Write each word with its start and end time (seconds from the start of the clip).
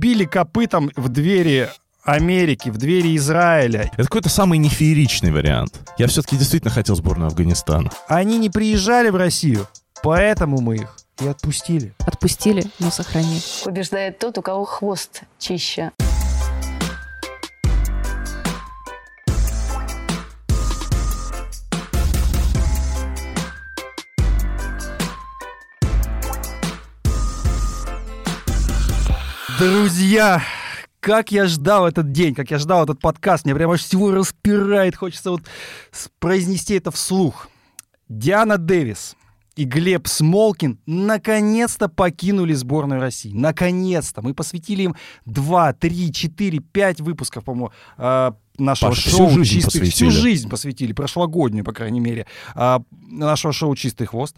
били 0.00 0.24
копытом 0.24 0.90
в 0.96 1.10
двери 1.10 1.68
Америки, 2.02 2.70
в 2.70 2.78
двери 2.78 3.14
Израиля. 3.18 3.90
Это 3.92 4.04
какой-то 4.04 4.30
самый 4.30 4.58
нефееричный 4.58 5.30
вариант. 5.30 5.78
Я 5.98 6.06
все-таки 6.06 6.36
действительно 6.36 6.72
хотел 6.72 6.96
сборную 6.96 7.26
Афганистана. 7.26 7.90
Они 8.08 8.38
не 8.38 8.48
приезжали 8.48 9.10
в 9.10 9.16
Россию, 9.16 9.68
поэтому 10.02 10.62
мы 10.62 10.76
их 10.76 10.96
и 11.20 11.28
отпустили. 11.28 11.92
Отпустили, 11.98 12.64
но 12.78 12.90
сохранили. 12.90 13.42
Побеждает 13.62 14.18
тот, 14.18 14.38
у 14.38 14.42
кого 14.42 14.64
хвост 14.64 15.20
чище. 15.38 15.92
Друзья, 29.60 30.42
как 31.00 31.32
я 31.32 31.44
ждал 31.44 31.86
этот 31.86 32.12
день, 32.12 32.34
как 32.34 32.50
я 32.50 32.58
ждал 32.58 32.84
этот 32.84 32.98
подкаст. 32.98 33.44
Мне 33.44 33.54
прямо 33.54 33.74
аж 33.74 33.82
всего 33.82 34.10
распирает. 34.10 34.96
Хочется 34.96 35.32
вот 35.32 35.42
произнести 36.18 36.76
это 36.76 36.90
вслух. 36.90 37.50
Диана 38.08 38.56
Дэвис 38.56 39.16
и 39.56 39.64
Глеб 39.64 40.08
Смолкин 40.08 40.78
наконец-то 40.86 41.90
покинули 41.90 42.54
сборную 42.54 43.02
России. 43.02 43.34
Наконец-то. 43.34 44.22
Мы 44.22 44.32
посвятили 44.32 44.84
им 44.84 44.96
2, 45.26 45.74
3, 45.74 46.10
4, 46.10 46.60
5 46.60 47.00
выпусков, 47.02 47.44
по-моему, 47.44 47.70
э, 47.98 48.32
нашего 48.56 48.90
Паш, 48.92 48.98
шоу 48.98 49.28
всю 49.28 49.44
жизнь 49.44 49.54
«Чистый- 49.56 49.64
посвятили. 49.66 49.90
Всю 49.90 50.10
жизнь 50.10 50.48
посвятили, 50.48 50.94
прошлогоднюю, 50.94 51.66
по 51.66 51.74
крайней 51.74 52.00
мере, 52.00 52.26
а, 52.54 52.80
нашего 53.10 53.52
шоу 53.52 53.76
«Чистый 53.76 54.06
хвост». 54.06 54.36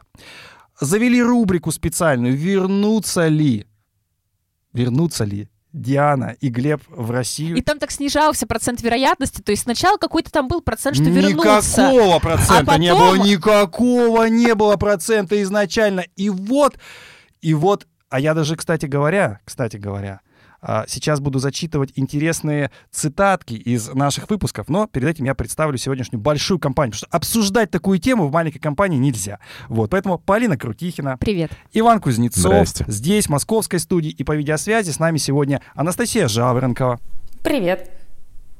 Завели 0.80 1.22
рубрику 1.22 1.70
специальную 1.70 2.36
«Вернутся 2.36 3.28
ли?» 3.28 3.66
Вернутся 4.72 5.24
ли 5.24 5.48
Диана 5.72 6.36
и 6.40 6.48
Глеб 6.48 6.82
в 6.88 7.10
Россию? 7.10 7.56
И 7.56 7.62
там 7.62 7.78
так 7.78 7.90
снижался 7.90 8.46
процент 8.46 8.82
вероятности. 8.82 9.40
То 9.40 9.52
есть 9.52 9.62
сначала 9.62 9.96
какой-то 9.96 10.30
там 10.30 10.48
был 10.48 10.60
процент, 10.60 10.96
что 10.96 11.04
вернутся. 11.04 11.82
Никакого 11.88 12.18
процента 12.18 12.72
А 12.72 12.78
не 12.78 12.90
потом- 12.92 13.16
было, 13.18 13.24
никакого 13.24 14.24
не 14.24 14.54
было 14.54 14.76
процента 14.76 15.40
изначально. 15.42 16.04
И 16.16 16.28
вот, 16.30 16.78
и 17.40 17.54
вот, 17.54 17.86
а 18.08 18.20
я 18.20 18.34
даже, 18.34 18.56
кстати 18.56 18.86
говоря, 18.86 19.40
кстати 19.44 19.76
говоря, 19.76 20.20
а, 20.24 20.31
сейчас 20.86 21.20
буду 21.20 21.38
зачитывать 21.38 21.92
интересные 21.96 22.70
цитатки 22.90 23.54
из 23.54 23.92
наших 23.94 24.30
выпусков, 24.30 24.68
но 24.68 24.86
перед 24.86 25.08
этим 25.08 25.24
я 25.24 25.34
представлю 25.34 25.76
сегодняшнюю 25.78 26.20
большую 26.20 26.58
компанию, 26.58 26.92
потому 26.92 27.08
что 27.08 27.16
обсуждать 27.16 27.70
такую 27.70 27.98
тему 27.98 28.28
в 28.28 28.32
маленькой 28.32 28.60
компании 28.60 28.98
нельзя. 28.98 29.38
Вот, 29.68 29.90
поэтому 29.90 30.18
Полина 30.18 30.56
Крутихина, 30.56 31.16
Привет. 31.18 31.50
Иван 31.72 32.00
Кузнецов, 32.00 32.42
Здрасте. 32.68 32.84
здесь, 32.88 33.26
в 33.26 33.30
московской 33.30 33.80
студии, 33.80 34.10
и 34.10 34.24
по 34.24 34.34
видеосвязи 34.36 34.90
с 34.90 34.98
нами 34.98 35.18
сегодня 35.18 35.60
Анастасия 35.74 36.28
Жаворонкова, 36.28 37.00
Привет. 37.42 37.90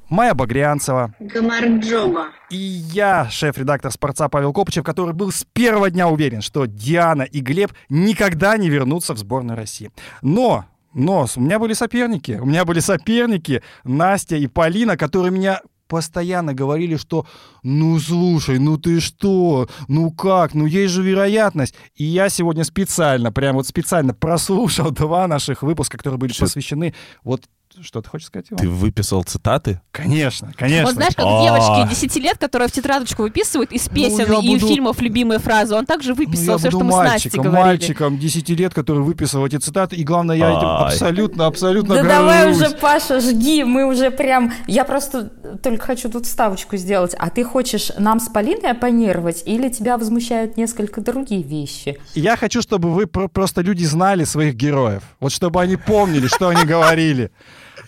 Майя 0.09 0.35
Багрянцева, 0.35 1.15
Гамарджоба. 1.21 2.27
И 2.51 2.57
я, 2.57 3.31
шеф-редактор 3.31 3.91
«Спорца» 3.91 4.29
Павел 4.29 4.53
Копычев, 4.53 4.85
который 4.85 5.15
был 5.15 5.33
с 5.33 5.45
первого 5.55 5.91
дня 5.91 6.09
уверен, 6.09 6.43
что 6.43 6.67
Диана 6.67 7.23
и 7.23 7.41
Глеб 7.41 7.73
никогда 7.89 8.59
не 8.59 8.69
вернутся 8.69 9.15
в 9.15 9.19
сборную 9.19 9.57
России. 9.57 9.91
Но, 10.21 10.67
но 10.95 11.27
у 11.37 11.41
меня 11.41 11.59
были 11.59 11.73
соперники. 11.73 12.39
У 12.41 12.47
меня 12.47 12.65
были 12.65 12.81
соперники 12.81 13.63
Настя 13.85 14.37
и 14.37 14.47
Полина, 14.47 14.97
которые 14.97 15.33
меня 15.33 15.61
постоянно 15.93 16.55
говорили, 16.55 16.97
что 16.97 17.27
ну 17.63 17.99
слушай, 17.99 18.59
ну 18.59 18.79
ты 18.79 18.99
что, 18.99 19.69
ну 19.89 20.11
как, 20.11 20.55
ну 20.55 20.65
есть 20.65 20.95
же 20.95 21.03
вероятность. 21.03 21.75
И 21.95 22.05
я 22.05 22.31
сегодня 22.31 22.65
специально, 22.65 23.31
прям 23.31 23.57
вот 23.57 23.67
специально 23.67 24.15
прослушал 24.15 24.91
два 24.93 25.29
наших 25.29 25.63
выпуска, 25.63 25.99
которые 25.99 26.19
были 26.19 26.33
посвящены 26.33 26.95
вот 27.25 27.43
что 27.83 28.03
ты 28.03 28.09
хочешь 28.11 28.27
сказать, 28.27 28.47
Иван? 28.51 28.59
Ты 28.61 28.69
выписал 28.69 29.23
цитаты? 29.23 29.81
Конечно, 29.91 30.53
конечно. 30.57 30.87
Вот 30.87 30.95
знаешь, 30.95 31.15
как 31.17 31.25
А. 31.27 31.43
девочки 31.45 31.95
10 31.95 32.17
лет, 32.21 32.39
которые 32.39 32.69
в 32.69 32.73
тетрадочку 32.73 33.23
выписывают 33.23 33.73
из 33.73 33.89
песен 33.89 34.27
Ну, 34.29 34.41
и 34.43 34.55
буду- 34.55 34.67
фильмов 34.69 35.01
любимые 35.01 35.39
фразы, 35.39 35.75
он 35.75 35.87
также 35.87 36.11
Ну, 36.11 36.17
выписал 36.17 36.53
я 36.55 36.59
все, 36.59 36.69
что 36.71 36.81
мы 36.81 36.93
с 36.93 36.97
Настей 36.97 37.11
мальчиком, 37.13 37.43
говорили. 37.45 37.65
мальчиком 37.67 38.19
10 38.19 38.55
лет, 38.55 38.75
который 38.75 39.03
выписал 39.03 39.47
эти 39.47 39.57
цитаты, 39.57 39.97
и 39.97 40.05
главное, 40.05 40.37
я 40.37 40.51
этим 40.51 40.67
абсолютно, 40.67 41.47
абсолютно 41.47 41.95
Да 41.97 42.03
давай 42.03 42.51
уже, 42.51 42.71
Паша, 42.71 43.21
жги, 43.21 43.65
мы 43.65 43.87
уже 43.87 44.11
прям... 44.11 44.53
Я 44.67 44.85
просто 44.85 45.25
только 45.63 45.85
хочу 45.87 46.11
тут 46.11 46.27
вставочку 46.27 46.77
сделать. 46.77 47.15
А 47.19 47.31
ты 47.31 47.45
хочешь 47.45 47.91
нам 47.99 48.21
с 48.21 48.29
Полиной 48.29 48.71
оппонировать 48.73 49.43
или 49.47 49.69
тебя 49.69 49.97
возмущают 49.99 50.57
несколько 50.57 51.01
другие 51.01 51.43
вещи? 51.43 51.99
Я 52.15 52.37
хочу, 52.37 52.61
чтобы 52.63 52.93
вы 52.93 53.07
про- 53.07 53.29
просто 53.29 53.61
люди 53.63 53.85
знали 53.85 54.25
своих 54.25 54.55
героев. 54.55 55.03
Вот 55.21 55.33
чтобы 55.33 55.61
они 55.61 55.77
помнили, 55.77 56.27
что 56.27 56.49
они 56.49 56.65
говорили. 56.65 57.31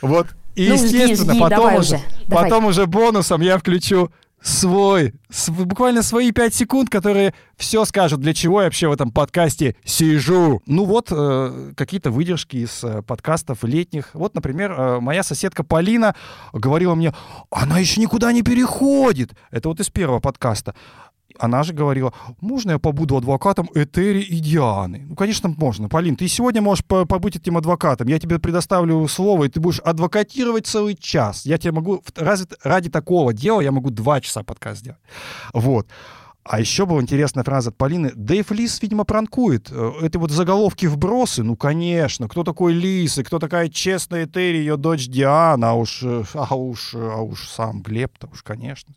Вот. 0.04 0.28
И, 0.54 0.68
Ну, 0.68 0.76
жги, 0.76 0.84
естественно, 0.86 1.32
жги, 1.32 1.40
потом, 1.40 1.58
давай 1.58 1.78
уже, 1.80 1.94
уже, 1.96 2.04
потом 2.30 2.64
уже 2.66 2.86
бонусом 2.86 3.40
я 3.40 3.58
включу 3.58 4.10
свой, 4.40 5.14
св- 5.30 5.66
буквально 5.66 6.02
свои 6.02 6.30
пять 6.30 6.54
секунд, 6.54 6.90
которые 6.90 7.32
все 7.56 7.84
скажут, 7.86 8.20
для 8.20 8.34
чего 8.34 8.60
я 8.60 8.66
вообще 8.66 8.88
в 8.88 8.92
этом 8.92 9.10
подкасте 9.10 9.74
сижу. 9.84 10.60
Ну 10.66 10.84
вот, 10.84 11.08
э, 11.10 11.72
какие-то 11.76 12.10
выдержки 12.10 12.58
из 12.58 12.84
э, 12.84 13.00
подкастов 13.02 13.64
летних. 13.64 14.10
Вот, 14.12 14.34
например, 14.34 14.72
э, 14.72 15.00
моя 15.00 15.22
соседка 15.22 15.64
Полина 15.64 16.14
говорила 16.52 16.94
мне, 16.94 17.14
она 17.50 17.78
еще 17.78 18.00
никуда 18.02 18.32
не 18.32 18.42
переходит. 18.42 19.32
Это 19.50 19.70
вот 19.70 19.80
из 19.80 19.88
первого 19.88 20.20
подкаста. 20.20 20.74
Она 21.38 21.62
же 21.62 21.72
говорила, 21.72 22.12
можно 22.40 22.72
я 22.72 22.78
побуду 22.78 23.16
адвокатом 23.16 23.68
Этери 23.74 24.20
и 24.20 24.38
Дианы? 24.38 25.04
Ну, 25.08 25.16
конечно, 25.16 25.48
можно. 25.48 25.88
Полин, 25.88 26.16
ты 26.16 26.28
сегодня 26.28 26.62
можешь 26.62 26.84
по- 26.84 27.06
побыть 27.06 27.36
этим 27.36 27.56
адвокатом. 27.56 28.08
Я 28.08 28.18
тебе 28.18 28.38
предоставлю 28.38 29.06
слово, 29.08 29.44
и 29.44 29.48
ты 29.48 29.60
будешь 29.60 29.80
адвокатировать 29.80 30.66
целый 30.66 30.94
час. 30.94 31.46
Я 31.46 31.58
тебе 31.58 31.72
могу... 31.72 32.02
Разве 32.16 32.46
ради 32.62 32.90
такого 32.90 33.32
дела 33.32 33.60
я 33.60 33.72
могу 33.72 33.90
два 33.90 34.20
часа 34.20 34.42
подкаст 34.42 34.80
сделать. 34.80 35.00
Вот. 35.52 35.88
А 36.44 36.60
еще 36.60 36.84
была 36.84 37.00
интересная 37.00 37.42
фраза 37.42 37.70
от 37.70 37.76
Полины. 37.76 38.12
Дэйв 38.14 38.50
Лис, 38.50 38.82
видимо, 38.82 39.04
пранкует. 39.04 39.68
Э, 39.70 39.92
Это 40.02 40.18
вот 40.18 40.30
заголовки 40.30 40.84
вбросы. 40.84 41.42
Ну, 41.42 41.56
конечно. 41.56 42.28
Кто 42.28 42.44
такой 42.44 42.74
Лис? 42.74 43.16
И 43.16 43.22
кто 43.22 43.38
такая 43.38 43.70
честная 43.70 44.26
Этери, 44.26 44.58
ее 44.58 44.76
дочь 44.76 45.06
Диана? 45.06 45.70
А 45.70 45.72
уж, 45.72 46.02
э, 46.02 46.22
а 46.34 46.54
уж, 46.54 46.94
а 46.94 47.22
уж 47.22 47.48
сам 47.48 47.80
Глеб-то 47.80 48.28
уж, 48.30 48.42
конечно. 48.42 48.92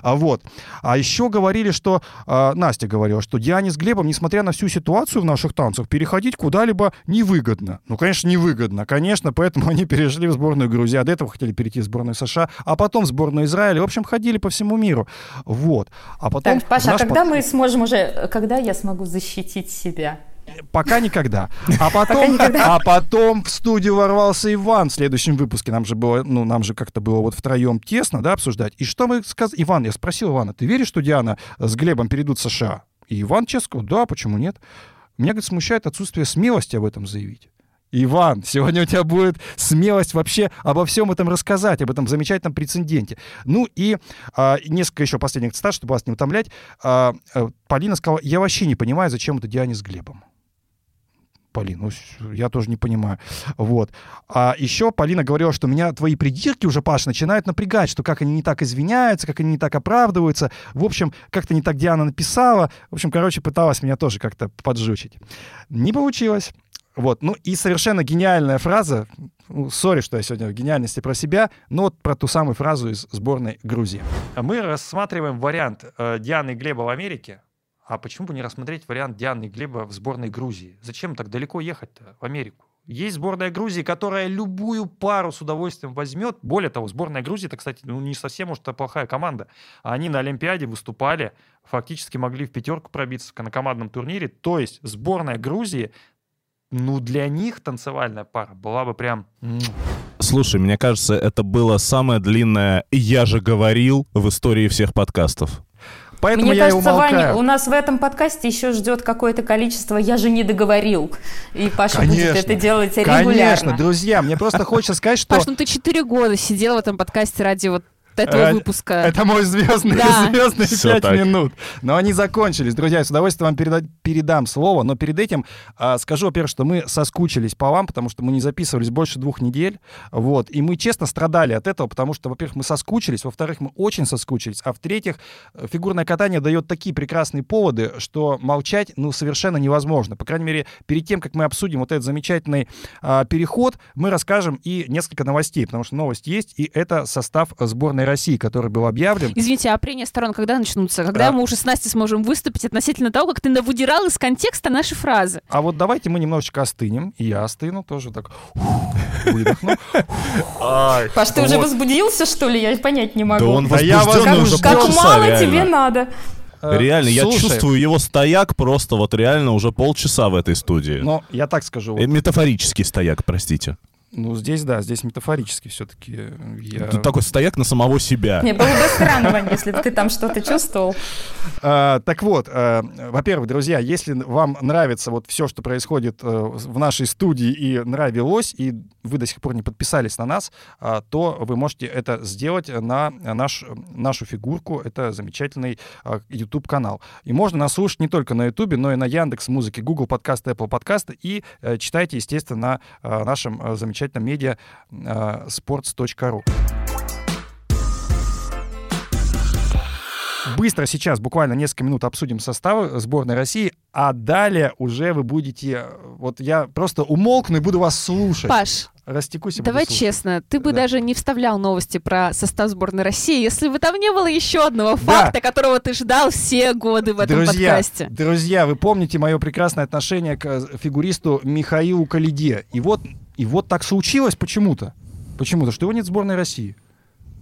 А 0.00 0.14
вот. 0.16 0.42
А 0.80 0.96
еще 0.96 1.28
говорили, 1.28 1.70
что... 1.70 2.00
э, 2.26 2.52
Настя 2.54 2.86
говорила, 2.86 3.20
что 3.20 3.36
Диане 3.36 3.70
с 3.70 3.76
Глебом, 3.76 4.06
несмотря 4.06 4.42
на 4.42 4.52
всю 4.52 4.68
ситуацию 4.68 5.20
в 5.20 5.26
наших 5.26 5.52
танцах, 5.52 5.86
переходить 5.86 6.36
куда-либо 6.36 6.94
невыгодно. 7.06 7.80
Ну, 7.86 7.98
конечно, 7.98 8.26
невыгодно. 8.28 8.86
Конечно, 8.86 9.34
поэтому 9.34 9.68
они 9.68 9.84
перешли 9.84 10.28
в 10.28 10.32
сборную 10.32 10.70
Грузии. 10.70 10.96
А 10.96 11.04
до 11.04 11.12
этого 11.12 11.30
хотели 11.30 11.52
перейти 11.52 11.80
в 11.82 11.84
сборную 11.84 12.14
США, 12.14 12.48
а 12.64 12.74
потом 12.74 13.04
в 13.04 13.08
сборную 13.08 13.44
Израиля. 13.44 13.82
В 13.82 13.84
общем, 13.84 14.02
ходили 14.02 14.38
по 14.38 14.48
всему 14.48 14.78
миру. 14.78 15.06
Вот. 15.44 15.90
А 16.18 16.30
потом... 16.30 16.53
Так, 16.60 16.68
Паша, 16.68 16.94
а 16.94 16.98
когда 16.98 17.22
под- 17.22 17.30
мы 17.30 17.42
сможем 17.42 17.82
уже... 17.82 18.28
Когда 18.30 18.56
я 18.58 18.74
смогу 18.74 19.04
защитить 19.04 19.70
себя? 19.70 20.20
Пока 20.72 21.00
никогда. 21.00 21.48
А 21.80 21.90
потом, 21.90 22.38
а 22.38 22.78
потом 22.84 23.44
в 23.44 23.48
студию 23.50 23.96
ворвался 23.96 24.52
Иван 24.52 24.90
в 24.90 24.92
следующем 24.92 25.36
выпуске. 25.36 25.72
Нам 25.72 25.84
же 25.84 25.94
было, 25.94 26.22
ну, 26.22 26.44
нам 26.44 26.62
же 26.62 26.74
как-то 26.74 27.00
было 27.00 27.20
вот 27.20 27.34
втроем 27.34 27.80
тесно, 27.80 28.22
да, 28.22 28.34
обсуждать. 28.34 28.74
И 28.76 28.84
что 28.84 29.06
мы 29.06 29.22
сказали? 29.24 29.62
Иван, 29.62 29.84
я 29.84 29.92
спросил 29.92 30.30
Ивана, 30.30 30.52
ты 30.52 30.66
веришь, 30.66 30.88
что 30.88 31.00
Диана 31.00 31.38
с 31.58 31.74
Глебом 31.76 32.08
перейдут 32.08 32.38
в 32.38 32.42
США? 32.42 32.82
И 33.08 33.22
Иван 33.22 33.46
честно 33.46 33.64
сказал, 33.64 33.86
да, 33.86 34.06
почему 34.06 34.38
нет? 34.38 34.56
Меня, 35.16 35.32
говорит, 35.32 35.46
смущает 35.46 35.86
отсутствие 35.86 36.26
смелости 36.26 36.76
об 36.76 36.84
этом 36.84 37.06
заявить. 37.06 37.48
Иван, 37.92 38.42
сегодня 38.42 38.82
у 38.82 38.86
тебя 38.86 39.04
будет 39.04 39.36
смелость 39.56 40.14
вообще 40.14 40.50
обо 40.62 40.84
всем 40.84 41.12
этом 41.12 41.28
рассказать, 41.28 41.80
об 41.80 41.90
этом 41.90 42.08
замечательном 42.08 42.54
прецеденте. 42.54 43.16
Ну 43.44 43.68
и 43.76 43.98
а, 44.34 44.58
несколько 44.66 45.04
еще 45.04 45.18
последних 45.18 45.52
цитат, 45.52 45.74
чтобы 45.74 45.92
вас 45.92 46.06
не 46.06 46.12
утомлять. 46.12 46.50
А, 46.82 47.14
а, 47.34 47.50
Полина 47.68 47.94
сказала, 47.94 48.18
я 48.22 48.40
вообще 48.40 48.66
не 48.66 48.74
понимаю, 48.74 49.10
зачем 49.10 49.38
это 49.38 49.46
Диане 49.46 49.74
с 49.74 49.82
Глебом. 49.82 50.24
Полин, 51.54 51.78
ну, 52.18 52.32
я 52.32 52.48
тоже 52.48 52.68
не 52.68 52.76
понимаю. 52.76 53.20
Вот. 53.56 53.92
А 54.28 54.56
еще 54.58 54.90
Полина 54.90 55.22
говорила, 55.22 55.52
что 55.52 55.68
меня 55.68 55.92
твои 55.92 56.16
придирки 56.16 56.66
уже, 56.66 56.82
Паш, 56.82 57.06
начинают 57.06 57.46
напрягать, 57.46 57.88
что 57.88 58.02
как 58.02 58.22
они 58.22 58.34
не 58.34 58.42
так 58.42 58.60
извиняются, 58.60 59.28
как 59.28 59.38
они 59.38 59.52
не 59.52 59.58
так 59.58 59.72
оправдываются. 59.76 60.50
В 60.74 60.84
общем, 60.84 61.12
как-то 61.30 61.54
не 61.54 61.62
так 61.62 61.76
Диана 61.76 62.06
написала. 62.06 62.72
В 62.90 62.96
общем, 62.96 63.12
короче, 63.12 63.40
пыталась 63.40 63.84
меня 63.84 63.96
тоже 63.96 64.18
как-то 64.18 64.48
поджучить. 64.64 65.16
Не 65.70 65.92
получилось. 65.92 66.52
Вот. 66.96 67.22
Ну 67.22 67.34
и 67.42 67.54
совершенно 67.56 68.04
гениальная 68.04 68.58
фраза. 68.58 69.06
Ну, 69.48 69.70
Сори, 69.70 70.00
что 70.00 70.16
я 70.16 70.22
сегодня 70.22 70.48
в 70.48 70.52
гениальности 70.52 71.00
про 71.00 71.14
себя, 71.14 71.50
но 71.68 71.82
вот 71.82 72.00
про 72.00 72.14
ту 72.14 72.26
самую 72.26 72.54
фразу 72.54 72.88
из 72.90 73.06
сборной 73.10 73.58
Грузии. 73.62 74.02
Мы 74.36 74.62
рассматриваем 74.62 75.38
вариант 75.38 75.84
э, 75.98 76.18
Дианы 76.18 76.54
Глеба 76.54 76.82
в 76.82 76.88
Америке, 76.88 77.42
а 77.86 77.98
почему 77.98 78.28
бы 78.28 78.34
не 78.34 78.42
рассмотреть 78.42 78.88
вариант 78.88 79.16
Дианы 79.16 79.48
Глеба 79.48 79.84
в 79.84 79.92
сборной 79.92 80.30
Грузии? 80.30 80.78
Зачем 80.82 81.14
так 81.14 81.28
далеко 81.28 81.60
ехать-то 81.60 82.16
в 82.18 82.24
Америку? 82.24 82.64
Есть 82.86 83.16
сборная 83.16 83.50
Грузии, 83.50 83.82
которая 83.82 84.26
любую 84.26 84.84
пару 84.86 85.32
с 85.32 85.40
удовольствием 85.40 85.94
возьмет. 85.94 86.36
Более 86.42 86.68
того, 86.68 86.86
сборная 86.86 87.22
Грузии, 87.22 87.46
это, 87.46 87.56
кстати, 87.56 87.80
ну, 87.84 87.98
не 88.00 88.14
совсем 88.14 88.50
уж 88.50 88.60
плохая 88.60 89.06
команда. 89.06 89.48
Они 89.82 90.10
на 90.10 90.18
Олимпиаде 90.18 90.66
выступали, 90.66 91.32
фактически 91.62 92.18
могли 92.18 92.44
в 92.44 92.52
пятерку 92.52 92.90
пробиться 92.90 93.32
на 93.38 93.50
командном 93.50 93.88
турнире. 93.88 94.28
То 94.28 94.58
есть 94.58 94.80
сборная 94.82 95.38
Грузии 95.38 95.92
ну, 96.74 96.98
для 96.98 97.28
них 97.28 97.60
танцевальная 97.60 98.24
пара 98.24 98.52
была 98.54 98.84
бы 98.84 98.94
прям... 98.94 99.26
Слушай, 100.18 100.58
мне 100.58 100.76
кажется, 100.76 101.14
это 101.14 101.44
было 101.44 101.78
самое 101.78 102.18
длинное 102.18 102.84
«я 102.90 103.26
же 103.26 103.40
говорил» 103.40 104.08
в 104.12 104.28
истории 104.28 104.66
всех 104.66 104.92
подкастов. 104.92 105.62
Поэтому 106.20 106.46
Мне 106.46 106.56
я 106.56 106.64
кажется, 106.64 106.90
умолкаю. 106.90 107.16
Ваня, 107.16 107.34
у 107.36 107.42
нас 107.42 107.68
в 107.68 107.72
этом 107.72 107.98
подкасте 107.98 108.48
еще 108.48 108.72
ждет 108.72 109.02
какое-то 109.02 109.42
количество 109.42 109.98
«я 109.98 110.16
же 110.16 110.30
не 110.30 110.42
договорил». 110.42 111.12
И 111.52 111.70
Паша 111.76 112.00
будет 112.00 112.16
Конечно. 112.16 112.38
это 112.38 112.54
делать 112.54 112.96
регулярно. 112.96 113.34
Конечно, 113.34 113.76
друзья, 113.76 114.22
мне 114.22 114.36
просто 114.36 114.64
хочется 114.64 114.94
сказать, 114.94 115.18
что... 115.18 115.36
Паш, 115.36 115.46
ну 115.46 115.54
ты 115.54 115.66
четыре 115.66 116.02
года 116.02 116.36
сидел 116.36 116.74
в 116.74 116.78
этом 116.78 116.96
подкасте 116.96 117.44
ради 117.44 117.68
вот 117.68 117.84
этого 118.16 118.52
выпуска. 118.52 118.94
Это 118.94 119.24
мой 119.24 119.44
звездный, 119.44 119.96
Да. 119.96 120.28
звездный 120.30 120.66
Всё 120.66 120.92
5 120.92 121.02
так. 121.02 121.18
минут. 121.18 121.52
Но 121.82 121.96
они 121.96 122.12
закончились. 122.12 122.74
Друзья, 122.74 122.98
я 122.98 123.04
с 123.04 123.10
удовольствием 123.10 123.46
вам 123.48 123.56
переда- 123.56 123.86
передам 124.02 124.46
слово. 124.46 124.82
Но 124.82 124.94
перед 124.94 125.18
этим 125.18 125.44
а, 125.76 125.98
скажу, 125.98 126.26
во-первых, 126.26 126.50
что 126.50 126.64
мы 126.64 126.84
соскучились 126.86 127.54
по 127.54 127.70
вам, 127.70 127.86
потому 127.86 128.08
что 128.08 128.22
мы 128.24 128.32
не 128.32 128.40
записывались 128.40 128.90
больше 128.90 129.18
двух 129.18 129.40
недель. 129.40 129.78
Вот. 130.12 130.50
И 130.50 130.62
мы 130.62 130.76
честно 130.76 131.06
страдали 131.06 131.52
от 131.52 131.66
этого, 131.66 131.86
потому 131.86 132.14
что, 132.14 132.28
во-первых, 132.28 132.56
мы 132.56 132.62
соскучились, 132.64 133.24
во-вторых, 133.24 133.60
мы 133.60 133.70
очень 133.74 134.06
соскучились, 134.06 134.60
а 134.64 134.72
в-третьих, 134.72 135.16
фигурное 135.70 136.04
катание 136.04 136.40
дает 136.40 136.66
такие 136.66 136.94
прекрасные 136.94 137.42
поводы, 137.42 137.92
что 137.98 138.38
молчать, 138.40 138.92
ну, 138.96 139.12
совершенно 139.12 139.56
невозможно. 139.56 140.16
По 140.16 140.24
крайней 140.24 140.44
мере, 140.44 140.66
перед 140.86 141.06
тем, 141.06 141.20
как 141.20 141.34
мы 141.34 141.44
обсудим 141.44 141.80
вот 141.80 141.92
этот 141.92 142.04
замечательный 142.04 142.68
а, 143.02 143.24
переход, 143.24 143.76
мы 143.94 144.10
расскажем 144.10 144.60
и 144.64 144.84
несколько 144.88 145.24
новостей, 145.24 145.66
потому 145.66 145.84
что 145.84 145.96
новость 145.96 146.26
есть, 146.26 146.54
и 146.56 146.70
это 146.74 147.06
состав 147.06 147.50
сборной 147.58 148.03
России, 148.04 148.36
который 148.36 148.70
был 148.70 148.86
объявлен. 148.86 149.32
Извините, 149.34 149.70
а 149.70 149.78
прения 149.78 150.06
сторон 150.06 150.32
когда 150.32 150.58
начнутся? 150.58 151.04
Когда 151.04 151.28
А. 151.28 151.32
мы 151.32 151.42
уже 151.42 151.56
с 151.56 151.64
Настей 151.64 151.90
сможем 151.90 152.22
выступить 152.22 152.64
относительно 152.64 153.10
того, 153.10 153.28
как 153.28 153.40
ты 153.40 153.48
навыдирал 153.48 154.06
из 154.06 154.18
контекста 154.18 154.70
наши 154.70 154.94
фразы? 154.94 155.40
А 155.48 155.60
вот 155.62 155.76
давайте 155.76 156.10
мы 156.10 156.18
немножечко 156.20 156.62
остынем, 156.62 157.14
и 157.18 157.24
я 157.24 157.44
остыну 157.44 157.82
тоже 157.82 158.10
так, 158.12 158.30
выдохну. 159.26 159.76
Ай, 160.60 161.10
Паш, 161.14 161.30
ты 161.30 161.42
уже 161.42 161.58
возбудился, 161.58 162.26
что 162.26 162.48
ли? 162.48 162.60
Я 162.60 162.76
понять 162.78 163.16
не 163.16 163.24
могу. 163.24 163.44
Да 163.44 163.50
он 163.50 163.66
я 163.80 163.98
возбужденный 163.98 164.36
как- 164.36 164.42
уже 164.42 164.58
как 164.58 164.94
мало 164.94 165.38
тебе 165.38 165.64
надо. 165.64 166.08
Э, 166.62 166.78
Реально, 166.78 167.08
я 167.08 167.22
слушай, 167.22 167.40
чувствую 167.40 167.78
его 167.78 167.98
стояк 167.98 168.56
просто 168.56 168.96
вот 168.96 169.12
реально 169.12 169.52
уже 169.52 169.70
полчаса 169.70 170.30
в 170.30 170.34
этой 170.34 170.56
студии. 170.56 171.00
Но 171.02 171.22
я 171.30 171.46
так 171.46 171.62
скажу, 171.62 171.94
Э, 171.96 172.00
вот, 172.00 172.06
Метафорический 172.08 172.84
стояк, 172.86 173.22
простите. 173.24 173.76
Ну 174.16 174.34
здесь, 174.34 174.64
да, 174.64 174.82
здесь 174.82 175.04
метафорически 175.04 175.68
все-таки 175.68 176.30
я... 176.60 176.86
Тут 176.88 177.02
такой 177.02 177.22
стояк 177.22 177.56
на 177.56 177.64
самого 177.64 178.00
себя. 178.00 178.40
Не, 178.42 178.52
было 178.52 178.66
бы 178.66 178.88
странно, 178.94 179.30
Вань, 179.30 179.48
если 179.50 179.72
бы 179.72 179.80
ты 179.80 179.90
там 179.90 180.10
что-то 180.10 180.40
чувствовал. 180.40 180.94
А, 181.62 182.00
так 182.00 182.22
вот, 182.22 182.48
а, 182.48 182.82
во-первых, 183.10 183.48
друзья, 183.48 183.78
если 183.78 184.12
вам 184.12 184.56
нравится 184.60 185.10
вот 185.10 185.26
все, 185.26 185.48
что 185.48 185.62
происходит 185.62 186.20
э, 186.22 186.26
в 186.26 186.78
нашей 186.78 187.06
студии 187.06 187.52
и 187.52 187.78
нравилось, 187.78 188.54
и 188.56 188.74
вы 189.02 189.18
до 189.18 189.26
сих 189.26 189.40
пор 189.40 189.54
не 189.54 189.62
подписались 189.62 190.18
на 190.18 190.26
нас, 190.26 190.52
а, 190.80 191.02
то 191.02 191.36
вы 191.40 191.56
можете 191.56 191.86
это 191.86 192.22
сделать 192.24 192.68
на 192.68 193.10
наш, 193.10 193.64
нашу 193.90 194.24
фигурку. 194.24 194.80
Это 194.80 195.12
замечательный 195.12 195.78
а, 196.04 196.20
YouTube-канал. 196.28 197.00
И 197.24 197.32
можно 197.32 197.58
нас 197.58 197.74
слушать 197.74 198.00
не 198.00 198.08
только 198.08 198.34
на 198.34 198.46
YouTube, 198.46 198.76
но 198.76 198.92
и 198.92 198.96
на 198.96 199.06
Яндекс 199.06 199.48
Музыке, 199.48 199.82
Google 199.82 200.06
подкасты, 200.06 200.50
Apple 200.50 200.68
подкасты. 200.68 201.18
И 201.22 201.44
э, 201.60 201.76
читайте, 201.78 202.16
естественно, 202.16 202.64
на 202.64 202.80
а, 203.02 203.24
нашем 203.24 203.60
а, 203.62 203.76
замечательном 204.04 204.24
медиа 204.24 204.56
а, 205.06 205.46
sports.ru. 205.48 206.83
Быстро 210.56 210.86
сейчас, 210.86 211.20
буквально 211.20 211.54
несколько 211.54 211.84
минут 211.84 212.04
обсудим 212.04 212.38
составы 212.38 213.00
сборной 213.00 213.34
России, 213.34 213.72
а 213.92 214.12
далее 214.12 214.72
уже 214.78 215.12
вы 215.12 215.22
будете... 215.22 215.84
э, 215.86 215.86
Вот 216.18 216.40
я 216.40 216.66
просто 216.66 217.02
умолкну 217.02 217.56
и 217.58 217.60
буду 217.60 217.78
вас 217.78 217.98
слушать. 217.98 218.48
Паш, 218.48 218.88
Растекусь 219.06 219.56
давай 219.56 219.84
честно, 219.84 220.42
ты 220.48 220.58
бы 220.60 220.72
Да. 220.72 220.80
даже 220.82 221.00
не 221.00 221.12
вставлял 221.12 221.58
новости 221.58 221.98
про 221.98 222.32
состав 222.32 222.70
сборной 222.70 223.02
России, 223.04 223.42
если 223.42 223.68
бы 223.68 223.78
там 223.78 223.96
не 223.96 224.10
было 224.10 224.26
еще 224.26 224.66
одного 224.66 224.96
Да. 224.96 224.96
факта, 225.12 225.40
которого 225.42 225.78
ты 225.78 225.92
ждал 225.92 226.30
все 226.30 226.72
годы 226.72 227.12
в 227.12 227.20
этом 227.20 227.44
друзья, 227.44 227.70
подкасте. 227.74 228.06
друзья, 228.10 228.66
вы 228.66 228.76
помните 228.76 229.18
мое 229.18 229.38
прекрасное 229.38 229.84
отношение 229.84 230.36
к 230.38 230.46
э, 230.46 230.62
фигуристу 230.82 231.40
Михаилу 231.44 232.06
Калиде. 232.06 232.64
И 232.72 232.80
вот, 232.80 233.00
и 233.36 233.44
вот 233.44 233.68
так 233.68 233.84
случилось 233.84 234.36
почему-то. 234.36 234.94
Почему-то, 235.38 235.70
что 235.72 235.84
его 235.84 235.92
нет 235.92 236.04
в 236.04 236.08
сборной 236.08 236.36
России. 236.36 236.74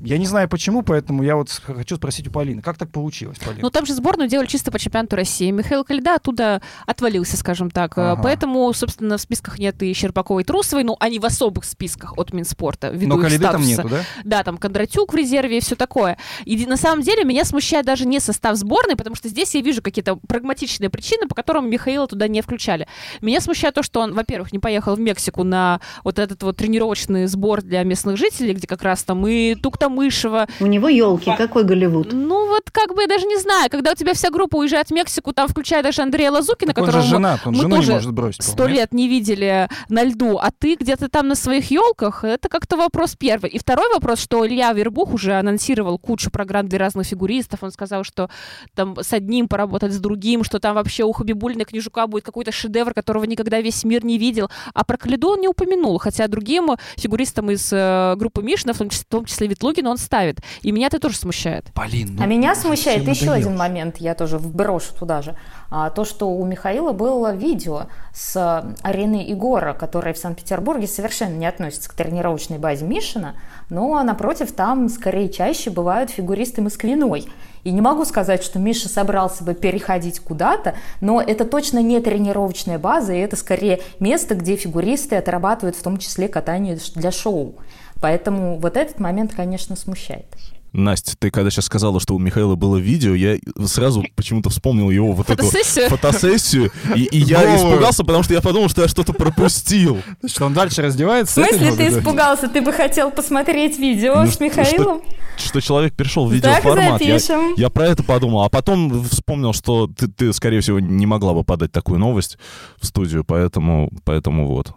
Я 0.05 0.19
не 0.19 0.27
знаю 0.27 0.49
почему, 0.49 0.83
поэтому 0.83 1.23
я 1.23 1.37
вот 1.37 1.49
хочу 1.49 1.97
спросить 1.97 2.27
у 2.29 2.31
Полины. 2.31 2.61
Как 2.61 2.77
так 2.77 2.91
получилось, 2.91 3.39
Полина? 3.39 3.63
Ну, 3.63 3.71
там 3.71 3.87
же 3.87 3.95
сборную 3.95 4.29
делали 4.29 4.47
чисто 4.47 4.71
по 4.73 4.79
чемпионату 4.79 5.17
России. 5.17 5.51
Михаил 5.51 5.85
Калида 5.85 6.17
оттуда 6.17 6.61
отвалился, 6.87 7.37
скажем 7.37 7.71
так. 7.71 7.97
Э, 7.97 8.03
Ага. 8.13 8.23
Поэтому, 8.23 8.73
собственно, 8.73 9.17
в 9.17 9.21
списках 9.21 9.59
нет 9.59 9.81
и 9.83 9.93
Щербаковой, 9.93 10.43
и 10.43 10.47
Трусовой. 10.47 10.83
Ну, 10.85 10.97
они 10.99 11.19
в 11.19 11.25
особых 11.25 11.65
списках 11.65 12.19
от 12.19 12.33
Минспорта. 12.33 12.89
ввиду 12.91 13.15
Но 13.15 13.21
их 13.21 13.23
Калиды 13.23 13.45
там 13.45 13.63
нету, 13.63 13.89
да? 13.89 14.01
Да, 14.25 14.43
там 14.43 14.59
Кондратюк 14.59 15.13
в 15.13 15.17
резерве 15.17 15.59
и 15.59 15.61
все 15.61 15.77
такое. 15.77 16.19
И 16.45 16.67
на 16.67 16.77
самом 16.77 17.03
деле 17.03 17.25
меня 17.25 17.45
смущает 17.45 17.87
даже 17.87 18.05
не 18.07 18.19
состав 18.19 18.57
сборной, 18.57 18.97
потому 18.97 19.15
что 19.15 19.29
здесь 19.29 19.55
я 19.55 19.61
вижу 19.61 19.83
какие-то 19.83 20.17
прагматичные 20.17 20.91
причины, 20.91 21.29
по 21.29 21.35
которым 21.35 21.71
Михаила 21.71 22.07
туда 22.09 22.27
не 22.27 22.41
включали. 22.43 22.89
Меня 23.21 23.41
смущает 23.41 23.75
то, 23.75 23.83
что 23.83 24.01
он, 24.01 24.15
во-первых, 24.15 24.53
не 24.53 24.59
поехал 24.59 24.97
в 24.97 25.01
Мексику 25.01 25.45
на 25.45 25.81
вот 26.03 26.19
этот 26.19 26.43
вот 26.43 26.57
тренировочный 26.57 27.27
сбор 27.27 27.63
для 27.63 27.83
местных 27.85 28.17
жителей, 28.17 28.55
где 28.55 28.67
как 28.67 28.83
раз 28.83 29.05
там 29.05 29.27
и 29.27 29.55
Туктамышева, 29.93 30.47
У 30.61 30.67
него 30.67 30.89
елки, 30.89 31.33
какой 31.37 31.65
Голливуд. 31.65 32.13
ну 32.13 32.49
вот 32.49 32.71
как 32.71 32.95
бы 32.95 33.03
я 33.03 33.09
даже 33.09 33.27
не 33.27 33.37
знаю, 33.39 33.71
когда 33.71 33.93
у 33.93 33.95
тебя 33.95 34.15
вся 34.15 34.31
группа 34.31 34.57
уезжает 34.57 34.89
в 34.89 34.91
Мексику, 34.93 35.33
там 35.33 35.49
включая 35.49 35.83
даже 35.83 36.03
Андрея 36.03 36.31
Лазукина, 36.31 36.75
Так 36.75 36.85
он 36.85 36.91
же 36.91 37.03
женат, 37.03 37.41
он 37.45 37.53
мы 37.55 37.59
жену 37.63 37.69
не 37.69 37.77
тоже 37.77 37.93
может 37.93 38.13
бросить. 38.13 38.43
сто 38.43 38.67
лет 38.67 38.93
не 38.93 39.09
видели 39.09 39.69
на 39.89 40.03
льду, 40.05 40.39
а 40.39 40.51
ты 40.57 40.75
где-то 40.77 41.09
там 41.09 41.29
на 41.29 41.35
своих 41.35 41.71
елках, 41.71 42.25
это 42.25 42.49
как-то 42.49 42.77
вопрос 42.77 43.17
первый. 43.17 43.51
И 43.51 43.59
второй 43.59 43.93
вопрос, 43.93 44.21
что 44.21 44.47
Илья 44.47 44.73
Вербух 44.73 45.13
уже 45.15 45.35
анонсировал 45.35 45.99
кучу 45.99 46.31
программ 46.31 46.69
для 46.69 46.79
разных 46.79 47.07
фигуристов, 47.07 47.63
он 47.63 47.71
сказал, 47.71 48.05
что 48.05 48.29
там 48.75 48.97
с 49.01 49.13
одним 49.13 49.49
поработать, 49.49 49.93
с 49.93 49.99
другим, 49.99 50.45
что 50.45 50.59
там 50.59 50.75
вообще 50.75 51.05
у 51.05 51.13
Хабибулина 51.13 51.65
Книжука 51.65 52.07
будет 52.07 52.25
какой-то 52.25 52.53
шедевр, 52.53 52.95
которого 52.95 53.25
никогда 53.25 53.61
весь 53.61 53.85
мир 53.85 54.05
не 54.05 54.19
видел, 54.19 54.51
а 54.75 54.85
про 54.85 54.97
Калиду 54.97 55.31
он 55.31 55.41
не 55.41 55.49
упомянул, 55.49 55.99
хотя 55.99 56.27
другим 56.29 56.71
фигуристам 56.97 57.51
из 57.51 57.71
э, 57.73 58.15
группы 58.17 58.43
Мишина, 58.43 58.73
в 58.73 58.79
том 58.79 58.89
числе, 58.91 59.05
в 59.05 59.11
том 59.11 59.25
числе 59.25 59.47
Ветлугина, 59.83 59.91
он 59.91 59.99
ставит. 59.99 60.41
И 60.63 60.73
меня 60.73 60.87
это 60.87 60.99
тоже 60.99 61.17
смущает. 61.17 61.67
Полин, 61.75 62.17
ну, 62.17 62.23
А 62.23 62.27
меня 62.27 62.55
смущает 62.55 63.03
всем 63.03 63.13
еще 63.13 63.27
надоело. 63.27 63.47
один 63.47 63.59
момент, 63.59 63.97
я 63.99 64.15
тоже 64.15 64.39
вброшу 64.39 64.95
туда 64.99 65.23
же. 65.23 65.37
А, 65.71 65.91
то, 65.91 66.05
что 66.05 66.31
у 66.31 66.45
Михаила 66.47 66.93
было 66.93 67.35
видео 67.35 67.87
с 68.15 68.37
а, 68.37 68.73
арены 68.83 69.31
Игора, 69.33 69.75
которая 69.75 70.15
в 70.15 70.19
Санкт-Петербурге 70.19 70.87
совершенно 70.87 71.35
не 71.35 71.47
относится 71.47 71.91
к 71.91 71.95
тренировочной 71.95 72.59
базе 72.59 72.85
Мишина, 72.85 73.35
но 73.69 74.03
напротив 74.03 74.53
там 74.53 74.89
скорее 74.89 75.29
чаще 75.29 75.71
бывают 75.71 76.11
фигуристы 76.11 76.63
Москвиной. 76.63 77.29
И 77.65 77.71
не 77.71 77.81
могу 77.81 78.05
сказать, 78.05 78.43
что 78.43 78.59
Миша 78.59 78.89
собрался 78.89 79.45
бы 79.45 79.55
переходить 79.55 80.21
куда-то, 80.21 80.75
но 81.01 81.21
это 81.21 81.45
точно 81.45 81.81
не 81.81 82.01
тренировочная 82.01 82.79
база, 82.79 83.13
и 83.13 83.19
это 83.19 83.37
скорее 83.37 83.81
место, 84.01 84.35
где 84.35 84.57
фигуристы 84.57 85.17
отрабатывают 85.17 85.77
в 85.77 85.83
том 85.83 85.97
числе 85.99 86.29
катание 86.29 86.79
для 86.95 87.11
шоу. 87.11 87.55
Поэтому 88.01 88.59
вот 88.59 88.77
этот 88.77 88.99
момент, 88.99 89.33
конечно, 89.35 89.77
смущает. 89.77 90.27
Настя, 90.73 91.15
ты 91.19 91.31
когда 91.31 91.51
сейчас 91.51 91.67
сказала, 91.67 92.01
что 92.01 92.15
у 92.15 92.19
Михаила 92.19 92.55
было 92.55 92.77
видео, 92.79 93.15
я 93.15 93.37
сразу 93.67 94.03
почему-то 94.17 94.49
вспомнил 94.51 94.91
его 94.91 95.13
вот 95.13 95.29
эту 95.29 95.45
Фотосессию? 95.45 95.89
фотосессию, 95.91 96.73
и, 96.95 97.03
и 97.05 97.19
я 97.19 97.41
Новую. 97.43 97.57
испугался, 97.57 98.05
потому 98.05 98.23
что 98.23 98.33
я 98.35 98.41
подумал, 98.41 98.69
что 98.71 98.83
я 98.83 98.89
что-то 98.89 99.13
пропустил. 99.13 99.99
Что 100.27 100.47
он 100.47 100.55
дальше 100.55 100.81
раздевается? 100.83 101.43
В 101.43 101.47
смысле 101.47 101.73
ты 101.77 101.89
испугался? 101.89 102.49
Ты 102.49 102.63
бы 102.63 102.73
хотел 102.73 103.11
посмотреть 103.11 103.79
видео 103.79 104.23
Ну, 104.23 104.27
с 104.31 104.35
что- 104.35 104.45
Михаилом? 104.45 105.03
Что 105.37 105.61
человек 105.61 105.95
перешел 105.95 106.27
в 106.27 106.29
Так 106.29 106.37
видеоформат. 106.65 107.01
Я, 107.01 107.19
запишем. 107.19 107.55
я 107.57 107.69
про 107.71 107.87
это 107.89 108.03
подумал, 108.03 108.43
а 108.43 108.49
потом 108.49 109.03
вспомнил, 109.05 109.53
что 109.53 109.87
ты, 109.89 110.07
ты, 110.07 110.33
скорее 110.33 110.61
всего, 110.61 110.79
не 110.81 111.07
могла 111.07 111.33
бы 111.35 111.43
подать 111.43 111.73
такую 111.73 111.99
новость 111.99 112.39
в 112.81 112.87
студию, 112.87 113.25
поэтому, 113.25 113.91
поэтому 114.05 114.47
вот. 114.47 114.73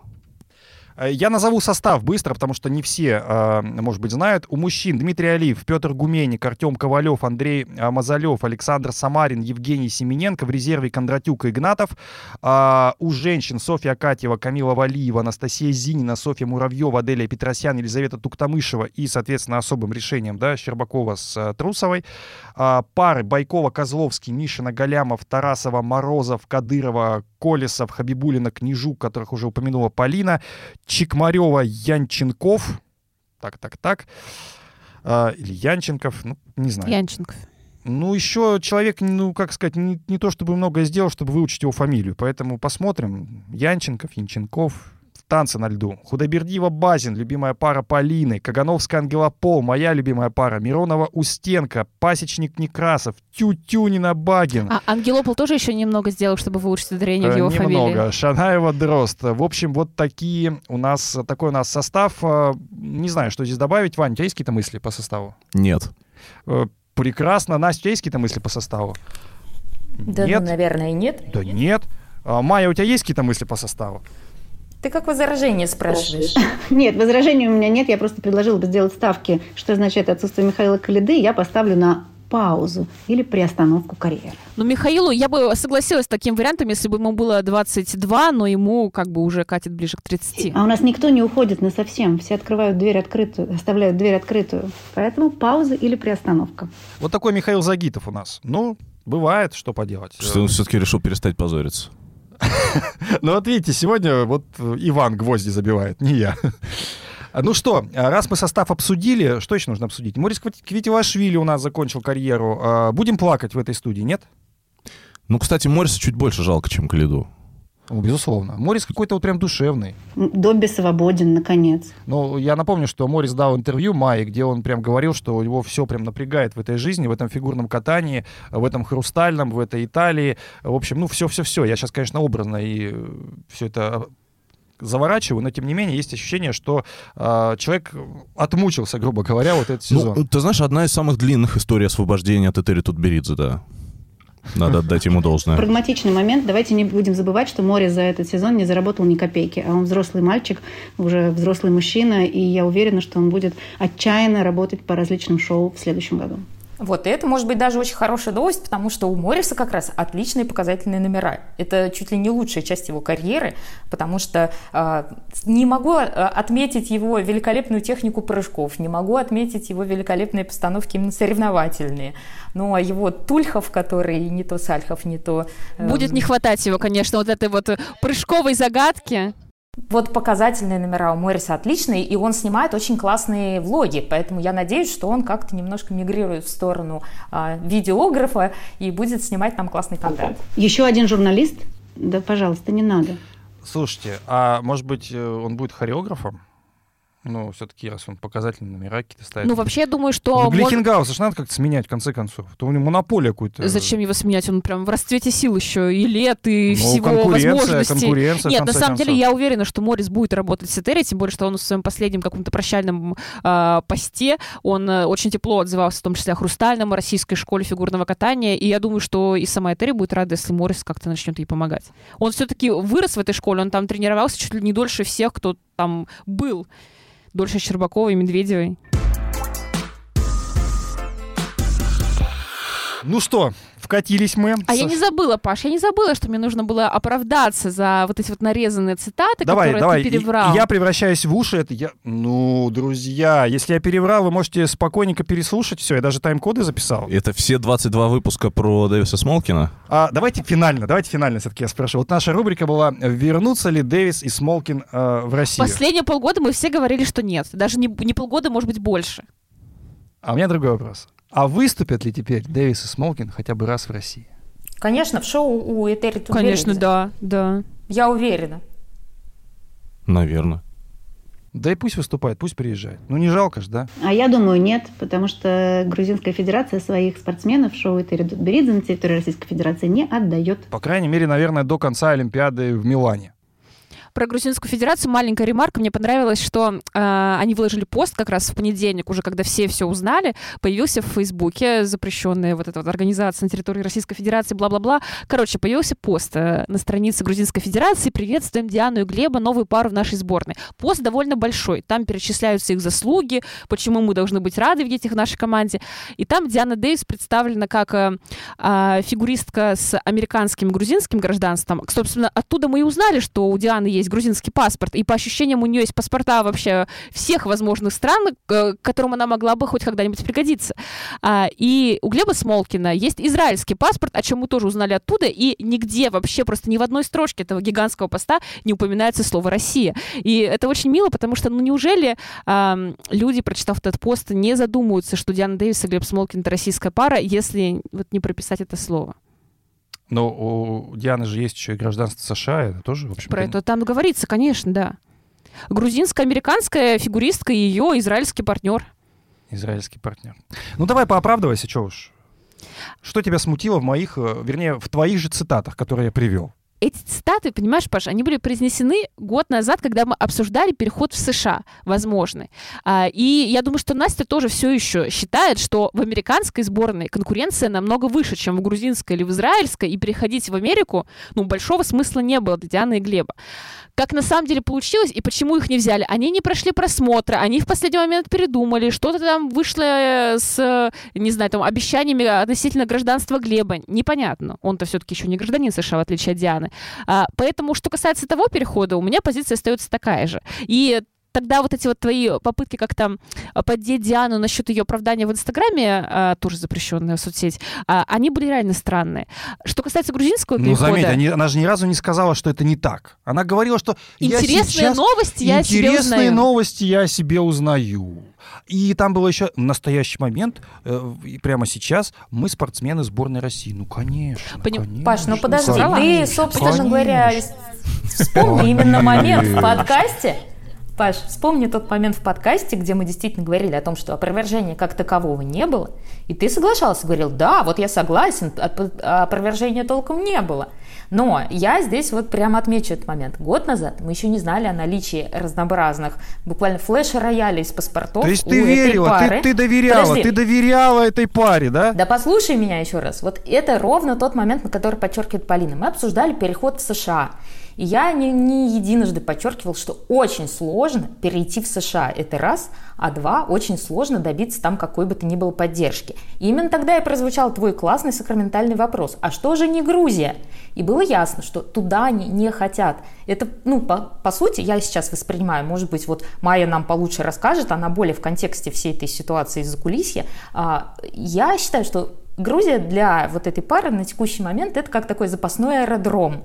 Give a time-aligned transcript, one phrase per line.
[0.98, 4.46] Э, Я назову состав быстро, потому что не все, э, может быть, знают.
[4.50, 10.46] У мужчин Дмитрий Алиев, Петр Гуменник, Артем Ковалев, Андрей э, Мазалев, Александр Самарин, Евгений Семененко.
[10.46, 11.92] В резерве Кондратюк и Игнатов.
[12.42, 18.86] А, У женщин Софья Акатьева, Камила Валиева, Анастасия Зинина, Софья Муравьева, Аделия Петросян, Елизавета Туктамышева
[18.86, 22.04] и, соответственно, особым решением да, Щербакова с Трусовой.
[22.56, 29.90] А, Пары Байкова, Козловский, Мишина, Галямов, Тарасова, Морозов, Кадырова, Колесов, Хабибулина, Книжук, которых уже упомянула
[29.90, 30.42] Полина,
[30.86, 32.82] Чикмарева, Янченков,
[33.42, 34.08] так, так, так,
[35.04, 36.92] А, или Янченков, ну, не знаю.
[36.92, 37.36] Янченков.
[37.84, 41.72] Ну, еще человек, ну, как сказать, не, не то чтобы многое сделал, чтобы выучить его
[41.72, 42.16] фамилию.
[42.16, 43.44] Поэтому посмотрим.
[43.50, 44.95] Янченков, Янченков,
[45.27, 45.98] танцы на льду.
[46.03, 48.39] Худобердиева Базин, любимая пара Полины.
[48.39, 50.60] Кагановская Ангелопол, моя любимая пара.
[50.60, 54.70] Миронова Устенко, Пасечник Некрасов, Тютюнина Багин.
[54.72, 57.91] А Ангелопол тоже еще немного сделал, чтобы выучить ударение в Э, его Немного.
[57.94, 58.12] фамилии.
[58.12, 59.24] Шанаева Дрозд.
[59.24, 62.13] В общем, вот такие у нас, такой у нас состав.
[62.24, 63.98] Э, Не знаю, что здесь добавить.
[63.98, 65.36] Вань, у тебя есть какие-то мысли по составу?
[65.53, 65.89] Нет.
[66.46, 67.58] Э, Прекрасно.
[67.58, 68.96] Настя, у тебя есть какие-то мысли по составу?
[69.98, 70.41] Да, Нет?
[70.41, 71.24] ну, наверное, нет.
[71.34, 71.84] Да нет.
[72.24, 74.01] А, Майя, у тебя есть какие-то мысли по составу?
[74.86, 76.36] Ты как возражение спрашиваешь?
[76.70, 77.89] Нет, возражений у меня нет.
[77.89, 81.20] Я просто предложила бы сделать ставки, что означает отсутствие Михаила Калиды.
[81.20, 84.36] Я поставлю на паузу или приостановку карьеры.
[84.58, 88.92] Ну, Михаилу, я бы согласилась с таким вариантом, если бы ему было 22, но ему
[88.92, 90.51] как бы уже катит ближе к 30.
[90.54, 92.20] А у нас никто не уходит на совсем.
[92.20, 94.70] Все открывают дверь открытую, оставляют дверь открытую.
[94.94, 96.70] Поэтому пауза или приостановка.
[97.00, 98.39] Вот такой Михаил Загитов у нас.
[98.44, 100.13] Ну, бывает, что поделать.
[100.20, 101.89] Что он все-таки решил перестать позориться.
[103.22, 106.36] Ну вот видите, сегодня вот Иван гвозди забивает, не я.
[107.34, 110.15] Ну что, а раз мы состав обсудили, что еще нужно обсудить?
[110.18, 112.60] Морис Квит- Квитилашвили у нас закончил карьеру.
[112.62, 114.22] А, Будем плакать в этой студии, нет?
[115.27, 117.27] Ну, кстати, Морриса чуть больше жалко, чем Калиду.
[117.89, 118.56] Ну, безусловно.
[118.58, 119.96] Морис какой-то вот прям душевный.
[120.15, 121.92] Добби свободен, наконец.
[122.08, 125.86] Ну, я напомню, что Морис дал интервью Майе, где он прям говорил, что его все
[125.86, 130.38] прям напрягает в этой жизни, в этом фигурном катании, в этом хрустальном, в этой Италии.
[130.63, 131.65] В общем, ну, все-все-все.
[131.65, 132.96] Я сейчас, конечно, образно и
[133.50, 134.08] все это
[134.80, 136.84] заворачиваю, но тем не менее есть ощущение, что
[137.15, 137.94] а, человек
[138.36, 140.15] отмучился, грубо говоря, вот этот сезон.
[140.18, 143.63] Ну, ты знаешь, одна из самых длинных историй освобождения от Этери Тутберидзе, да.
[144.56, 145.58] Надо отдать ему должное.
[145.58, 146.46] Прагматичный момент.
[146.46, 149.64] Давайте не будем забывать, что Море за этот сезон не заработал ни копейки.
[149.68, 150.62] А он взрослый мальчик,
[150.98, 152.25] уже взрослый мужчина.
[152.25, 156.40] И я уверена, что он будет отчаянно работать по различным шоу в следующем году.
[156.77, 159.91] Вот, и это может быть даже очень хорошая новость, потому что у Морриса как раз
[159.96, 161.39] отличные показательные номера.
[161.58, 163.55] Это чуть ли не лучшая часть его карьеры,
[163.89, 165.03] потому что э,
[165.46, 171.12] не могу э, отметить его великолепную технику прыжков, не могу отметить его великолепные постановки именно
[171.12, 172.13] соревновательные.
[172.53, 175.48] Ну, а его Тульхов, который не то Сальхов, не то...
[175.77, 177.70] э, Будет не хватать его, конечно, вот этой вот
[178.01, 179.34] прыжковой загадки.
[179.89, 184.91] Вот показательные номера у Морриса отличные, и он снимает очень классные влоги, поэтому я надеюсь,
[184.91, 190.38] что он как-то немножко мигрирует в сторону а, видеографа и будет снимать нам классный контент.
[190.55, 191.55] Еще один журналист?
[191.96, 193.17] Да, пожалуйста, не надо.
[193.63, 196.39] Слушайте, а может быть э, он будет хореографом?
[197.25, 199.50] Ну, все-таки, раз он показательные номера какие-то ставит.
[199.50, 200.44] Ну, вообще, я думаю, что...
[200.44, 202.46] Ну, мож- Глихенгауса ж надо как-то сменять, в конце концов.
[202.55, 203.67] То у него монополия какую-то.
[203.67, 204.48] Зачем его сменять?
[204.48, 207.94] Он прям в расцвете сил еще и лет, и Ну, всего конкуренция, возможностей.
[207.94, 209.20] конкуренция, Нет, на самом деле концов.
[209.20, 212.22] я уверена, что Морис будет работать с Этери, тем более, что он в своем последнем
[212.22, 216.96] каком-то прощальном а, посте, он э, очень тепло отзывался, в том числе о Хрустальном, о
[216.96, 220.84] российской школе фигурного катания, и я думаю, что и сама Этери будет рада, если Морис
[220.84, 221.86] как-то начнет ей помогать.
[222.20, 225.55] Он все-таки вырос в этой школе, он там тренировался чуть ли не дольше всех, кто
[225.75, 226.67] там был.
[227.36, 228.77] Дольше Щербаковой, Медведевой.
[233.08, 234.56] Ну что, вкатились мы.
[234.66, 238.06] А я С- не забыла, Паш, я не забыла, что мне нужно было оправдаться за
[238.08, 240.04] вот эти вот нарезанные цитаты, Давай, которые давай.
[240.04, 240.56] ты И- переврал.
[240.56, 241.58] Я превращаюсь в уши.
[241.58, 241.92] Это я...
[242.04, 245.96] Ну, друзья, если я переврал, вы можете спокойненько переслушать все.
[245.96, 247.08] Я даже тайм-коды записал.
[247.10, 249.72] Это все 22 выпуска про Дэвиса Смолкина?
[249.88, 252.00] А, давайте финально, давайте финально все-таки я спрошу.
[252.00, 256.52] Вот наша рубрика была «Вернутся ли Дэвис и Смолкин э, в Россию?» Последние полгода мы
[256.54, 257.48] все говорили, что нет.
[257.54, 259.24] Даже не, не полгода, может быть, больше.
[260.22, 261.08] А у меня другой вопрос.
[261.36, 264.25] А выступят ли теперь Дэвис и Смолкин хотя бы раз в России?
[264.80, 266.34] Конечно, в шоу у Этери Тутберидзе.
[266.34, 267.63] Конечно, да, да.
[267.89, 268.62] Я уверена.
[270.08, 270.63] Наверное.
[271.51, 273.01] Да и пусть выступает, пусть приезжает.
[273.10, 273.89] Ну, не жалко ж, да?
[274.01, 278.82] А я думаю, нет, потому что Грузинская Федерация своих спортсменов в шоу Этери Беридзе на
[278.82, 280.60] территории Российской Федерации не отдает.
[280.72, 283.34] По крайней мере, наверное, до конца Олимпиады в Милане.
[284.15, 285.81] Про Грузинскую Федерацию маленькая ремарка.
[285.81, 289.86] Мне понравилось, что э, они выложили пост как раз в понедельник, уже когда все все
[289.86, 290.34] узнали.
[290.62, 295.01] Появился в Фейсбуке запрещенная вот эта вот организация на территории Российской Федерации, бла-бла-бла.
[295.27, 298.10] Короче, появился пост э, на странице Грузинской Федерации.
[298.10, 300.55] Приветствуем Диану и Глеба, новую пару в нашей сборной.
[300.77, 301.81] Пост довольно большой.
[301.81, 305.81] Там перечисляются их заслуги, почему мы должны быть рады видеть их в нашей команде.
[306.15, 308.17] И там Диана Дэвис представлена как э,
[308.60, 311.81] а, фигуристка с американским и грузинским гражданством.
[311.89, 315.64] Собственно, оттуда мы и узнали, что у Дианы есть есть грузинский паспорт, и по ощущениям
[315.64, 320.24] у нее есть паспорта вообще всех возможных стран, к которым она могла бы хоть когда-нибудь
[320.24, 320.76] пригодиться.
[321.22, 325.56] А, и у Глеба Смолкина есть израильский паспорт, о чем мы тоже узнали оттуда, и
[325.64, 329.96] нигде вообще, просто ни в одной строчке этого гигантского поста не упоминается слово «Россия».
[330.16, 332.16] И это очень мило, потому что, ну, неужели
[333.10, 337.18] люди, прочитав этот пост, не задумываются, что Диана Дэвис и Глеб Смолкин— это российская пара,
[337.20, 339.16] если вот не прописать это слово?
[340.10, 343.62] Но у Дианы же есть еще и гражданство США, это тоже, в общем Про это
[343.62, 344.96] там говорится, конечно, да.
[345.70, 348.86] Грузинско-американская фигуристка и ее израильский партнер.
[349.50, 350.36] Израильский партнер.
[350.78, 352.12] Ну давай пооправдывайся, что уж.
[353.02, 356.54] Что тебя смутило в моих, э, вернее, в твоих же цитатах, которые я привел?
[356.86, 361.62] Эти цитаты, понимаешь, Паша, они были произнесены год назад, когда мы обсуждали переход в США
[361.84, 362.51] возможный.
[362.84, 367.70] А, и я думаю, что Настя тоже все еще считает, что в американской сборной конкуренция
[367.70, 372.20] намного выше, чем в грузинской или в израильской, и переходить в Америку, ну, большого смысла
[372.20, 373.34] не было для Дианы и Глеба
[373.96, 376.06] как на самом деле получилось и почему их не взяли.
[376.08, 381.32] Они не прошли просмотра, они в последний момент передумали, что-то там вышло э, с, не
[381.32, 383.77] знаю, там, обещаниями относительно гражданства Глеба.
[383.88, 384.58] Непонятно.
[384.62, 386.72] Он-то все-таки еще не гражданин США, в отличие от Дианы.
[387.08, 390.41] А, поэтому, что касается того перехода, у меня позиция остается такая же.
[390.62, 391.01] И
[391.32, 393.17] тогда вот эти вот твои попытки как-то
[393.65, 398.72] поддеть Диану насчет ее оправдания в Инстаграме, а, тоже запрещенная соцсеть, а, они были реально
[398.72, 399.27] странные.
[399.65, 400.88] Что касается грузинского перехода...
[400.88, 403.17] Ну, заметь, они, она же ни разу не сказала, что это не так.
[403.25, 404.98] Она говорила, что Интересные я сейчас...
[404.98, 406.34] новости я Интересные себе узнаю.
[406.34, 408.24] новости я себе узнаю.
[408.68, 413.74] И там был еще настоящий момент, э, прямо сейчас, мы спортсмены сборной России.
[413.74, 414.84] Ну, конечно, Поним...
[414.84, 415.06] конечно.
[415.06, 416.90] Паш, ну подожди, ты, собственно конечно.
[416.90, 417.32] говоря,
[418.06, 420.38] вспомни именно момент в подкасте,
[420.98, 424.94] Паш, вспомни тот момент в подкасте, где мы действительно говорили о том, что опровержения как
[424.94, 425.92] такового не было,
[426.30, 428.54] и ты соглашался, говорил, да, вот я согласен,
[429.04, 430.70] опровержения толком не было.
[431.10, 433.36] Но я здесь вот прямо отмечу этот момент.
[433.40, 438.46] Год назад мы еще не знали о наличии разнообразных, буквально флеш-роялей из паспортов То есть
[438.46, 439.42] ты верила, пары.
[439.42, 440.24] Ты, ты доверяла, Подожди.
[440.24, 441.94] ты доверяла этой паре, да?
[441.94, 443.22] Да послушай меня еще раз.
[443.22, 445.76] Вот это ровно тот момент, на который подчеркивает Полина.
[445.76, 447.32] Мы обсуждали переход в США.
[447.77, 453.12] И я не, не единожды подчеркивал, что очень сложно перейти в США, это раз, а
[453.12, 456.15] два, очень сложно добиться там какой бы то ни было поддержки.
[456.39, 460.38] И именно тогда и прозвучал твой классный сакраментальный вопрос, а что же не Грузия?
[460.75, 462.98] И было ясно, что туда они не хотят.
[463.27, 467.72] Это, ну, по, по сути, я сейчас воспринимаю, может быть, вот Майя нам получше расскажет,
[467.72, 470.25] она более в контексте всей этой ситуации из-за кулисья.
[470.53, 475.28] А, я считаю, что Грузия для вот этой пары на текущий момент это как такой
[475.28, 476.43] запасной аэродром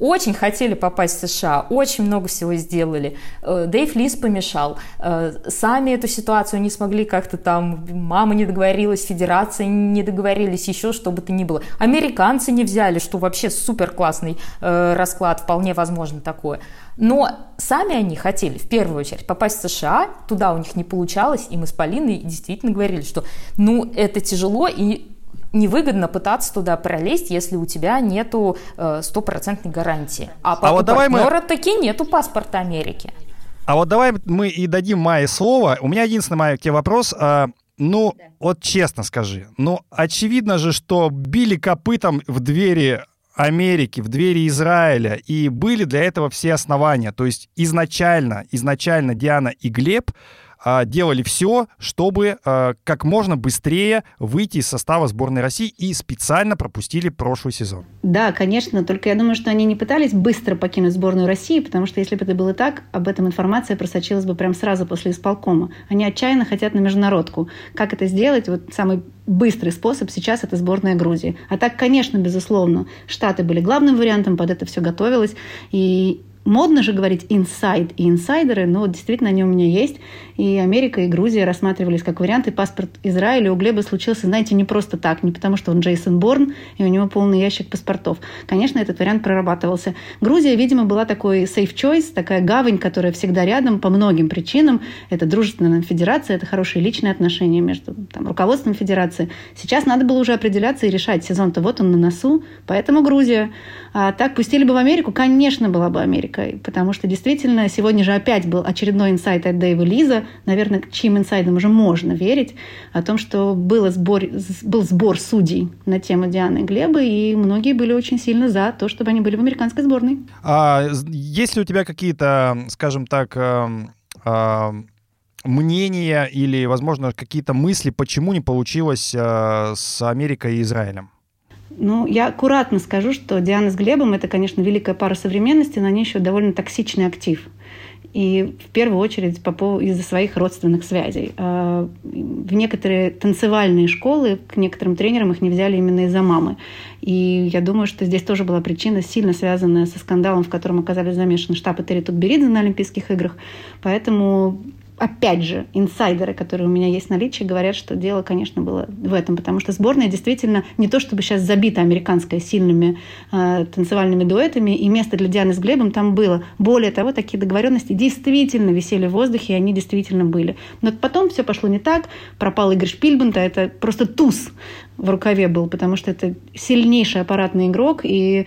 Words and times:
очень 0.00 0.34
хотели 0.34 0.74
попасть 0.74 1.22
в 1.22 1.28
США, 1.28 1.66
очень 1.70 2.04
много 2.04 2.26
всего 2.26 2.54
сделали. 2.54 3.16
Э, 3.42 3.66
Дэйв 3.68 3.94
Лис 3.94 4.16
помешал. 4.16 4.76
Э, 4.98 5.32
сами 5.46 5.92
эту 5.92 6.08
ситуацию 6.08 6.60
не 6.60 6.70
смогли 6.70 7.04
как-то 7.04 7.36
там, 7.36 7.86
мама 7.90 8.34
не 8.34 8.44
договорилась, 8.44 9.04
федерация 9.04 9.66
не 9.66 10.02
договорились, 10.02 10.66
еще 10.66 10.92
что 10.92 11.12
бы 11.12 11.22
то 11.22 11.32
ни 11.32 11.44
было. 11.44 11.62
Американцы 11.78 12.50
не 12.50 12.64
взяли, 12.64 12.98
что 12.98 13.18
вообще 13.18 13.50
супер 13.50 13.92
классный 13.92 14.36
э, 14.60 14.94
расклад, 14.94 15.40
вполне 15.40 15.74
возможно 15.74 16.20
такое. 16.20 16.58
Но 16.96 17.28
сами 17.56 17.94
они 17.94 18.16
хотели 18.16 18.58
в 18.58 18.68
первую 18.68 19.00
очередь 19.00 19.26
попасть 19.26 19.62
в 19.62 19.68
США, 19.68 20.08
туда 20.26 20.52
у 20.52 20.58
них 20.58 20.74
не 20.74 20.84
получалось, 20.84 21.46
и 21.50 21.56
мы 21.56 21.68
с 21.68 21.72
Полиной 21.72 22.18
действительно 22.18 22.72
говорили, 22.72 23.02
что 23.02 23.24
ну 23.56 23.92
это 23.94 24.20
тяжело, 24.20 24.66
и 24.66 25.13
невыгодно 25.54 26.08
пытаться 26.08 26.52
туда 26.52 26.76
пролезть, 26.76 27.30
если 27.30 27.56
у 27.56 27.64
тебя 27.64 28.00
нету 28.00 28.56
э, 28.76 29.00
стопроцентной 29.02 29.70
гарантии. 29.70 30.30
А, 30.42 30.58
а 30.60 30.72
вот 30.72 30.84
давай 30.84 31.08
мы... 31.08 31.20
таки 31.48 31.74
нету 31.74 32.04
паспорта 32.04 32.58
Америки. 32.58 33.12
А 33.66 33.76
вот 33.76 33.88
давай 33.88 34.12
мы 34.26 34.48
и 34.48 34.66
дадим 34.66 34.98
Майе 34.98 35.26
слово. 35.26 35.78
У 35.80 35.88
меня 35.88 36.02
единственный, 36.02 36.36
Майя, 36.36 36.56
к 36.56 36.60
тебе 36.60 36.72
вопрос. 36.72 37.14
А, 37.18 37.48
ну, 37.78 38.14
да. 38.16 38.24
вот 38.38 38.60
честно 38.60 39.02
скажи, 39.02 39.46
ну, 39.56 39.80
очевидно 39.90 40.58
же, 40.58 40.72
что 40.72 41.08
били 41.10 41.56
копытом 41.56 42.20
в 42.26 42.40
двери 42.40 43.02
Америки, 43.34 44.00
в 44.00 44.08
двери 44.08 44.46
Израиля, 44.46 45.14
и 45.14 45.48
были 45.48 45.84
для 45.84 46.04
этого 46.04 46.30
все 46.30 46.54
основания. 46.54 47.10
То 47.12 47.26
есть 47.26 47.48
изначально, 47.56 48.44
изначально 48.50 49.14
Диана 49.14 49.48
и 49.48 49.68
Глеб 49.68 50.10
делали 50.84 51.22
все, 51.22 51.66
чтобы 51.78 52.38
а, 52.44 52.74
как 52.84 53.04
можно 53.04 53.36
быстрее 53.36 54.04
выйти 54.18 54.58
из 54.58 54.66
состава 54.66 55.08
сборной 55.08 55.42
России 55.42 55.68
и 55.68 55.92
специально 55.92 56.56
пропустили 56.56 57.08
прошлый 57.08 57.52
сезон. 57.52 57.84
Да, 58.02 58.32
конечно, 58.32 58.84
только 58.84 59.08
я 59.08 59.14
думаю, 59.14 59.34
что 59.34 59.50
они 59.50 59.64
не 59.64 59.76
пытались 59.76 60.12
быстро 60.12 60.56
покинуть 60.56 60.92
сборную 60.92 61.26
России, 61.26 61.60
потому 61.60 61.86
что 61.86 62.00
если 62.00 62.16
бы 62.16 62.24
это 62.24 62.34
было 62.34 62.54
так, 62.54 62.82
об 62.92 63.08
этом 63.08 63.26
информация 63.26 63.76
просочилась 63.76 64.24
бы 64.24 64.34
прямо 64.34 64.54
сразу 64.54 64.86
после 64.86 65.10
исполкома. 65.10 65.70
Они 65.88 66.04
отчаянно 66.04 66.44
хотят 66.44 66.74
на 66.74 66.78
международку. 66.80 67.48
Как 67.74 67.92
это 67.92 68.06
сделать? 68.06 68.48
Вот 68.48 68.72
самый 68.72 69.02
быстрый 69.26 69.70
способ 69.70 70.10
сейчас 70.10 70.44
это 70.44 70.56
сборная 70.56 70.94
Грузии. 70.94 71.36
А 71.48 71.56
так, 71.56 71.76
конечно, 71.76 72.18
безусловно, 72.18 72.86
Штаты 73.06 73.42
были 73.42 73.60
главным 73.60 73.96
вариантом, 73.96 74.36
под 74.36 74.50
это 74.50 74.66
все 74.66 74.80
готовилось. 74.80 75.34
И 75.72 76.22
модно 76.44 76.82
же 76.82 76.92
говорить 76.92 77.26
инсайд 77.28 77.92
и 77.96 78.08
инсайдеры, 78.08 78.66
но 78.66 78.86
действительно 78.86 79.30
они 79.30 79.44
у 79.44 79.46
меня 79.46 79.66
есть. 79.66 79.96
И 80.36 80.58
Америка, 80.58 81.00
и 81.00 81.06
Грузия 81.06 81.44
рассматривались 81.44 82.02
как 82.02 82.20
варианты. 82.20 82.50
Паспорт 82.50 82.90
Израиля 83.02 83.52
у 83.52 83.56
Глеба 83.56 83.82
случился, 83.82 84.26
знаете, 84.26 84.54
не 84.54 84.64
просто 84.64 84.96
так, 84.96 85.22
не 85.22 85.30
потому 85.30 85.56
что 85.56 85.70
он 85.70 85.80
Джейсон 85.80 86.18
Борн, 86.18 86.54
и 86.76 86.84
у 86.84 86.88
него 86.88 87.06
полный 87.06 87.40
ящик 87.40 87.68
паспортов. 87.68 88.18
Конечно, 88.46 88.78
этот 88.78 88.98
вариант 88.98 89.22
прорабатывался. 89.22 89.94
Грузия, 90.20 90.56
видимо, 90.56 90.84
была 90.84 91.04
такой 91.04 91.44
safe 91.44 91.74
choice, 91.74 92.12
такая 92.12 92.40
гавань, 92.40 92.78
которая 92.78 93.12
всегда 93.12 93.44
рядом 93.44 93.78
по 93.78 93.90
многим 93.90 94.28
причинам. 94.28 94.80
Это 95.10 95.26
дружественная 95.26 95.82
федерация, 95.82 96.36
это 96.36 96.46
хорошие 96.46 96.82
личные 96.82 97.12
отношения 97.12 97.60
между 97.60 97.94
там, 98.12 98.26
руководством 98.26 98.74
федерации. 98.74 99.30
Сейчас 99.54 99.86
надо 99.86 100.04
было 100.04 100.18
уже 100.18 100.32
определяться 100.32 100.86
и 100.86 100.90
решать. 100.90 101.24
Сезон-то 101.24 101.60
вот 101.60 101.80
он 101.80 101.92
на 101.92 101.98
носу, 101.98 102.42
поэтому 102.66 103.02
Грузия. 103.02 103.52
А 103.92 104.10
так 104.12 104.34
пустили 104.34 104.64
бы 104.64 104.74
в 104.74 104.76
Америку, 104.76 105.12
конечно, 105.12 105.68
была 105.68 105.88
бы 105.90 106.00
Америка, 106.00 106.33
потому 106.62 106.92
что 106.92 107.06
действительно 107.06 107.68
сегодня 107.68 108.04
же 108.04 108.12
опять 108.12 108.46
был 108.46 108.64
очередной 108.64 109.10
инсайт 109.10 109.46
от 109.46 109.58
Дэйва 109.58 109.82
Лиза, 109.82 110.24
наверное, 110.46 110.82
чьим 110.90 111.18
инсайдам 111.18 111.56
уже 111.56 111.68
можно 111.68 112.12
верить, 112.12 112.54
о 112.92 113.02
том, 113.02 113.18
что 113.18 113.54
было 113.54 113.90
сбор, 113.90 114.22
был 114.62 114.82
сбор 114.82 115.18
судей 115.18 115.68
на 115.86 116.00
тему 116.00 116.26
Дианы 116.26 116.60
и 116.60 116.64
Глеба, 116.64 117.02
и 117.02 117.34
многие 117.34 117.72
были 117.72 117.92
очень 117.92 118.18
сильно 118.18 118.48
за 118.48 118.74
то, 118.78 118.88
чтобы 118.88 119.10
они 119.10 119.20
были 119.20 119.36
в 119.36 119.40
американской 119.40 119.84
сборной. 119.84 120.18
А 120.42 120.88
есть 121.08 121.56
ли 121.56 121.62
у 121.62 121.64
тебя 121.64 121.84
какие-то, 121.84 122.64
скажем 122.68 123.06
так, 123.06 123.36
э, 123.36 123.68
э, 124.24 124.72
мнения 125.44 126.24
или, 126.24 126.64
возможно, 126.66 127.12
какие-то 127.12 127.54
мысли, 127.54 127.90
почему 127.90 128.32
не 128.32 128.40
получилось 128.40 129.14
э, 129.14 129.74
с 129.76 130.02
Америкой 130.02 130.56
и 130.56 130.62
Израилем? 130.62 131.10
Ну, 131.76 132.06
я 132.06 132.28
аккуратно 132.28 132.78
скажу, 132.78 133.12
что 133.12 133.40
Диана 133.40 133.70
с 133.70 133.74
Глебом– 133.74 134.12
это, 134.14 134.28
конечно, 134.28 134.60
великая 134.60 134.94
пара 134.94 135.14
современности, 135.14 135.78
но 135.78 135.86
они 135.86 136.02
еще 136.02 136.18
довольно 136.18 136.52
токсичный 136.52 137.06
актив. 137.06 137.48
И 138.12 138.54
в 138.64 138.70
первую 138.70 139.00
очередь 139.00 139.42
по 139.42 139.50
поводу, 139.50 139.84
из-за 139.84 140.04
своих 140.04 140.36
родственных 140.36 140.84
связей. 140.84 141.32
А, 141.36 141.88
в 142.04 142.54
некоторые 142.54 143.10
танцевальные 143.10 143.88
школы 143.88 144.38
к 144.46 144.56
некоторым 144.56 144.94
тренерам 144.94 145.32
их 145.32 145.42
не 145.42 145.50
взяли 145.50 145.76
именно 145.76 146.04
из-за 146.06 146.22
мамы. 146.22 146.56
И 147.00 147.50
я 147.52 147.60
думаю, 147.60 147.88
что 147.88 148.04
здесь 148.04 148.22
тоже 148.22 148.44
была 148.44 148.60
причина, 148.60 149.02
сильно 149.02 149.32
связанная 149.32 149.86
со 149.86 149.98
скандалом, 149.98 150.44
в 150.44 150.48
котором 150.48 150.78
оказались 150.78 151.16
замешаны 151.16 151.56
штаб 151.56 151.80
и 151.80 151.82
Терри 151.82 152.02
Тутберидзе 152.02 152.46
на 152.46 152.60
Олимпийских 152.60 153.10
играх. 153.10 153.36
Поэтому 153.82 154.62
опять 154.96 155.42
же, 155.42 155.66
инсайдеры, 155.74 156.34
которые 156.34 156.68
у 156.68 156.70
меня 156.70 156.86
есть 156.88 157.06
в 157.06 157.10
наличии, 157.10 157.42
говорят, 157.42 157.74
что 157.74 157.96
дело, 157.96 158.22
конечно, 158.22 158.62
было 158.62 158.86
в 158.88 159.12
этом, 159.12 159.36
потому 159.36 159.58
что 159.58 159.72
сборная 159.72 160.08
действительно 160.08 160.64
не 160.78 160.88
то 160.88 161.00
чтобы 161.00 161.22
сейчас 161.22 161.42
забита 161.42 161.80
американской 161.80 162.40
сильными 162.40 162.98
э, 163.32 163.66
танцевальными 163.74 164.24
дуэтами, 164.24 164.76
и 164.76 164.88
место 164.88 165.16
для 165.16 165.28
Дианы 165.28 165.52
с 165.52 165.58
Глебом 165.58 165.90
там 165.90 166.14
было. 166.14 166.44
Более 166.58 166.92
того, 166.92 167.12
такие 167.12 167.38
договоренности 167.38 167.92
действительно 167.92 168.70
висели 168.70 169.06
в 169.06 169.12
воздухе, 169.12 169.54
и 169.54 169.56
они 169.56 169.72
действительно 169.72 170.24
были. 170.24 170.56
Но 170.80 170.92
потом 170.92 171.28
все 171.28 171.42
пошло 171.42 171.68
не 171.68 171.80
так, 171.80 172.08
пропал 172.38 172.70
Игорь 172.70 172.88
Шпильбанта, 172.88 173.40
это 173.40 173.68
просто 173.68 174.06
туз 174.06 174.50
в 174.96 175.10
рукаве 175.10 175.48
был, 175.48 175.66
потому 175.66 175.96
что 175.96 176.12
это 176.12 176.34
сильнейший 176.54 177.22
аппаратный 177.22 177.66
игрок, 177.66 178.02
и 178.04 178.46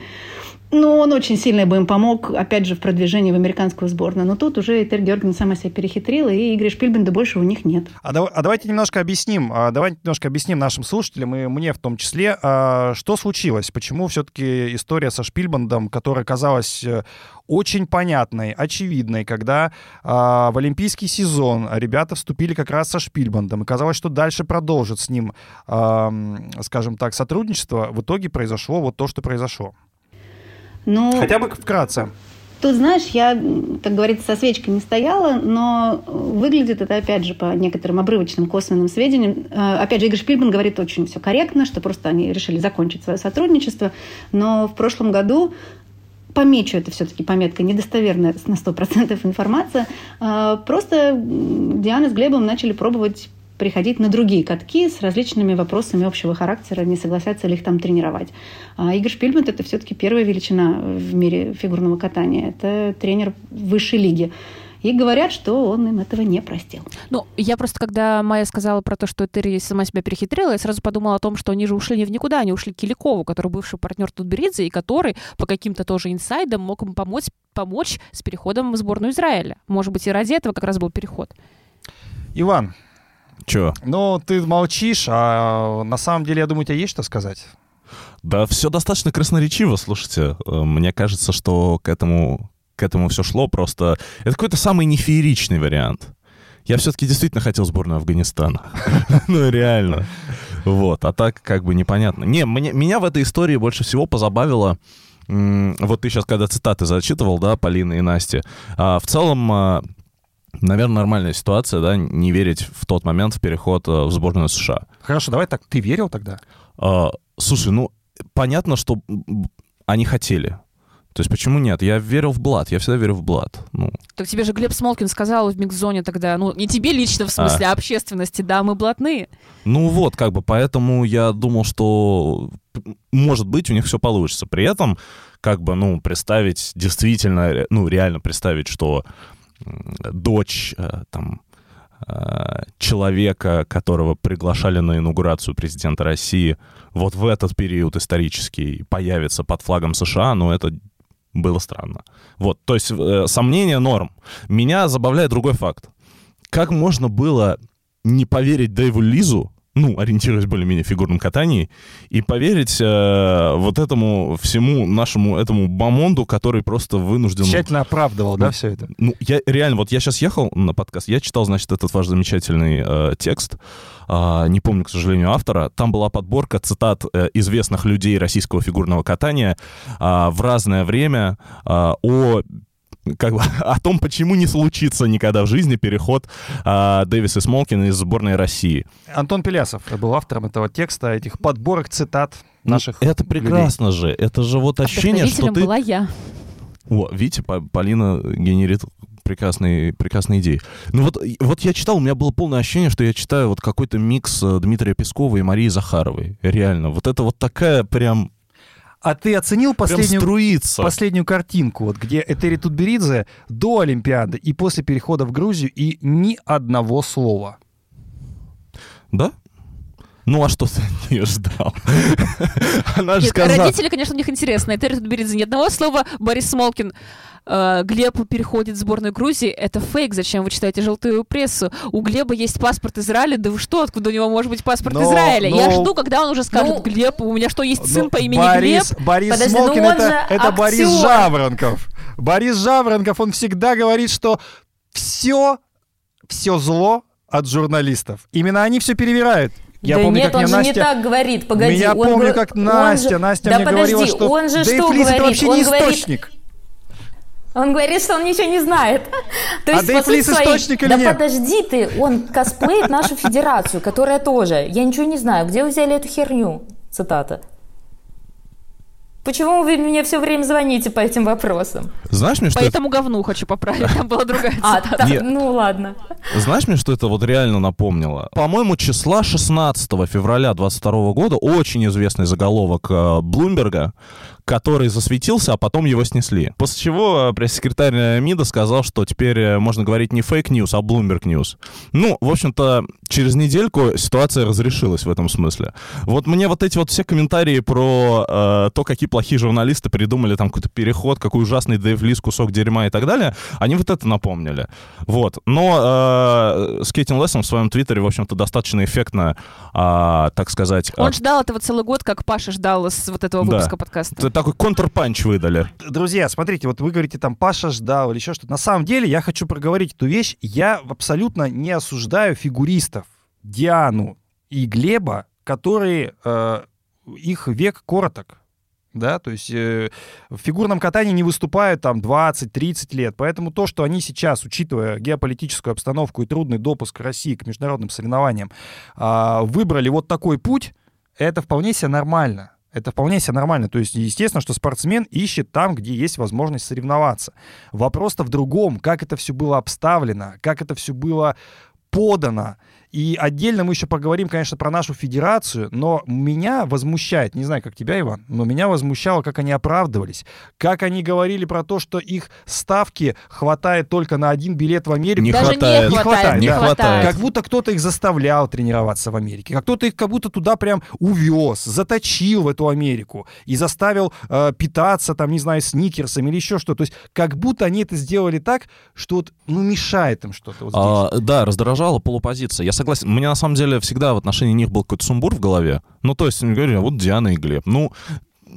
ну, 0.72 0.98
он 0.98 1.14
очень 1.14 1.38
сильно 1.38 1.66
бы 1.66 1.78
им 1.78 1.88
помог, 1.88 2.32
опять 2.32 2.66
же, 2.66 2.76
в 2.76 2.80
продвижении 2.80 3.32
в 3.32 3.36
американскую 3.36 3.88
сборную. 3.88 4.28
Но 4.28 4.36
тут 4.36 4.58
уже 4.58 4.84
Этель 4.84 5.02
Георгиевна 5.02 5.34
сама 5.34 5.56
себя 5.56 5.70
перехитрила, 5.70 6.30
и 6.30 6.56
Игоря 6.56 6.70
Шпильбенда 6.70 7.12
больше 7.12 7.40
у 7.40 7.44
них 7.44 7.64
нет. 7.64 7.88
А, 8.02 8.12
да, 8.12 8.26
а 8.26 8.42
давайте 8.42 8.68
немножко 8.68 9.00
объясним, 9.00 9.52
а, 9.54 9.72
давайте 9.72 9.98
немножко 10.04 10.28
объясним 10.28 10.60
нашим 10.60 10.84
слушателям, 10.84 11.36
и 11.36 11.48
мне 11.48 11.72
в 11.72 11.80
том 11.80 11.96
числе, 11.96 12.38
а, 12.42 12.94
что 12.96 13.16
случилось, 13.16 13.72
почему 13.72 14.08
все-таки 14.08 14.76
история 14.76 15.10
со 15.10 15.24
Шпильбандом, 15.24 15.88
которая 15.88 16.26
казалась 16.26 16.84
э, 16.84 17.04
очень 17.48 17.88
понятной, 17.88 18.52
очевидной, 18.52 19.24
когда 19.24 19.72
а, 20.04 20.52
в 20.52 20.58
олимпийский 20.58 21.08
сезон 21.08 21.70
ребята 21.72 22.16
вступили 22.16 22.54
как 22.54 22.70
раз 22.70 22.90
со 22.90 23.00
Шпильбандом, 23.00 23.64
и 23.64 23.66
казалось, 23.66 23.96
что 23.96 24.10
дальше 24.10 24.44
продолжит 24.44 25.00
с 25.00 25.10
ним, 25.10 25.34
а, 25.66 26.14
скажем 26.62 26.98
так, 26.98 27.14
сотрудничество, 27.14 27.88
в 27.92 28.02
итоге 28.02 28.30
произошло 28.30 28.82
вот 28.82 28.98
то, 28.98 29.08
что 29.08 29.22
произошло. 29.22 29.74
Ну, 30.88 31.12
Хотя 31.20 31.38
бы 31.38 31.50
вкратце. 31.50 32.10
Тут, 32.62 32.76
знаешь, 32.76 33.04
я, 33.14 33.38
как 33.84 33.94
говорится, 33.94 34.26
со 34.26 34.36
свечкой 34.36 34.74
не 34.74 34.80
стояла, 34.80 35.34
но 35.34 36.02
выглядит 36.08 36.82
это, 36.82 36.96
опять 36.96 37.26
же, 37.26 37.36
по 37.36 37.54
некоторым 37.54 38.00
обрывочным 38.00 38.48
косвенным 38.48 38.88
сведениям. 38.88 39.46
Э, 39.52 39.76
опять 39.80 40.00
же, 40.00 40.08
Игорь 40.08 40.18
Шпильман 40.18 40.50
говорит 40.50 40.80
очень 40.80 41.06
все 41.06 41.20
корректно, 41.20 41.66
что 41.66 41.82
просто 41.82 42.10
они 42.10 42.32
решили 42.32 42.58
закончить 42.58 43.04
свое 43.04 43.20
сотрудничество. 43.20 43.92
Но 44.32 44.68
в 44.68 44.76
прошлом 44.76 45.12
году 45.12 45.54
помечу 46.34 46.78
это 46.78 46.90
все-таки 46.90 47.22
пометка 47.22 47.64
недостоверная 47.64 48.34
на 48.48 48.54
100% 48.54 49.20
информация. 49.24 49.86
Э, 50.22 50.58
просто 50.66 51.14
Диана 51.16 52.10
с 52.10 52.14
Глебом 52.14 52.46
начали 52.46 52.72
пробовать 52.72 53.30
приходить 53.58 54.00
на 54.00 54.10
другие 54.10 54.44
катки 54.44 54.90
с 54.90 55.02
различными 55.02 55.54
вопросами 55.54 56.06
общего 56.06 56.36
характера, 56.36 56.82
не 56.82 56.96
согласятся 56.96 57.48
ли 57.48 57.56
их 57.56 57.64
там 57.64 57.80
тренировать. 57.80 58.30
А 58.76 58.94
Игорь 58.94 59.12
Шпильман– 59.12 59.44
это 59.48 59.64
все-таки 59.64 59.96
первая 59.96 60.24
величина 60.24 60.74
в 60.74 61.16
мире 61.16 61.54
фигурного 61.54 61.98
катания. 61.98 62.50
Это 62.50 62.96
тренер 63.00 63.34
высшей 63.50 64.00
лиги. 64.00 64.32
И 64.84 64.94
говорят, 64.94 65.32
что 65.32 65.70
он 65.70 65.88
им 65.88 66.00
этого 66.00 66.22
не 66.22 66.40
простил. 66.40 66.84
Ну, 67.10 67.26
я 67.36 67.58
просто, 67.58 67.80
когда 67.80 68.22
Майя 68.22 68.46
сказала 68.46 68.82
про 68.82 68.96
то, 68.96 69.08
что 69.08 69.28
Терри 69.28 69.58
сама 69.58 69.86
себя 69.86 70.04
перехитрила, 70.04 70.52
я 70.52 70.58
сразу 70.60 70.82
подумала 70.82 71.16
о 71.16 71.20
том, 71.20 71.36
что 71.36 71.52
они 71.52 71.66
же 71.66 71.74
ушли 71.74 71.98
не 71.98 72.06
в 72.06 72.12
никуда, 72.12 72.42
они 72.42 72.54
ушли 72.54 72.74
к 72.74 72.78
Киликову, 72.78 73.24
который 73.24 73.48
бывший 73.50 73.80
партнер 73.80 74.12
Тутберидзе, 74.12 74.68
и 74.68 74.70
который 74.70 75.18
по 75.38 75.48
каким-то 75.48 75.84
тоже 75.84 76.12
инсайдам 76.12 76.62
мог 76.62 76.84
им 76.84 76.94
помочь, 76.94 77.26
помочь 77.54 78.00
с 78.12 78.22
переходом 78.22 78.72
в 78.72 78.78
сборную 78.78 79.12
Израиля. 79.14 79.58
Может 79.68 79.92
быть, 79.92 80.06
и 80.06 80.12
ради 80.12 80.34
этого 80.34 80.54
как 80.54 80.64
раз 80.64 80.78
был 80.78 80.92
переход. 80.92 81.34
Иван, 82.36 82.76
Че? 83.46 83.74
Ну, 83.84 84.22
ты 84.26 84.42
молчишь, 84.42 85.06
а 85.10 85.84
на 85.84 85.98
самом 85.98 86.26
деле, 86.26 86.40
я 86.40 86.48
думаю, 86.48 86.64
у 86.64 86.66
тебя 86.66 86.78
есть 86.78 86.92
что 86.92 87.04
сказать? 87.04 87.46
Да, 88.24 88.46
все 88.46 88.70
достаточно 88.70 89.12
красноречиво, 89.12 89.76
слушайте. 89.76 90.36
Э, 90.46 90.64
мне 90.64 90.92
кажется, 90.92 91.32
что 91.32 91.80
к 91.80 91.88
этому, 91.88 92.52
к 92.76 92.84
этому 92.84 93.10
все 93.10 93.24
шло 93.24 93.48
просто... 93.48 93.98
Это 94.22 94.32
какой-то 94.32 94.58
самый 94.58 94.86
нефееричный 94.86 95.60
вариант. 95.60 96.10
Я 96.66 96.78
все-таки 96.78 97.08
действительно 97.08 97.40
хотел 97.40 97.64
сборную 97.64 97.98
Афганистана. 97.98 98.62
Ну, 99.28 99.50
реально. 99.50 100.06
Вот, 100.66 101.06
а 101.06 101.14
так 101.14 101.42
как 101.42 101.64
бы 101.64 101.74
непонятно. 101.74 102.26
Не, 102.26 102.44
меня 102.44 103.00
в 103.00 103.06
этой 103.06 103.24
истории 103.24 103.56
больше 103.56 103.86
всего 103.86 104.06
позабавило 104.06 104.78
вот 105.28 106.02
ты 106.02 106.10
сейчас, 106.10 106.26
когда 106.26 106.48
цитаты 106.48 106.86
зачитывал, 106.86 107.38
да, 107.38 107.58
Полины 107.58 107.98
и 107.98 108.02
Насти, 108.02 108.42
а, 108.78 109.00
в 109.00 109.06
целом 109.08 109.52
а, 109.52 109.84
Наверное, 110.62 110.98
нормальная 110.98 111.34
ситуация, 111.34 111.82
да, 111.82 111.96
не 111.96 112.32
верить 112.32 112.68
в 112.74 112.86
тот 112.86 113.04
момент 113.04 113.36
в 113.36 113.40
переход 113.40 113.88
э, 113.88 113.92
в 113.92 114.12
сборную 114.12 114.50
США. 114.50 114.88
Хорошо, 115.02 115.32
давай 115.32 115.48
так. 115.48 115.62
Ты 115.68 115.80
верил 115.80 116.10
тогда? 116.10 116.40
А, 116.78 117.12
слушай, 117.38 117.72
ну, 117.72 117.92
понятно, 118.34 118.76
что 118.76 118.98
они 119.86 120.06
хотели. 120.06 120.60
То 121.18 121.22
есть 121.22 121.32
почему 121.32 121.58
нет? 121.58 121.82
Я 121.82 121.98
верил 121.98 122.32
в 122.32 122.40
Блад, 122.40 122.70
я 122.70 122.78
всегда 122.78 122.98
верю 122.98 123.16
в 123.16 123.24
Блад. 123.24 123.60
Ну. 123.72 123.92
Так 124.14 124.28
тебе 124.28 124.44
же 124.44 124.52
Глеб 124.52 124.72
Смолкин 124.72 125.08
сказал 125.08 125.50
в 125.50 125.58
микс-зоне 125.58 126.04
тогда, 126.04 126.38
ну, 126.38 126.54
не 126.54 126.68
тебе 126.68 126.92
лично, 126.92 127.26
в 127.26 127.32
смысле, 127.32 127.66
а, 127.66 127.70
а 127.70 127.74
общественности, 127.74 128.44
да, 128.44 128.62
мы 128.62 128.76
блатные. 128.76 129.28
Ну 129.66 129.90
вот, 129.90 130.16
как 130.16 130.32
бы, 130.32 130.44
поэтому 130.44 131.06
я 131.06 131.32
думал, 131.32 131.64
что, 131.64 132.52
может 133.12 133.48
быть, 133.48 133.72
у 133.72 133.74
них 133.74 133.86
все 133.86 133.98
получится. 133.98 134.46
При 134.46 134.64
этом, 134.64 135.00
как 135.42 135.64
бы, 135.64 135.74
ну, 135.74 136.00
представить, 136.02 136.72
действительно, 136.76 137.66
ну, 137.72 137.88
реально 137.88 138.20
представить, 138.20 138.68
что 138.68 139.04
дочь 140.12 140.74
э, 140.78 141.04
там, 141.10 141.42
э, 142.08 142.64
человека, 142.78 143.66
которого 143.68 144.16
приглашали 144.16 144.80
на 144.80 144.98
инаугурацию 144.98 145.56
президента 145.56 146.04
России, 146.04 146.58
вот 146.94 147.16
в 147.16 147.26
этот 147.26 147.56
период 147.56 147.96
исторический 147.96 148.84
появится 148.90 149.44
под 149.44 149.62
флагом 149.62 149.94
США, 149.94 150.36
но 150.36 150.54
это 150.54 150.72
было 151.34 151.60
странно. 151.60 152.04
Вот, 152.38 152.60
то 152.66 152.74
есть 152.74 152.92
э, 152.92 153.26
сомнение 153.28 153.80
норм. 153.80 154.12
Меня 154.50 154.88
забавляет 154.88 155.30
другой 155.30 155.54
факт. 155.54 155.90
Как 156.50 156.72
можно 156.72 157.10
было 157.10 157.58
не 158.04 158.26
поверить 158.26 158.74
Дэйву 158.74 159.02
Лизу, 159.02 159.52
ну, 159.82 160.00
ориентируясь 160.00 160.46
более-менее 160.46 160.84
в 160.84 160.88
фигурном 160.88 161.20
катании, 161.20 161.70
и 162.10 162.22
поверить 162.22 162.78
э, 162.80 163.54
вот 163.56 163.80
этому 163.80 164.38
всему 164.42 164.88
нашему 164.88 165.38
этому 165.38 165.68
бомонду, 165.68 166.26
который 166.26 166.64
просто 166.64 166.98
вынужден... 166.98 167.46
Тщательно 167.46 167.82
оправдывал, 167.82 168.38
ну, 168.38 168.46
да, 168.46 168.52
все 168.52 168.70
это? 168.70 168.88
Ну, 168.98 169.14
я 169.20 169.40
реально, 169.46 169.78
вот 169.78 169.92
я 169.92 170.00
сейчас 170.00 170.22
ехал 170.22 170.50
на 170.54 170.74
подкаст, 170.74 171.08
я 171.08 171.20
читал, 171.20 171.46
значит, 171.46 171.72
этот 171.72 171.94
ваш 171.94 172.08
замечательный 172.08 172.84
э, 172.86 173.14
текст, 173.18 173.58
э, 174.08 174.46
не 174.50 174.60
помню, 174.60 174.84
к 174.84 174.90
сожалению, 174.90 175.32
автора, 175.32 175.70
там 175.70 175.92
была 175.92 176.10
подборка 176.10 176.60
цитат 176.60 177.04
э, 177.14 177.30
известных 177.34 177.86
людей 177.86 178.18
российского 178.18 178.62
фигурного 178.62 179.04
катания 179.04 179.58
э, 180.00 180.30
в 180.30 180.42
разное 180.42 180.86
время 180.86 181.38
э, 181.66 181.94
о 182.02 182.42
как 183.16 183.34
бы, 183.34 183.42
о 183.60 183.80
том, 183.80 184.00
почему 184.00 184.36
не 184.36 184.48
случится 184.48 185.06
никогда 185.06 185.44
в 185.44 185.48
жизни 185.48 185.76
переход 185.76 186.28
а, 186.66 187.06
Дэвиса 187.06 187.42
Смолкина 187.42 187.86
из 187.86 187.96
сборной 187.96 188.36
России. 188.36 188.86
Антон 189.14 189.44
Пелясов 189.44 189.84
был 190.00 190.14
автором 190.16 190.46
этого 190.46 190.70
текста, 190.70 191.14
этих 191.14 191.40
подборок 191.40 191.90
цитат 191.90 192.36
ну, 192.64 192.72
наших 192.72 192.98
Это 193.02 193.24
прекрасно 193.24 193.86
людей. 193.86 194.00
же. 194.00 194.10
Это 194.10 194.44
же 194.44 194.60
вот 194.60 194.80
ощущение, 194.80 195.28
что 195.28 195.52
ты... 195.52 195.62
была 195.62 195.78
я. 195.78 196.08
О, 196.90 197.10
видите, 197.12 197.44
Полина 197.44 198.22
генерит 198.24 198.82
прекрасные, 199.28 199.94
прекрасные 199.94 200.40
идеи. 200.40 200.62
Ну 200.94 201.04
вот, 201.04 201.18
вот 201.42 201.60
я 201.62 201.74
читал, 201.74 201.98
у 201.98 202.00
меня 202.00 202.16
было 202.16 202.32
полное 202.32 202.60
ощущение, 202.60 202.90
что 202.90 203.04
я 203.04 203.14
читаю 203.14 203.50
вот 203.50 203.60
какой-то 203.60 203.98
микс 203.98 204.42
э, 204.42 204.60
Дмитрия 204.62 204.94
Пескова 204.94 205.36
и 205.38 205.42
Марии 205.42 205.68
Захаровой. 205.68 206.38
Реально. 206.42 206.92
Вот 206.92 207.08
это 207.08 207.24
вот 207.24 207.38
такая 207.38 207.84
прям 207.84 208.32
а 209.10 209.16
ты 209.16 209.36
оценил 209.36 209.74
последнюю, 209.74 210.22
последнюю 210.78 211.26
картинку, 211.26 211.86
вот, 211.86 211.98
где 211.98 212.24
Этери 212.28 212.58
Тутберидзе 212.58 213.26
до 213.48 213.80
Олимпиады 213.80 214.38
и 214.38 214.54
после 214.54 214.84
перехода 214.84 215.26
в 215.26 215.32
Грузию 215.32 215.72
и 215.74 215.98
ни 216.02 216.38
одного 216.46 217.02
слова? 217.02 217.58
Да? 219.12 219.32
Ну, 220.26 220.44
а 220.44 220.50
что 220.50 220.66
ты 220.66 220.82
от 220.82 221.10
нее 221.10 221.26
ждал? 221.26 221.74
Она 222.98 223.22
же 223.22 223.28
сказала... 223.28 223.66
Родители, 223.66 223.88
конечно, 223.88 224.14
у 224.14 224.18
них 224.18 224.28
интересно. 224.28 224.74
Этери 224.76 224.96
Тутберидзе 224.96 225.38
ни 225.38 225.44
одного 225.44 225.70
слова. 225.70 226.04
Борис 226.20 226.50
Смолкин 226.50 226.92
э, 227.48 227.82
Глеб 227.84 228.28
переходит 228.28 228.76
в 228.76 228.80
сборную 228.80 229.14
Грузии, 229.14 229.50
это 229.50 229.80
фейк, 229.80 230.14
зачем 230.14 230.44
вы 230.44 230.50
читаете 230.50 230.82
желтую 230.82 231.24
прессу? 231.24 231.72
У 231.92 232.02
Глеба 232.02 232.34
есть 232.34 232.60
паспорт 232.60 232.98
Израиля, 232.98 233.38
да 233.38 233.50
вы 233.50 233.60
что, 233.60 233.84
откуда 233.84 234.10
у 234.10 234.14
него 234.14 234.30
может 234.30 234.52
быть 234.52 234.64
паспорт 234.64 234.96
но, 234.96 235.04
Израиля? 235.04 235.50
Но... 235.50 235.56
Я 235.56 235.72
жду, 235.72 235.94
когда 235.94 236.24
он 236.24 236.32
уже 236.32 236.44
скажет, 236.44 236.76
ну, 236.76 236.82
Глеб, 236.82 237.22
у 237.22 237.34
меня 237.34 237.50
что, 237.50 237.64
есть 237.64 237.92
сын 237.92 238.06
но, 238.06 238.10
по 238.10 238.18
имени 238.18 238.40
Борис, 238.40 238.92
Глеб? 238.92 239.02
Борис 239.02 239.34
Подожди, 239.34 239.56
Смолкин, 239.56 239.84
ну 239.84 239.90
это, 239.90 240.26
это 240.30 240.52
Борис 240.52 241.02
Жаворонков. 241.02 241.88
Борис 242.18 242.58
Жаворонков, 242.58 243.20
он 243.20 243.32
всегда 243.32 243.76
говорит, 243.76 244.10
что 244.10 244.40
все, 244.92 245.60
все 246.28 246.58
зло 246.58 247.04
от 247.30 247.48
журналистов. 247.48 248.28
Именно 248.32 248.64
они 248.64 248.80
все 248.80 248.96
перевирают. 248.96 249.54
Я 249.82 249.98
да 249.98 250.04
помню, 250.04 250.22
нет, 250.22 250.32
как 250.32 250.42
он 250.42 250.48
же 250.48 250.56
Настя... 250.56 250.74
не 250.74 250.80
так 250.80 251.02
говорит, 251.02 251.48
погоди. 251.48 251.76
Я 251.76 251.94
он 251.94 252.08
помню, 252.08 252.34
как 252.34 252.56
он 252.56 252.64
Настя, 252.64 253.10
же- 253.10 253.18
Настя 253.20 253.50
да 253.52 253.56
мне 253.58 253.66
подожди, 253.66 253.94
говорила, 253.94 254.16
что 254.16 254.30
он 254.30 254.50
же 254.50 254.64
что 254.64 254.88
Флис 254.88 255.08
это 255.08 255.18
говорит? 255.18 255.22
вообще 255.22 255.48
он 255.48 255.58
не 255.58 255.64
говорит, 255.64 255.88
источник. 255.90 256.32
Он 257.60 257.74
говорит, 257.74 258.02
что 258.04 258.16
он 258.16 258.24
ничего 258.24 258.48
не 258.48 258.60
знает. 258.62 259.02
То 259.66 259.72
А 259.72 259.76
есть, 259.76 259.88
Дэйв 259.88 260.00
по 260.00 260.06
сути 260.06 260.16
Лис 260.18 260.26
своей- 260.28 260.46
источник 260.48 260.84
или 260.84 260.90
Да 260.90 260.96
нет? 260.98 261.14
подожди 261.14 261.64
ты, 261.64 261.90
он 262.00 262.28
косплеит 262.28 262.90
нашу 262.90 263.16
федерацию, 263.16 263.82
которая 263.82 264.20
тоже. 264.20 264.68
Я 264.70 264.84
ничего 264.84 265.06
не 265.06 265.18
знаю. 265.18 265.48
Где 265.48 265.64
вы 265.64 265.70
взяли 265.70 265.96
эту 265.96 266.08
херню? 266.08 266.62
Цитата. 266.92 267.42
Почему 269.24 269.64
вы 269.64 269.76
мне 269.76 270.04
все 270.04 270.20
время 270.20 270.44
звоните 270.44 270.90
по 270.90 271.02
этим 271.02 271.26
вопросам? 271.26 271.92
Знаешь 272.10 272.40
мне, 272.40 272.50
что 272.50 272.60
По 272.60 272.64
это... 272.64 272.78
этому 272.78 272.88
говну 272.88 273.24
хочу 273.24 273.46
поправить, 273.46 273.94
там 273.94 274.08
была 274.08 274.24
другая 274.24 274.54
А, 274.64 274.78
цитата. 274.80 274.98
так, 274.98 275.10
Нет. 275.10 275.22
ну 275.24 275.52
ладно. 275.52 275.96
Знаешь 276.36 276.66
мне, 276.68 276.78
что 276.78 276.94
это 276.94 277.08
вот 277.08 277.24
реально 277.24 277.60
напомнило? 277.60 278.30
По-моему, 278.32 278.78
числа 278.78 279.24
16 279.24 279.90
февраля 280.08 280.54
22 280.54 281.12
года 281.12 281.36
очень 281.36 281.86
известный 281.88 282.26
заголовок 282.26 282.88
э, 282.90 283.20
Блумберга, 283.22 283.92
который 284.48 284.88
засветился, 284.88 285.52
а 285.52 285.58
потом 285.58 285.84
его 285.84 286.06
снесли. 286.06 286.54
После 286.58 286.82
чего 286.82 287.30
э, 287.30 287.34
пресс-секретарь 287.34 287.94
э, 287.94 288.20
МИДа 288.22 288.46
сказал, 288.46 288.82
что 288.82 289.04
теперь 289.04 289.38
э, 289.38 289.60
можно 289.60 289.84
говорить 289.84 290.14
не 290.14 290.22
fake 290.22 290.45
news, 290.45 290.74
а 290.74 290.80
Bloomberg 290.80 291.30
news. 291.30 291.58
Ну, 291.92 292.18
в 292.22 292.30
общем-то, 292.30 292.86
через 293.10 293.36
недельку 293.36 293.98
ситуация 293.98 294.46
разрешилась 294.46 295.06
в 295.06 295.10
этом 295.10 295.28
смысле. 295.28 295.74
Вот 296.04 296.28
мне 296.28 296.48
вот 296.48 296.64
эти 296.64 296.78
вот 296.78 296.90
все 296.90 297.04
комментарии 297.04 297.60
про 297.60 298.26
э, 298.28 298.70
то, 298.74 298.86
какие 298.86 299.10
плохие 299.10 299.38
журналисты 299.38 299.90
придумали 299.90 300.36
там 300.38 300.48
какой-то 300.48 300.70
переход, 300.70 301.20
какой 301.20 301.44
ужасный 301.44 301.78
Дэйв 301.78 302.02
Лис, 302.02 302.22
кусок 302.22 302.54
дерьма 302.54 302.88
и 302.88 302.90
так 302.90 303.06
далее, 303.06 303.36
они 303.60 303.76
вот 303.76 303.90
это 303.90 304.08
напомнили. 304.08 304.68
Вот. 305.08 305.40
Но 305.46 306.80
э, 306.80 306.84
с 306.86 306.94
Кейтин 306.94 307.22
Лессом 307.22 307.42
в 307.42 307.46
своем 307.46 307.70
твиттере, 307.70 308.00
в 308.00 308.06
общем-то, 308.06 308.34
достаточно 308.34 308.86
эффектно, 308.86 309.36
а, 309.74 310.30
так 310.36 310.50
сказать... 310.50 310.94
Он 310.96 311.12
ждал 311.12 311.42
этого 311.42 311.60
целый 311.60 311.84
год, 311.84 312.06
как 312.06 312.24
Паша 312.24 312.54
ждал 312.54 312.90
с 312.90 313.10
вот 313.10 313.26
этого 313.26 313.46
Да. 313.46 313.52
выпуска 313.58 313.76
подкаста. 313.76 314.16
Такой 314.38 314.54
контрпанч 314.54 315.26
выдали. 315.26 315.68
Друзья, 315.80 316.30
смотрите, 316.30 316.68
вот 316.68 316.80
вы 316.80 316.92
говорите 316.92 317.18
там 317.18 317.36
Паша 317.36 317.72
ждал 317.72 318.12
или 318.12 318.20
еще 318.20 318.36
что-то. 318.36 318.52
На 318.52 318.58
самом 318.58 318.86
деле 318.86 319.10
я 319.10 319.20
хочу 319.20 319.48
проговорить 319.48 319.96
эту 319.96 320.06
вещь. 320.06 320.36
Я 320.42 320.76
абсолютно 320.76 321.50
не 321.50 321.72
осуждаю 321.72 322.36
фигуристов 322.36 323.08
Диану 323.42 324.16
и 324.52 324.68
Глеба, 324.68 325.26
которые 325.44 326.14
э, 326.24 326.62
их 327.18 327.48
век 327.48 327.82
короток. 327.88 328.38
Да, 328.94 329.18
то 329.18 329.32
есть 329.32 329.50
э, 329.50 329.90
в 330.30 330.38
фигурном 330.38 330.80
катании 330.80 331.14
не 331.14 331.24
выступают 331.24 331.82
там 331.82 332.00
20-30 332.00 332.96
лет. 332.96 333.16
Поэтому 333.18 333.52
то, 333.52 333.66
что 333.66 333.82
они 333.82 334.02
сейчас, 334.02 334.44
учитывая 334.44 335.00
геополитическую 335.00 335.72
обстановку 335.72 336.22
и 336.22 336.28
трудный 336.28 336.60
допуск 336.60 337.00
России 337.00 337.34
к 337.34 337.48
международным 337.48 337.90
соревнованиям, 337.90 338.52
а, 338.96 339.42
выбрали 339.42 339.90
вот 339.90 340.08
такой 340.08 340.38
путь, 340.38 340.76
это 341.18 341.42
вполне 341.42 341.74
себе 341.74 341.88
нормально. 341.88 342.52
Это 342.78 342.92
вполне 342.92 343.20
себе 343.20 343.34
нормально. 343.34 343.70
То 343.70 343.80
есть, 343.80 343.96
естественно, 343.96 344.42
что 344.42 344.54
спортсмен 344.54 345.04
ищет 345.10 345.52
там, 345.52 345.76
где 345.76 345.94
есть 345.94 346.18
возможность 346.18 346.66
соревноваться. 346.66 347.34
Вопрос-то 347.72 348.24
в 348.24 348.30
другом, 348.30 348.80
как 348.80 349.04
это 349.04 349.16
все 349.16 349.34
было 349.34 349.58
обставлено, 349.58 350.34
как 350.42 350.62
это 350.62 350.76
все 350.76 350.94
было 350.94 351.36
подано. 351.90 352.58
И 352.92 353.18
отдельно 353.20 353.64
мы 353.64 353.74
еще 353.74 353.86
поговорим, 353.86 354.30
конечно, 354.30 354.58
про 354.58 354.72
нашу 354.72 354.94
федерацию, 354.94 355.70
но 355.72 356.02
меня 356.08 356.66
возмущает, 356.66 357.36
не 357.36 357.44
знаю, 357.44 357.62
как 357.62 357.76
тебя, 357.76 358.00
Иван, 358.00 358.26
но 358.28 358.46
меня 358.46 358.68
возмущало, 358.68 359.22
как 359.22 359.40
они 359.40 359.52
оправдывались, 359.52 360.26
как 360.58 360.84
они 360.84 361.04
говорили 361.04 361.46
про 361.46 361.64
то, 361.64 361.80
что 361.80 362.00
их 362.00 362.30
ставки 362.46 363.16
хватает 363.30 363.90
только 363.90 364.18
на 364.18 364.30
один 364.30 364.56
билет 364.56 364.88
в 364.88 364.94
Америку. 364.94 365.22
Не 365.22 365.32
Даже 365.32 365.52
хватает. 365.52 365.92
не 365.92 365.98
хватает, 365.98 366.42
не 366.42 366.48
да. 366.48 366.58
хватает. 366.60 367.06
Как 367.08 367.16
будто 367.18 367.44
кто-то 367.44 367.72
их 367.72 367.80
заставлял 367.80 368.48
тренироваться 368.48 369.12
в 369.12 369.16
Америке, 369.16 369.54
как 369.54 369.68
кто-то 369.68 369.86
их 369.86 369.98
как 369.98 370.10
будто 370.10 370.30
туда 370.30 370.56
прям 370.56 370.82
увез, 371.00 371.66
заточил 371.66 372.44
в 372.44 372.48
эту 372.48 372.70
Америку 372.70 373.28
и 373.46 373.58
заставил 373.58 374.14
э, 374.30 374.54
питаться 374.58 375.14
там, 375.14 375.32
не 375.32 375.40
знаю, 375.40 375.62
сникерсами 375.62 376.30
или 376.30 376.38
еще 376.38 376.58
что. 376.58 376.74
То 376.74 376.84
есть 376.84 376.94
как 377.12 377.38
будто 377.38 377.66
они 377.66 377.82
это 377.82 377.98
сделали 377.98 378.40
так, 378.40 378.70
что 378.94 379.18
вот, 379.18 379.34
ну, 379.46 379.62
мешает 379.62 380.24
им 380.24 380.32
что-то 380.32 380.64
вот 380.64 380.72
здесь. 380.72 380.82
А, 380.82 381.20
да, 381.20 381.44
раздражала 381.44 382.00
полупозиция. 382.00 382.64
Я 382.64 382.72
согласен. 382.78 383.10
Мне 383.10 383.28
на 383.28 383.36
самом 383.36 383.56
деле 383.56 383.80
всегда 383.80 384.14
в 384.14 384.18
отношении 384.18 384.54
них 384.54 384.72
был 384.72 384.84
какой-то 384.84 385.06
сумбур 385.06 385.36
в 385.36 385.40
голове. 385.40 385.82
Ну, 386.04 386.16
то 386.16 386.26
есть, 386.26 386.44
говорю, 386.44 386.82
вот 386.82 386.98
Диана 386.98 387.30
и 387.30 387.36
Глеб. 387.36 387.64
Ну, 387.66 387.92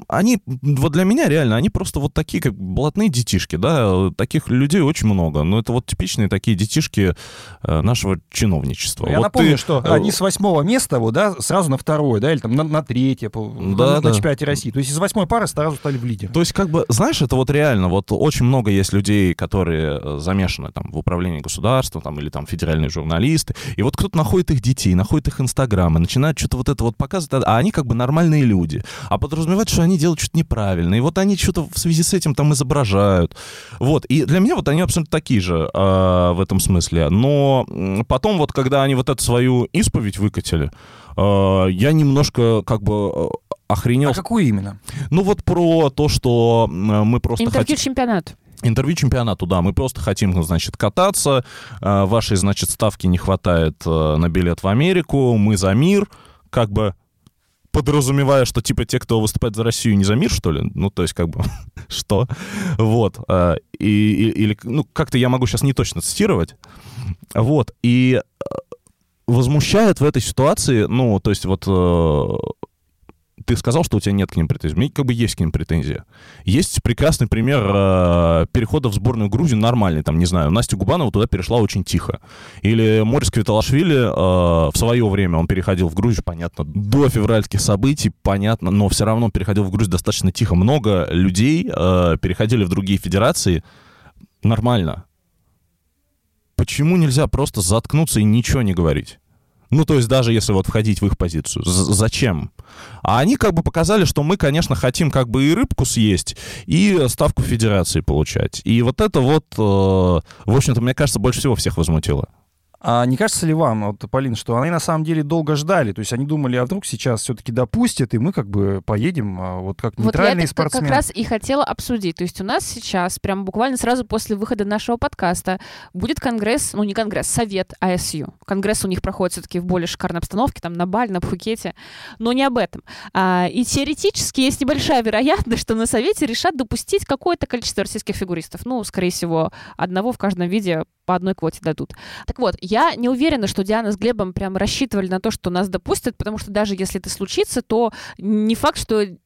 они, 0.09 0.39
вот 0.47 0.93
для 0.93 1.05
меня 1.05 1.29
реально, 1.29 1.57
они 1.57 1.71
просто 1.71 2.01
вот 2.01 2.15
такие, 2.15 2.43
как 2.43 2.55
блатные 2.55 3.09
детишки, 3.09 3.57
да, 3.57 4.11
таких 4.17 4.49
людей 4.49 4.81
очень 4.81 5.07
много, 5.07 5.43
но 5.43 5.59
это 5.59 5.73
вот 5.73 5.87
типичные 5.87 6.29
такие 6.29 6.57
детишки 6.57 7.15
э, 7.63 7.81
нашего 7.81 8.19
чиновничества. 8.31 9.09
Я 9.09 9.17
Вот 9.17 9.25
напомню, 9.25 9.53
ты, 9.53 9.57
что 9.57 9.83
э, 9.85 9.93
они 9.93 10.13
с 10.13 10.21
восьмого 10.21 10.63
места 10.63 10.99
вот, 10.99 11.15
да, 11.15 11.35
сразу 11.41 11.71
на 11.71 11.79
второе, 11.79 12.21
да, 12.21 12.33
или 12.33 12.41
там 12.41 12.55
на, 12.55 12.65
на 12.65 12.83
третье, 12.83 13.31
Да, 13.31 13.41
на, 13.41 13.77
да. 13.77 14.01
на 14.01 14.15
чемпионате 14.15 14.45
России. 14.45 14.71
То 14.71 14.79
есть 14.79 14.91
из 14.91 14.99
восьмой 14.99 15.27
пары 15.27 15.47
сразу 15.47 15.77
стали 15.77 15.97
в 15.97 16.05
лидер. 16.05 16.31
То 16.31 16.41
есть, 16.41 16.53
как 16.53 16.71
бы, 16.71 16.85
знаешь, 16.89 17.23
это 17.23 17.37
вот 17.37 17.51
реально, 17.51 17.89
вот 17.89 18.07
очень 18.11 18.47
много 18.47 18.71
есть 18.71 18.93
людей, 18.93 19.35
которые 19.35 20.01
э, 20.03 20.19
замешаны 20.19 20.73
там 20.73 20.91
в 20.91 20.99
управлении 20.99 21.41
государством, 21.41 22.03
там, 22.03 22.19
или 22.19 22.29
там 22.29 22.47
федеральные 22.47 22.91
журналисты, 22.91 23.55
и 23.77 23.83
вот 23.83 23.97
кто-то 23.97 24.17
находит 24.17 24.51
их 24.51 24.61
детей, 24.61 24.95
находит 24.95 25.29
их 25.29 25.41
инстаграмы, 25.41 26.01
начинает 26.01 26.39
что-то 26.39 26.57
вот 26.57 26.69
это 26.69 26.85
вот 26.85 26.97
показывать, 26.97 27.45
а 27.47 27.57
они 27.57 27.71
как 27.71 27.87
бы 27.87 27.95
нормальные 27.95 28.45
люди, 28.45 28.83
а 29.09 29.19
подразумевает, 29.19 29.69
что 29.69 29.80
они 29.83 29.99
делают 29.99 30.21
что-то 30.21 30.39
неправильно, 30.39 30.95
и 30.95 31.01
вот 31.01 31.19
они 31.19 31.37
что-то 31.37 31.69
в 31.73 31.79
связи 31.79 32.03
с 32.03 32.15
этим 32.15 32.35
там 32.35 32.53
изображают, 32.53 33.37
вот, 33.79 34.05
и 34.07 34.25
для 34.25 34.41
меня 34.41 34.57
вот 34.57 34.69
они 34.69 34.81
абсолютно 34.81 35.11
такие 35.11 35.41
же 35.41 35.71
э, 35.73 36.33
в 36.33 36.41
этом 36.41 36.61
смысле, 36.61 37.09
но 37.11 37.67
потом 38.09 38.39
вот, 38.39 38.53
когда 38.53 38.83
они 38.83 38.95
вот 38.95 39.09
эту 39.09 39.23
свою 39.23 39.65
исповедь 39.73 40.19
выкатили, 40.19 40.71
э, 41.17 41.67
я 41.71 41.93
немножко 41.93 42.63
как 42.63 42.83
бы 42.83 43.13
э, 43.15 43.29
охренел. 43.69 44.11
А 44.11 44.15
какую 44.15 44.47
именно? 44.47 44.79
ну 45.11 45.23
вот 45.23 45.45
про 45.45 45.91
то, 45.91 46.09
что 46.09 46.69
мы 46.71 47.21
просто 47.21 47.45
Интервью 47.45 47.77
хотим... 47.77 47.77
чемпионат. 47.77 48.37
Интервью 48.63 48.95
чемпионату, 48.95 49.47
да, 49.47 49.63
мы 49.63 49.73
просто 49.73 50.03
хотим, 50.03 50.43
значит, 50.43 50.77
кататься, 50.77 51.47
вашей, 51.81 52.37
значит, 52.37 52.69
ставки 52.69 53.07
не 53.07 53.17
хватает 53.17 53.87
на 53.87 54.29
билет 54.29 54.63
в 54.63 54.69
Америку, 54.69 55.39
мы 55.39 55.57
за 55.57 55.73
мир, 55.73 56.07
как 56.51 56.71
бы 56.71 56.95
подразумевая, 57.73 58.45
что, 58.45 58.61
типа, 58.63 58.85
те, 58.85 58.99
кто 58.99 59.21
выступает 59.21 59.57
за 59.57 59.65
Россию, 59.65 59.97
не 59.97 60.05
за 60.05 60.15
мир, 60.15 60.31
что 60.31 60.51
ли? 60.53 60.71
Ну, 60.75 60.91
то 60.91 61.03
есть, 61.03 61.15
как 61.15 61.29
бы, 61.29 61.43
что? 61.89 62.27
Вот. 62.79 63.19
э, 63.29 63.57
и, 63.79 63.85
и- 64.13 64.31
или, 64.43 64.59
ну, 64.65 64.85
как-то 64.93 65.19
я 65.19 65.29
могу 65.29 65.47
сейчас 65.47 65.63
не 65.63 65.73
точно 65.73 66.01
цитировать. 66.01 66.57
Вот. 67.35 67.73
И 67.83 68.21
э, 68.21 68.55
возмущает 69.27 70.01
в 70.01 70.05
этой 70.05 70.23
ситуации, 70.23 70.85
ну, 70.87 71.21
то 71.21 71.31
есть, 71.31 71.45
вот 71.45 71.65
э, 71.67 72.37
ты 73.45 73.57
сказал, 73.57 73.85
что 73.85 73.97
у 73.97 74.01
тебя 74.01 74.13
нет 74.13 74.31
к 74.31 74.37
ним 74.37 74.49
претензий. 74.49 74.77
У 74.77 74.79
меня 74.79 74.91
как 74.93 75.07
бы 75.07 75.13
есть 75.13 75.37
к 75.37 75.41
ним 75.41 75.53
претензии. 75.53 76.03
Есть 76.45 76.83
прекрасный 76.83 77.27
пример 77.27 77.63
э, 77.65 78.47
перехода 78.53 78.89
в 78.89 78.95
сборную 78.95 79.29
Грузии 79.29 79.55
нормальный. 79.55 80.03
Там, 80.03 80.19
не 80.19 80.27
знаю, 80.27 80.51
Настя 80.51 80.77
Губанова 80.77 81.11
туда 81.13 81.27
перешла 81.27 81.59
очень 81.59 81.85
тихо. 81.85 82.21
Или 82.63 83.03
Морис 83.05 83.31
Квиталашвили 83.31 83.97
э, 83.97 84.71
в 84.71 84.77
свое 84.77 85.09
время 85.09 85.39
он 85.39 85.47
переходил 85.47 85.89
в 85.89 85.95
Грузию, 85.95 86.25
понятно, 86.25 86.65
до 86.65 87.09
февральских 87.09 87.61
событий, 87.61 88.11
понятно, 88.23 88.71
но 88.71 88.89
все 88.89 89.05
равно 89.05 89.31
переходил 89.31 89.65
в 89.65 89.71
Грузию 89.71 89.93
достаточно 89.93 90.33
тихо. 90.33 90.55
Много 90.55 91.07
людей 91.11 91.71
э, 91.73 92.17
переходили 92.21 92.65
в 92.65 92.69
другие 92.69 92.99
федерации 92.99 93.63
нормально. 94.43 95.05
Почему 96.57 96.97
нельзя 96.97 97.27
просто 97.27 97.63
заткнуться 97.63 98.21
и 98.21 98.25
ничего 98.25 98.63
не 98.63 98.75
говорить? 98.75 99.20
Ну, 99.71 99.85
то 99.85 99.95
есть 99.95 100.09
даже 100.09 100.33
если 100.33 100.53
вот 100.53 100.67
входить 100.67 101.01
в 101.01 101.07
их 101.07 101.17
позицию. 101.17 101.65
Зачем? 101.65 102.51
А 103.03 103.21
они 103.21 103.37
как 103.37 103.55
бы 103.55 103.63
показали, 103.63 104.05
что 104.05 104.23
мы, 104.23 104.37
конечно, 104.37 104.75
хотим 104.75 105.11
как 105.11 105.29
бы 105.29 105.45
и 105.45 105.55
рыбку 105.55 105.85
съесть, 105.85 106.37
и 106.67 107.07
ставку 107.09 107.43
федерации 107.43 108.01
получать. 108.01 108.61
И 108.65 108.83
вот 108.83 109.01
это 109.01 109.21
вот, 109.21 109.45
э, 109.57 109.61
в 109.61 110.23
общем-то, 110.57 110.81
мне 110.81 110.95
кажется, 110.95 111.21
больше 111.21 111.41
всего 111.41 111.55
всех 111.55 111.77
возмутило. 111.77 112.29
А 112.83 113.05
не 113.05 113.19
кажется 113.19 113.47
ли 113.47 113.53
вам, 113.53 113.85
вот, 113.85 114.11
Полин, 114.11 114.35
что 114.35 114.57
они 114.57 114.71
на 114.71 114.81
самом 114.81 115.05
деле 115.05 115.23
долго 115.23 115.55
ждали? 115.55 115.93
То 115.93 115.99
есть 115.99 116.15
они 116.15 116.25
думали, 116.25 116.57
а 116.57 116.65
вдруг 116.65 116.87
сейчас 116.87 117.21
все-таки 117.21 117.53
допустят, 117.53 118.15
и 118.15 118.19
мы 118.19 118.33
как 118.33 118.49
бы 118.49 118.81
поедем 118.85 119.39
а, 119.39 119.59
вот 119.59 119.83
как 119.83 119.93
Вот 119.99 120.05
я 120.05 120.07
нейтральные 120.07 120.45
это 120.45 120.55
как 120.55 120.69
спортсмены. 120.71 120.89
раз 120.89 121.11
и 121.15 121.25
хотела 121.25 121.63
обсудить. 121.63 122.17
То 122.17 122.23
есть 122.23 122.41
у 122.41 122.45
нас 122.45 122.65
сейчас, 122.65 123.19
прям 123.19 123.45
буквально 123.45 123.77
сразу 123.77 124.07
после 124.07 124.35
выхода 124.35 124.65
нашего 124.65 124.97
подкаста, 124.97 125.61
будет 125.93 126.21
конгресс, 126.21 126.73
ну 126.73 126.83
не 126.85 126.95
конгресс, 126.95 127.27
совет 127.27 127.75
АСЮ. 127.81 128.33
Конгресс 128.47 128.83
у 128.85 128.89
них 128.89 129.03
проходит 129.03 129.33
все-таки 129.33 129.59
в 129.59 129.67
более 129.67 129.87
шикарной 129.87 130.21
обстановке, 130.21 130.61
там 130.63 130.73
на 130.73 130.87
Бали, 130.87 131.11
на 131.11 131.21
Пхукете, 131.21 131.75
но 132.19 132.33
не 132.33 132.45
об 132.45 132.57
этом. 132.57 132.83
А, 133.13 133.47
и 133.53 133.63
теоретически 133.65 134.41
есть 134.41 134.61
небольшая 134.61 135.03
вероятность, 135.03 135.61
что 135.61 135.75
на 135.75 135.85
совете 135.85 136.25
решат 136.25 136.57
допустить 136.57 137.05
какое-то 137.05 137.47
количество 137.47 137.85
российских 137.85 138.17
фигуристов. 138.17 138.63
Ну, 138.65 138.83
скорее 138.85 139.11
всего, 139.11 139.53
одного 139.77 140.13
в 140.13 140.19
каждом 140.19 140.49
виде 140.49 140.85
по 141.11 141.17
одной 141.17 141.35
квоте 141.35 141.59
дадут. 141.61 141.95
Так 142.25 142.39
вот, 142.39 142.55
я 142.61 142.95
не 142.95 143.09
уверена, 143.09 143.49
что 143.49 143.65
Диана 143.65 143.91
с 143.91 143.97
Глебом 143.97 144.33
прям 144.33 144.57
рассчитывали 144.57 145.09
на 145.09 145.19
то, 145.19 145.33
что 145.33 145.51
нас 145.51 145.69
допустят, 145.69 146.17
потому 146.17 146.39
что 146.39 146.53
даже 146.53 146.77
если 146.77 147.01
это 147.01 147.11
случится, 147.11 147.63
то 147.63 147.93
не 148.17 148.55
факт, 148.55 148.79
что 148.79 149.01
э, 149.03 149.17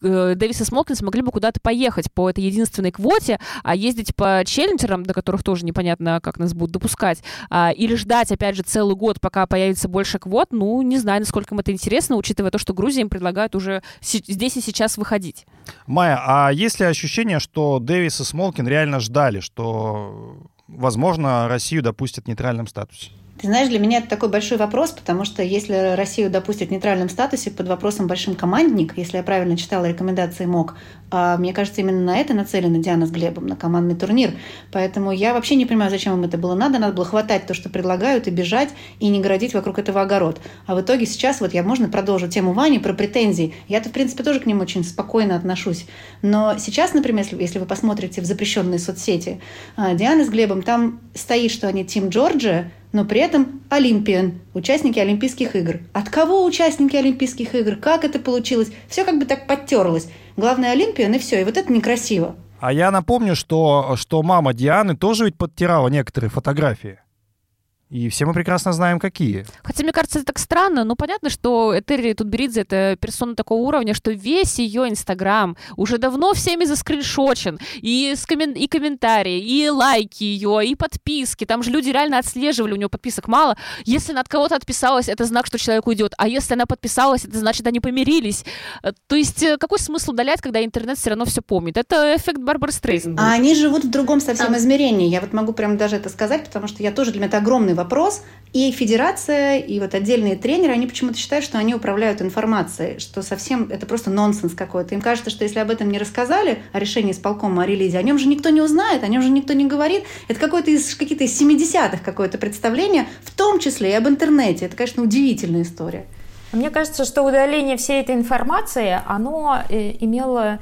Дэвис 0.00 0.62
и 0.62 0.64
Смолкин 0.64 0.94
смогли 0.94 1.20
бы 1.20 1.30
куда-то 1.30 1.60
поехать 1.60 2.10
по 2.10 2.30
этой 2.30 2.42
единственной 2.44 2.92
квоте, 2.92 3.38
а 3.62 3.76
ездить 3.76 4.16
по 4.16 4.42
челленджерам, 4.46 5.02
до 5.02 5.12
которых 5.12 5.42
тоже 5.42 5.66
непонятно, 5.66 6.18
как 6.22 6.38
нас 6.38 6.54
будут 6.54 6.72
допускать, 6.72 7.22
а, 7.50 7.70
или 7.70 7.94
ждать, 7.94 8.32
опять 8.32 8.56
же, 8.56 8.62
целый 8.62 8.96
год, 8.96 9.20
пока 9.20 9.46
появится 9.46 9.86
больше 9.86 10.18
квот, 10.18 10.48
ну, 10.50 10.80
не 10.80 10.96
знаю, 10.96 11.20
насколько 11.20 11.54
им 11.54 11.58
это 11.58 11.72
интересно, 11.72 12.16
учитывая 12.16 12.52
то, 12.52 12.58
что 12.58 12.72
Грузия 12.72 13.02
им 13.02 13.10
предлагает 13.10 13.54
уже 13.54 13.82
здесь 14.00 14.56
и 14.56 14.62
сейчас 14.62 14.96
выходить. 14.96 15.44
Майя, 15.86 16.18
а 16.24 16.50
есть 16.50 16.80
ли 16.80 16.86
ощущение, 16.86 17.38
что 17.38 17.80
Дэвис 17.80 18.18
и 18.22 18.24
Смолкин 18.24 18.66
реально 18.66 18.98
ждали, 19.00 19.40
что, 19.40 20.38
возможно, 20.68 21.48
Россию 21.48 21.82
допустят 21.82 22.24
в 22.24 22.28
нейтральном 22.28 22.66
статусе? 22.66 23.10
Ты 23.40 23.48
знаешь, 23.48 23.68
для 23.68 23.80
меня 23.80 23.98
это 23.98 24.08
такой 24.08 24.28
большой 24.28 24.58
вопрос, 24.58 24.92
потому 24.92 25.24
что 25.24 25.42
если 25.42 25.96
Россию 25.96 26.30
допустят 26.30 26.68
в 26.68 26.70
нейтральном 26.70 27.08
статусе 27.08 27.50
под 27.50 27.66
вопросом 27.66 28.06
большим 28.06 28.36
командник, 28.36 28.96
если 28.96 29.16
я 29.16 29.22
правильно 29.24 29.56
читала 29.56 29.86
рекомендации 29.86 30.46
МОК, 30.46 30.76
а, 31.10 31.36
мне 31.36 31.52
кажется, 31.52 31.80
именно 31.80 32.00
на 32.00 32.16
это 32.16 32.32
нацелена 32.32 32.78
Диана 32.78 33.06
с 33.06 33.10
Глебом, 33.10 33.46
на 33.46 33.56
командный 33.56 33.96
турнир. 33.96 34.32
Поэтому 34.70 35.10
я 35.10 35.34
вообще 35.34 35.56
не 35.56 35.66
понимаю, 35.66 35.90
зачем 35.90 36.14
им 36.14 36.24
это 36.24 36.38
было 36.38 36.54
надо. 36.54 36.78
Надо 36.78 36.94
было 36.94 37.04
хватать 37.04 37.46
то, 37.46 37.54
что 37.54 37.68
предлагают, 37.68 38.28
и 38.28 38.30
бежать, 38.30 38.70
и 39.00 39.08
не 39.08 39.20
городить 39.20 39.52
вокруг 39.52 39.80
этого 39.80 40.02
огород. 40.02 40.40
А 40.66 40.76
в 40.76 40.80
итоге 40.80 41.04
сейчас, 41.04 41.40
вот 41.40 41.52
я 41.54 41.64
можно 41.64 41.88
продолжу 41.88 42.28
тему 42.28 42.52
Вани 42.52 42.78
про 42.78 42.94
претензии. 42.94 43.54
Я-то, 43.66 43.88
в 43.88 43.92
принципе, 43.92 44.22
тоже 44.22 44.40
к 44.40 44.46
ним 44.46 44.60
очень 44.60 44.84
спокойно 44.84 45.34
отношусь. 45.34 45.86
Но 46.22 46.56
сейчас, 46.58 46.94
например, 46.94 47.24
если, 47.24 47.40
если 47.40 47.58
вы 47.58 47.66
посмотрите 47.66 48.20
в 48.20 48.24
запрещенные 48.24 48.78
соцсети, 48.78 49.40
а, 49.76 49.94
Диана 49.94 50.24
с 50.24 50.28
Глебом, 50.28 50.62
там 50.62 51.00
стоит, 51.14 51.50
что 51.50 51.68
они 51.68 51.84
Тим 51.84 52.08
Джорджия, 52.08 52.72
но 52.94 53.04
при 53.04 53.20
этом 53.20 53.60
Олимпиан, 53.70 54.40
участники 54.54 55.00
Олимпийских 55.00 55.56
игр. 55.56 55.80
От 55.92 56.08
кого 56.08 56.44
участники 56.44 56.94
Олимпийских 56.94 57.54
игр? 57.54 57.74
Как 57.74 58.04
это 58.04 58.20
получилось? 58.20 58.70
Все 58.88 59.04
как 59.04 59.18
бы 59.18 59.24
так 59.26 59.48
подтерлось. 59.48 60.08
Главное 60.36 60.70
Олимпиан 60.70 61.12
и 61.12 61.18
все. 61.18 61.40
И 61.40 61.44
вот 61.44 61.56
это 61.56 61.72
некрасиво. 61.72 62.36
А 62.60 62.72
я 62.72 62.92
напомню, 62.92 63.34
что, 63.34 63.96
что 63.96 64.22
мама 64.22 64.54
Дианы 64.54 64.96
тоже 64.96 65.24
ведь 65.24 65.36
подтирала 65.36 65.88
некоторые 65.88 66.30
фотографии. 66.30 67.00
И 67.90 68.08
все 68.08 68.24
мы 68.24 68.32
прекрасно 68.32 68.72
знаем, 68.72 68.98
какие. 68.98 69.46
Хотя, 69.62 69.82
мне 69.82 69.92
кажется, 69.92 70.18
это 70.18 70.26
так 70.26 70.38
странно, 70.38 70.84
но 70.84 70.96
понятно, 70.96 71.30
что 71.30 71.78
Этери 71.78 72.14
Тутберидзе— 72.14 72.60
это 72.62 72.96
персона 72.98 73.36
такого 73.36 73.60
уровня, 73.60 73.94
что 73.94 74.10
весь 74.10 74.58
ее 74.58 74.88
Инстаграм 74.88 75.56
уже 75.76 75.98
давно 75.98 76.32
всеми 76.32 76.64
заскриншочен. 76.64 77.58
И, 77.76 78.14
с 78.16 78.24
коммен... 78.26 78.52
и 78.52 78.66
комментарии, 78.66 79.38
и 79.38 79.68
лайки 79.68 80.24
ее, 80.24 80.66
и 80.66 80.74
подписки. 80.74 81.44
Там 81.44 81.62
же 81.62 81.70
люди 81.70 81.90
реально 81.90 82.18
отслеживали, 82.18 82.72
у 82.72 82.76
нее 82.76 82.88
подписок 82.88 83.28
мало. 83.28 83.56
Если 83.84 84.12
она 84.12 84.22
от 84.22 84.28
кого-то 84.28 84.56
отписалась, 84.56 85.08
это 85.08 85.24
знак, 85.26 85.46
что 85.46 85.58
человек 85.58 85.86
уйдет. 85.86 86.14
А 86.16 86.26
если 86.26 86.54
она 86.54 86.66
подписалась, 86.66 87.24
это 87.24 87.38
значит, 87.38 87.66
они 87.66 87.80
помирились. 87.80 88.44
Э, 88.82 88.92
то 89.06 89.14
есть 89.14 89.42
э, 89.42 89.58
какой 89.58 89.78
смысл 89.78 90.12
удалять, 90.12 90.40
когда 90.40 90.64
интернет 90.64 90.98
все 90.98 91.10
равно 91.10 91.26
все 91.26 91.42
помнит? 91.42 91.76
Это 91.76 92.16
эффект 92.16 92.40
Барбары 92.40 92.72
Стрейзен. 92.72 93.18
А 93.20 93.32
они 93.32 93.54
живут 93.54 93.84
в 93.84 93.90
другом 93.90 94.20
совсем 94.20 94.54
а... 94.54 94.56
измерении. 94.56 95.08
Я 95.08 95.20
вот 95.20 95.32
могу 95.32 95.52
прям 95.52 95.76
даже 95.76 95.96
это 95.96 96.08
сказать, 96.08 96.44
потому 96.44 96.66
что 96.66 96.82
я 96.82 96.90
тоже 96.90 97.10
для 97.10 97.20
меня 97.20 97.28
это 97.28 97.38
огромный 97.38 97.73
вопрос. 97.74 98.22
И 98.52 98.70
федерация, 98.70 99.58
и 99.58 99.80
вот 99.80 99.94
отдельные 99.94 100.36
тренеры, 100.36 100.72
они 100.72 100.86
почему-то 100.86 101.18
считают, 101.18 101.44
что 101.44 101.58
они 101.58 101.74
управляют 101.74 102.22
информацией, 102.22 103.00
что 103.00 103.20
совсем 103.22 103.68
это 103.68 103.84
просто 103.84 104.10
нонсенс 104.10 104.54
какой-то. 104.54 104.94
Им 104.94 105.00
кажется, 105.00 105.30
что 105.30 105.42
если 105.42 105.58
об 105.58 105.70
этом 105.70 105.90
не 105.90 105.98
рассказали, 105.98 106.62
о 106.72 106.78
решении 106.78 107.10
с 107.10 107.18
полком 107.18 107.58
о 107.58 107.66
релизе, 107.66 107.98
о 107.98 108.02
нем 108.02 108.16
же 108.16 108.28
никто 108.28 108.50
не 108.50 108.60
узнает, 108.60 109.02
о 109.02 109.08
нем 109.08 109.22
же 109.22 109.28
никто 109.28 109.54
не 109.54 109.66
говорит. 109.66 110.04
Это 110.28 110.38
какое-то 110.38 110.70
из 110.70 110.94
какие-то 110.94 111.24
из 111.24 111.40
70-х 111.40 111.98
какое-то 112.04 112.38
представление, 112.38 113.08
в 113.24 113.32
том 113.36 113.58
числе 113.58 113.90
и 113.90 113.94
об 113.94 114.06
интернете. 114.06 114.66
Это, 114.66 114.76
конечно, 114.76 115.02
удивительная 115.02 115.62
история. 115.62 116.06
Мне 116.52 116.70
кажется, 116.70 117.04
что 117.04 117.22
удаление 117.22 117.76
всей 117.76 118.00
этой 118.00 118.14
информации, 118.14 119.00
оно 119.04 119.64
э, 119.68 119.96
имело 119.98 120.60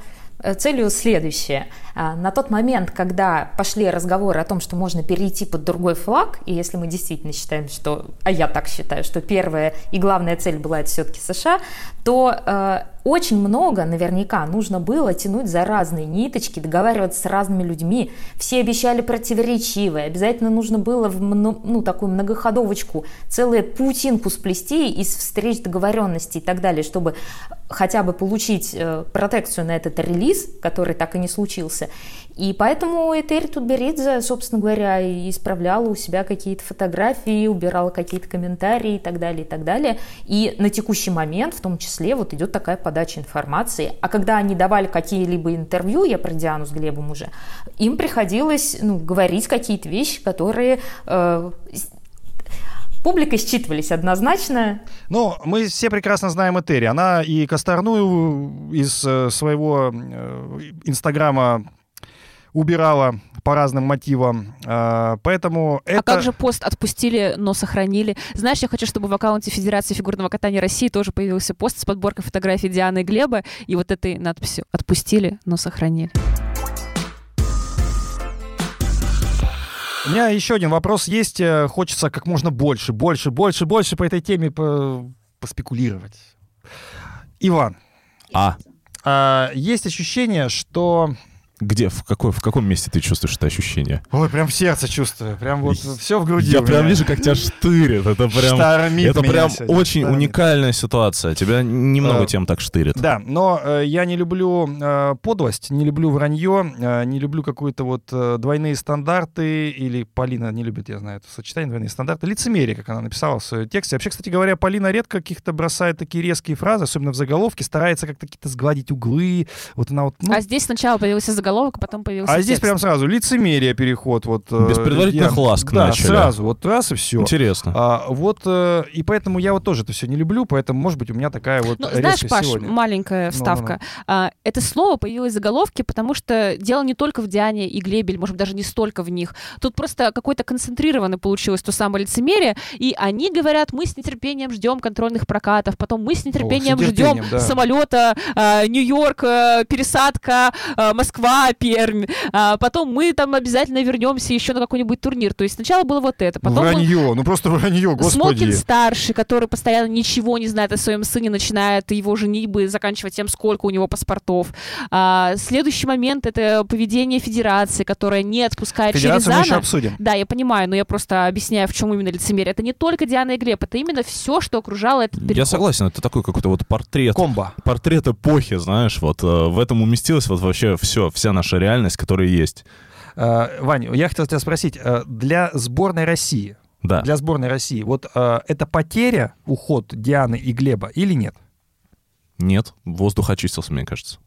целью 0.57 0.89
следующее– 0.89 1.67
а, 1.95 2.15
на 2.15 2.31
тот 2.31 2.49
момент, 2.49 2.91
когда 2.91 3.51
пошли 3.57 3.89
разговоры 3.89 4.39
о 4.39 4.43
том, 4.43 4.59
что 4.59 4.75
можно 4.75 5.03
перейти 5.03 5.45
под 5.45 5.63
другой 5.63 5.93
флаг, 5.93 6.39
и 6.45 6.53
если 6.53 6.77
мы 6.77 6.87
действительно 6.87 7.33
считаем, 7.33 7.69
что, 7.69 8.07
а 8.23 8.31
я 8.31 8.47
так 8.47 8.67
считаю, 8.67 9.03
что 9.03 9.21
первая 9.21 9.75
и 9.91 9.99
главная 9.99 10.35
цель 10.35 10.57
была 10.57 10.79
это 10.79 10.89
все-таки 10.89 11.19
США, 11.19 11.59
то 12.03 12.35
э, 12.45 12.79
очень 13.03 13.37
много 13.37 13.83
наверняка 13.85 14.45
нужно 14.45 14.79
было 14.79 15.13
тянуть 15.13 15.47
за 15.47 15.65
разные 15.65 16.05
ниточки, 16.05 16.59
договариваться 16.59 17.21
с 17.21 17.25
разными 17.25 17.63
людьми. 17.63 18.11
Все 18.37 18.61
обещали 18.61 19.01
противоречивые. 19.01 20.05
Обязательно 20.05 20.49
нужно 20.49 20.79
было 20.79 21.09
в 21.09 21.21
ну, 21.21 21.81
такую 21.81 22.11
многоходовочку, 22.11 23.05
целую 23.27 23.63
паутинку 23.63 24.29
сплести 24.29 24.89
из 24.89 25.15
встреч, 25.15 25.61
договоренностей 25.61 26.39
и 26.39 26.41
так 26.41 26.61
далее, 26.61 26.83
чтобы 26.83 27.15
хотя 27.69 28.03
бы 28.03 28.13
получить 28.13 28.73
э, 28.73 29.03
протекцию 29.11 29.65
на 29.65 29.75
этот 29.75 29.99
релиз, 29.99 30.47
который 30.61 30.93
так 30.93 31.15
и 31.15 31.19
не 31.19 31.27
случился. 31.27 31.89
И 32.35 32.53
поэтому 32.53 33.13
Этери 33.13 33.47
Тутберидзе, 33.47 34.21
собственно 34.21 34.59
говоря, 34.59 35.29
исправляла 35.29 35.87
у 35.87 35.95
себя 35.95 36.23
какие-то 36.23 36.63
фотографии, 36.63 37.47
убирала 37.47 37.89
какие-то 37.89 38.27
комментарии 38.27 38.95
и 38.95 38.99
так 38.99 39.19
далее, 39.19 39.43
и 39.43 39.47
так 39.47 39.63
далее. 39.63 39.99
И 40.25 40.55
на 40.57 40.69
текущий 40.69 41.11
момент, 41.11 41.53
в 41.53 41.61
том 41.61 41.77
числе, 41.77 42.15
вот 42.15 42.33
идет 42.33 42.51
такая 42.51 42.77
подача 42.77 43.19
информации. 43.19 43.93
А 44.01 44.09
когда 44.09 44.37
они 44.37 44.55
давали 44.55 44.87
какие-либо 44.87 45.55
интервью, 45.55 46.03
я 46.05 46.17
про 46.17 46.33
Диану 46.33 46.65
с 46.65 46.71
Глебом 46.71 47.11
уже, 47.11 47.29
им 47.77 47.97
приходилось 47.97 48.77
ну, 48.81 48.97
говорить 48.97 49.47
какие-то 49.47 49.89
вещи, 49.89 50.23
которые 50.23 50.79
э, 51.05 51.51
публикой 53.03 53.37
считывались 53.37 53.91
однозначно. 53.91 54.81
Ну, 55.09 55.35
мы 55.45 55.67
все 55.67 55.89
прекрасно 55.89 56.29
знаем 56.29 56.59
Этери. 56.59 56.85
Она 56.85 57.21
и 57.21 57.45
Косторную 57.45 58.71
из 58.71 59.03
э, 59.05 59.29
своего 59.29 59.91
э, 59.93 60.59
инстаграма 60.85 61.65
убирала 62.53 63.19
по 63.43 63.55
разным 63.55 63.83
мотивам. 63.83 64.55
А, 64.65 65.17
поэтому 65.23 65.81
это... 65.85 65.99
А 65.99 66.03
как 66.03 66.21
же 66.21 66.31
пост 66.31 66.63
отпустили, 66.63 67.35
но 67.37 67.53
сохранили? 67.53 68.15
Знаешь, 68.33 68.59
я 68.59 68.67
хочу, 68.67 68.85
чтобы 68.85 69.07
в 69.07 69.13
аккаунте 69.13 69.51
Федерации 69.51 69.93
фигурного 69.93 70.29
катания 70.29 70.61
России 70.61 70.87
тоже 70.87 71.11
появился 71.11 71.53
пост 71.53 71.79
с 71.79 71.85
подборкой 71.85 72.23
фотографий 72.23 72.69
Дианы 72.69 73.01
и 73.01 73.03
Глеба 73.03 73.43
и 73.67 73.75
вот 73.75 73.91
этой 73.91 74.17
надписью 74.17 74.65
«Отпустили, 74.71 75.39
но 75.45 75.57
сохранили». 75.57 76.11
У 80.05 80.09
меня 80.09 80.27
еще 80.27 80.55
один 80.55 80.69
вопрос 80.69 81.07
есть. 81.07 81.39
Э, 81.39 81.67
хочется 81.69 82.09
как 82.09 82.27
можно 82.27 82.51
больше, 82.51 82.91
больше, 82.91 83.31
больше, 83.31 83.65
больше 83.65 83.95
по 83.95 84.03
этой 84.03 84.19
теме 84.19 84.51
по 84.51 85.09
поспекулировать. 85.39 86.17
Иван. 87.39 87.77
А. 88.33 88.57
а. 89.05 89.51
Есть 89.53 89.85
ощущение, 89.85 90.49
что 90.49 91.15
где, 91.63 91.89
в, 91.89 92.03
какой, 92.03 92.31
в 92.31 92.41
каком 92.41 92.67
месте 92.67 92.89
ты 92.91 92.99
чувствуешь 92.99 93.35
это 93.35 93.47
ощущение? 93.47 94.03
Ой, 94.11 94.29
прям 94.29 94.47
в 94.47 94.53
сердце 94.53 94.87
чувствую. 94.87 95.37
Прям 95.37 95.61
вот 95.61 95.77
все 95.77 96.19
в 96.19 96.25
груди. 96.25 96.51
Я 96.51 96.61
прям 96.61 96.87
вижу, 96.87 97.05
как 97.05 97.21
тебя 97.21 97.35
штырит. 97.35 98.05
Это 98.05 98.27
прям, 98.29 98.55
Штормит 98.55 99.09
это 99.09 99.21
прям 99.21 99.49
сегодня, 99.49 99.75
очень 99.75 100.01
штормит. 100.01 100.17
уникальная 100.17 100.71
ситуация. 100.71 101.35
Тебя 101.35 101.61
немного 101.63 102.23
э, 102.23 102.27
тем 102.27 102.45
так 102.45 102.59
штырит. 102.59 102.95
Да, 102.95 103.19
но 103.19 103.59
э, 103.63 103.83
я 103.85 104.05
не 104.05 104.15
люблю 104.15 104.69
э, 104.81 105.15
подлость, 105.21 105.71
не 105.71 105.85
люблю 105.85 106.09
вранье, 106.09 106.73
э, 106.77 107.03
не 107.05 107.19
люблю 107.19 107.43
какую-то 107.43 107.83
вот 107.83 108.03
э, 108.11 108.37
двойные 108.39 108.75
стандарты, 108.75 109.69
или 109.69 110.03
Полина 110.03 110.51
не 110.51 110.63
любит, 110.63 110.89
я 110.89 110.99
знаю, 110.99 111.17
это 111.17 111.27
сочетание 111.33 111.69
двойные 111.69 111.89
стандарты, 111.89 112.27
лицемерие, 112.27 112.75
как 112.75 112.89
она 112.89 113.01
написала 113.01 113.39
в 113.39 113.43
своем 113.43 113.69
тексте. 113.69 113.95
Вообще, 113.95 114.09
кстати 114.09 114.29
говоря, 114.29 114.55
Полина 114.55 114.91
редко 114.91 115.17
каких-то 115.17 115.53
бросает 115.53 115.97
такие 115.97 116.23
резкие 116.23 116.55
фразы, 116.55 116.83
особенно 116.83 117.11
в 117.11 117.15
заголовке, 117.15 117.63
старается 117.63 118.07
как-то 118.07 118.25
какие-то 118.25 118.49
сгладить 118.49 118.91
углы. 118.91 119.47
Вот 119.75 119.91
она 119.91 120.03
вот, 120.03 120.15
ну... 120.21 120.33
А 120.33 120.41
здесь 120.41 120.65
сначала 120.65 120.97
появился 120.97 121.31
заголовок, 121.31 121.52
а 121.53 121.79
потом 121.79 122.03
появился 122.03 122.33
а 122.33 122.41
здесь 122.41 122.59
прям 122.59 122.77
сразу 122.77 123.07
лицемерие 123.07 123.73
переход. 123.73 124.25
Вот, 124.25 124.45
э, 124.51 124.67
Без 124.69 124.77
предварительных 124.77 125.35
я, 125.35 125.41
ласк 125.41 125.71
Да, 125.71 125.87
начали. 125.87 126.07
сразу, 126.07 126.43
вот 126.43 126.65
раз 126.65 126.91
и 126.91 126.95
все. 126.95 127.21
Интересно. 127.21 127.73
А, 127.75 128.05
вот, 128.09 128.39
э, 128.45 128.83
и 128.93 129.03
поэтому 129.03 129.39
я 129.39 129.53
вот 129.53 129.63
тоже 129.63 129.83
это 129.83 129.93
все 129.93 130.07
не 130.07 130.15
люблю, 130.15 130.45
поэтому, 130.45 130.79
может 130.79 130.99
быть, 130.99 131.11
у 131.11 131.13
меня 131.13 131.29
такая 131.29 131.61
вот 131.61 131.79
ну, 131.79 131.87
Знаешь, 131.91 132.21
Паш, 132.29 132.45
сегодня. 132.45 132.69
маленькая 132.69 133.31
вставка. 133.31 133.79
Ну, 134.07 134.13
ну, 134.13 134.23
ну. 134.23 134.31
Это 134.43 134.61
слово 134.61 134.97
появилось 134.97 135.31
в 135.31 135.35
заголовке, 135.35 135.83
потому 135.83 136.13
что 136.13 136.55
дело 136.57 136.83
не 136.83 136.93
только 136.93 137.21
в 137.21 137.27
Диане 137.27 137.67
и 137.67 137.79
Глебе, 137.79 138.13
или, 138.13 138.19
может 138.19 138.35
быть, 138.35 138.39
даже 138.39 138.55
не 138.55 138.63
столько 138.63 139.03
в 139.03 139.09
них. 139.09 139.35
Тут 139.59 139.75
просто 139.75 140.11
какое-то 140.11 140.43
концентрированное 140.43 141.17
получилось 141.17 141.61
то 141.61 141.71
самое 141.71 142.05
лицемерие, 142.05 142.55
и 142.73 142.95
они 142.97 143.31
говорят, 143.31 143.73
мы 143.73 143.85
с 143.85 143.97
нетерпением 143.97 144.51
ждем 144.51 144.79
контрольных 144.79 145.27
прокатов, 145.27 145.77
потом 145.77 146.03
мы 146.03 146.15
с 146.15 146.25
нетерпением, 146.25 146.77
О, 146.79 146.83
с 146.83 146.87
нетерпением 146.87 147.23
ждем 147.23 147.31
да. 147.31 147.39
самолета, 147.39 148.15
э, 148.35 148.67
Нью-Йорк, 148.67 149.23
э, 149.23 149.65
пересадка, 149.67 150.51
э, 150.77 150.93
Москва, 150.93 151.42
да, 151.47 151.53
Пермь. 151.53 152.05
А 152.31 152.57
потом 152.57 152.93
мы 152.93 153.13
там 153.13 153.33
обязательно 153.33 153.83
вернемся 153.83 154.33
еще 154.33 154.53
на 154.53 154.59
какой-нибудь 154.59 155.01
турнир. 155.01 155.33
То 155.33 155.43
есть 155.43 155.55
сначала 155.55 155.83
было 155.83 155.99
вот 155.99 156.21
это. 156.21 156.39
Потом 156.39 156.59
вранье, 156.59 157.13
ну 157.15 157.23
просто 157.23 157.49
вранье, 157.49 157.95
господи. 157.95 158.13
Смокин 158.13 158.53
старший, 158.53 159.13
который 159.13 159.47
постоянно 159.47 159.87
ничего 159.87 160.37
не 160.37 160.47
знает 160.47 160.71
о 160.73 160.77
своем 160.77 161.03
сыне, 161.03 161.29
начинает 161.29 161.91
его 161.91 162.15
женитьбы, 162.15 162.67
заканчивая 162.67 163.11
тем, 163.11 163.27
сколько 163.27 163.65
у 163.65 163.69
него 163.69 163.87
паспортов. 163.87 164.47
А, 164.91 165.35
следующий 165.37 165.87
момент— 165.87 166.25
это 166.27 166.63
поведение 166.63 167.19
федерации, 167.19 167.83
которая 167.83 168.23
не 168.23 168.43
отпускает 168.43 168.95
Федерацию 168.95 169.33
мы 169.33 169.39
еще 169.39 169.43
Шерезана. 169.43 169.59
обсудим. 169.59 169.95
Да, 169.99 170.13
я 170.13 170.25
понимаю, 170.25 170.69
но 170.69 170.75
я 170.75 170.85
просто 170.85 171.27
объясняю, 171.27 171.67
в 171.67 171.73
чем 171.73 171.93
именно 171.93 172.09
лицемерие. 172.09 172.51
Это 172.51 172.63
не 172.63 172.73
только 172.73 173.05
Диана 173.05 173.31
и 173.31 173.37
Глеб, 173.37 173.63
это 173.63 173.77
именно 173.77 174.03
все, 174.03 174.41
что 174.41 174.57
окружало 174.59 175.01
этот 175.01 175.21
переход. 175.21 175.37
Я 175.37 175.45
согласен, 175.45 175.87
это 175.87 176.01
такой 176.01 176.23
какой-то 176.23 176.49
вот 176.49 176.65
портрет. 176.67 177.15
Комбо. 177.15 177.53
Портрет 177.63 178.07
эпохи, 178.07 178.57
знаешь, 178.57 178.99
вот 179.01 179.23
э, 179.23 179.25
в 179.25 179.59
этом 179.59 179.81
уместилась 179.81 180.27
вот 180.27 180.39
вообще 180.39 180.77
все, 180.77 181.09
вся 181.23 181.31
наша 181.31 181.57
реальность, 181.57 181.95
которая 181.95 182.27
есть. 182.27 182.65
Э, 183.15 183.61
Вань, 183.61 183.87
я 183.95 184.09
хотел 184.09 184.25
тебя 184.27 184.39
спросить, 184.39 184.77
э, 184.77 185.03
для 185.07 185.51
сборной 185.53 186.03
России, 186.03 186.57
Да. 186.83 187.01
для 187.01 187.15
сборной 187.15 187.47
России, 187.47 187.81
вот 187.81 188.05
э, 188.13 188.39
это 188.45 188.65
потеря, 188.65 189.35
уход 189.45 189.85
Дианы 189.93 190.35
и 190.35 190.51
Глеба 190.51 190.87
или 190.89 191.13
нет? 191.13 191.33
Нет, 192.39 192.73
воздух 192.83 193.29
очистился, 193.29 193.71
мне 193.71 193.85
кажется. 193.85 194.17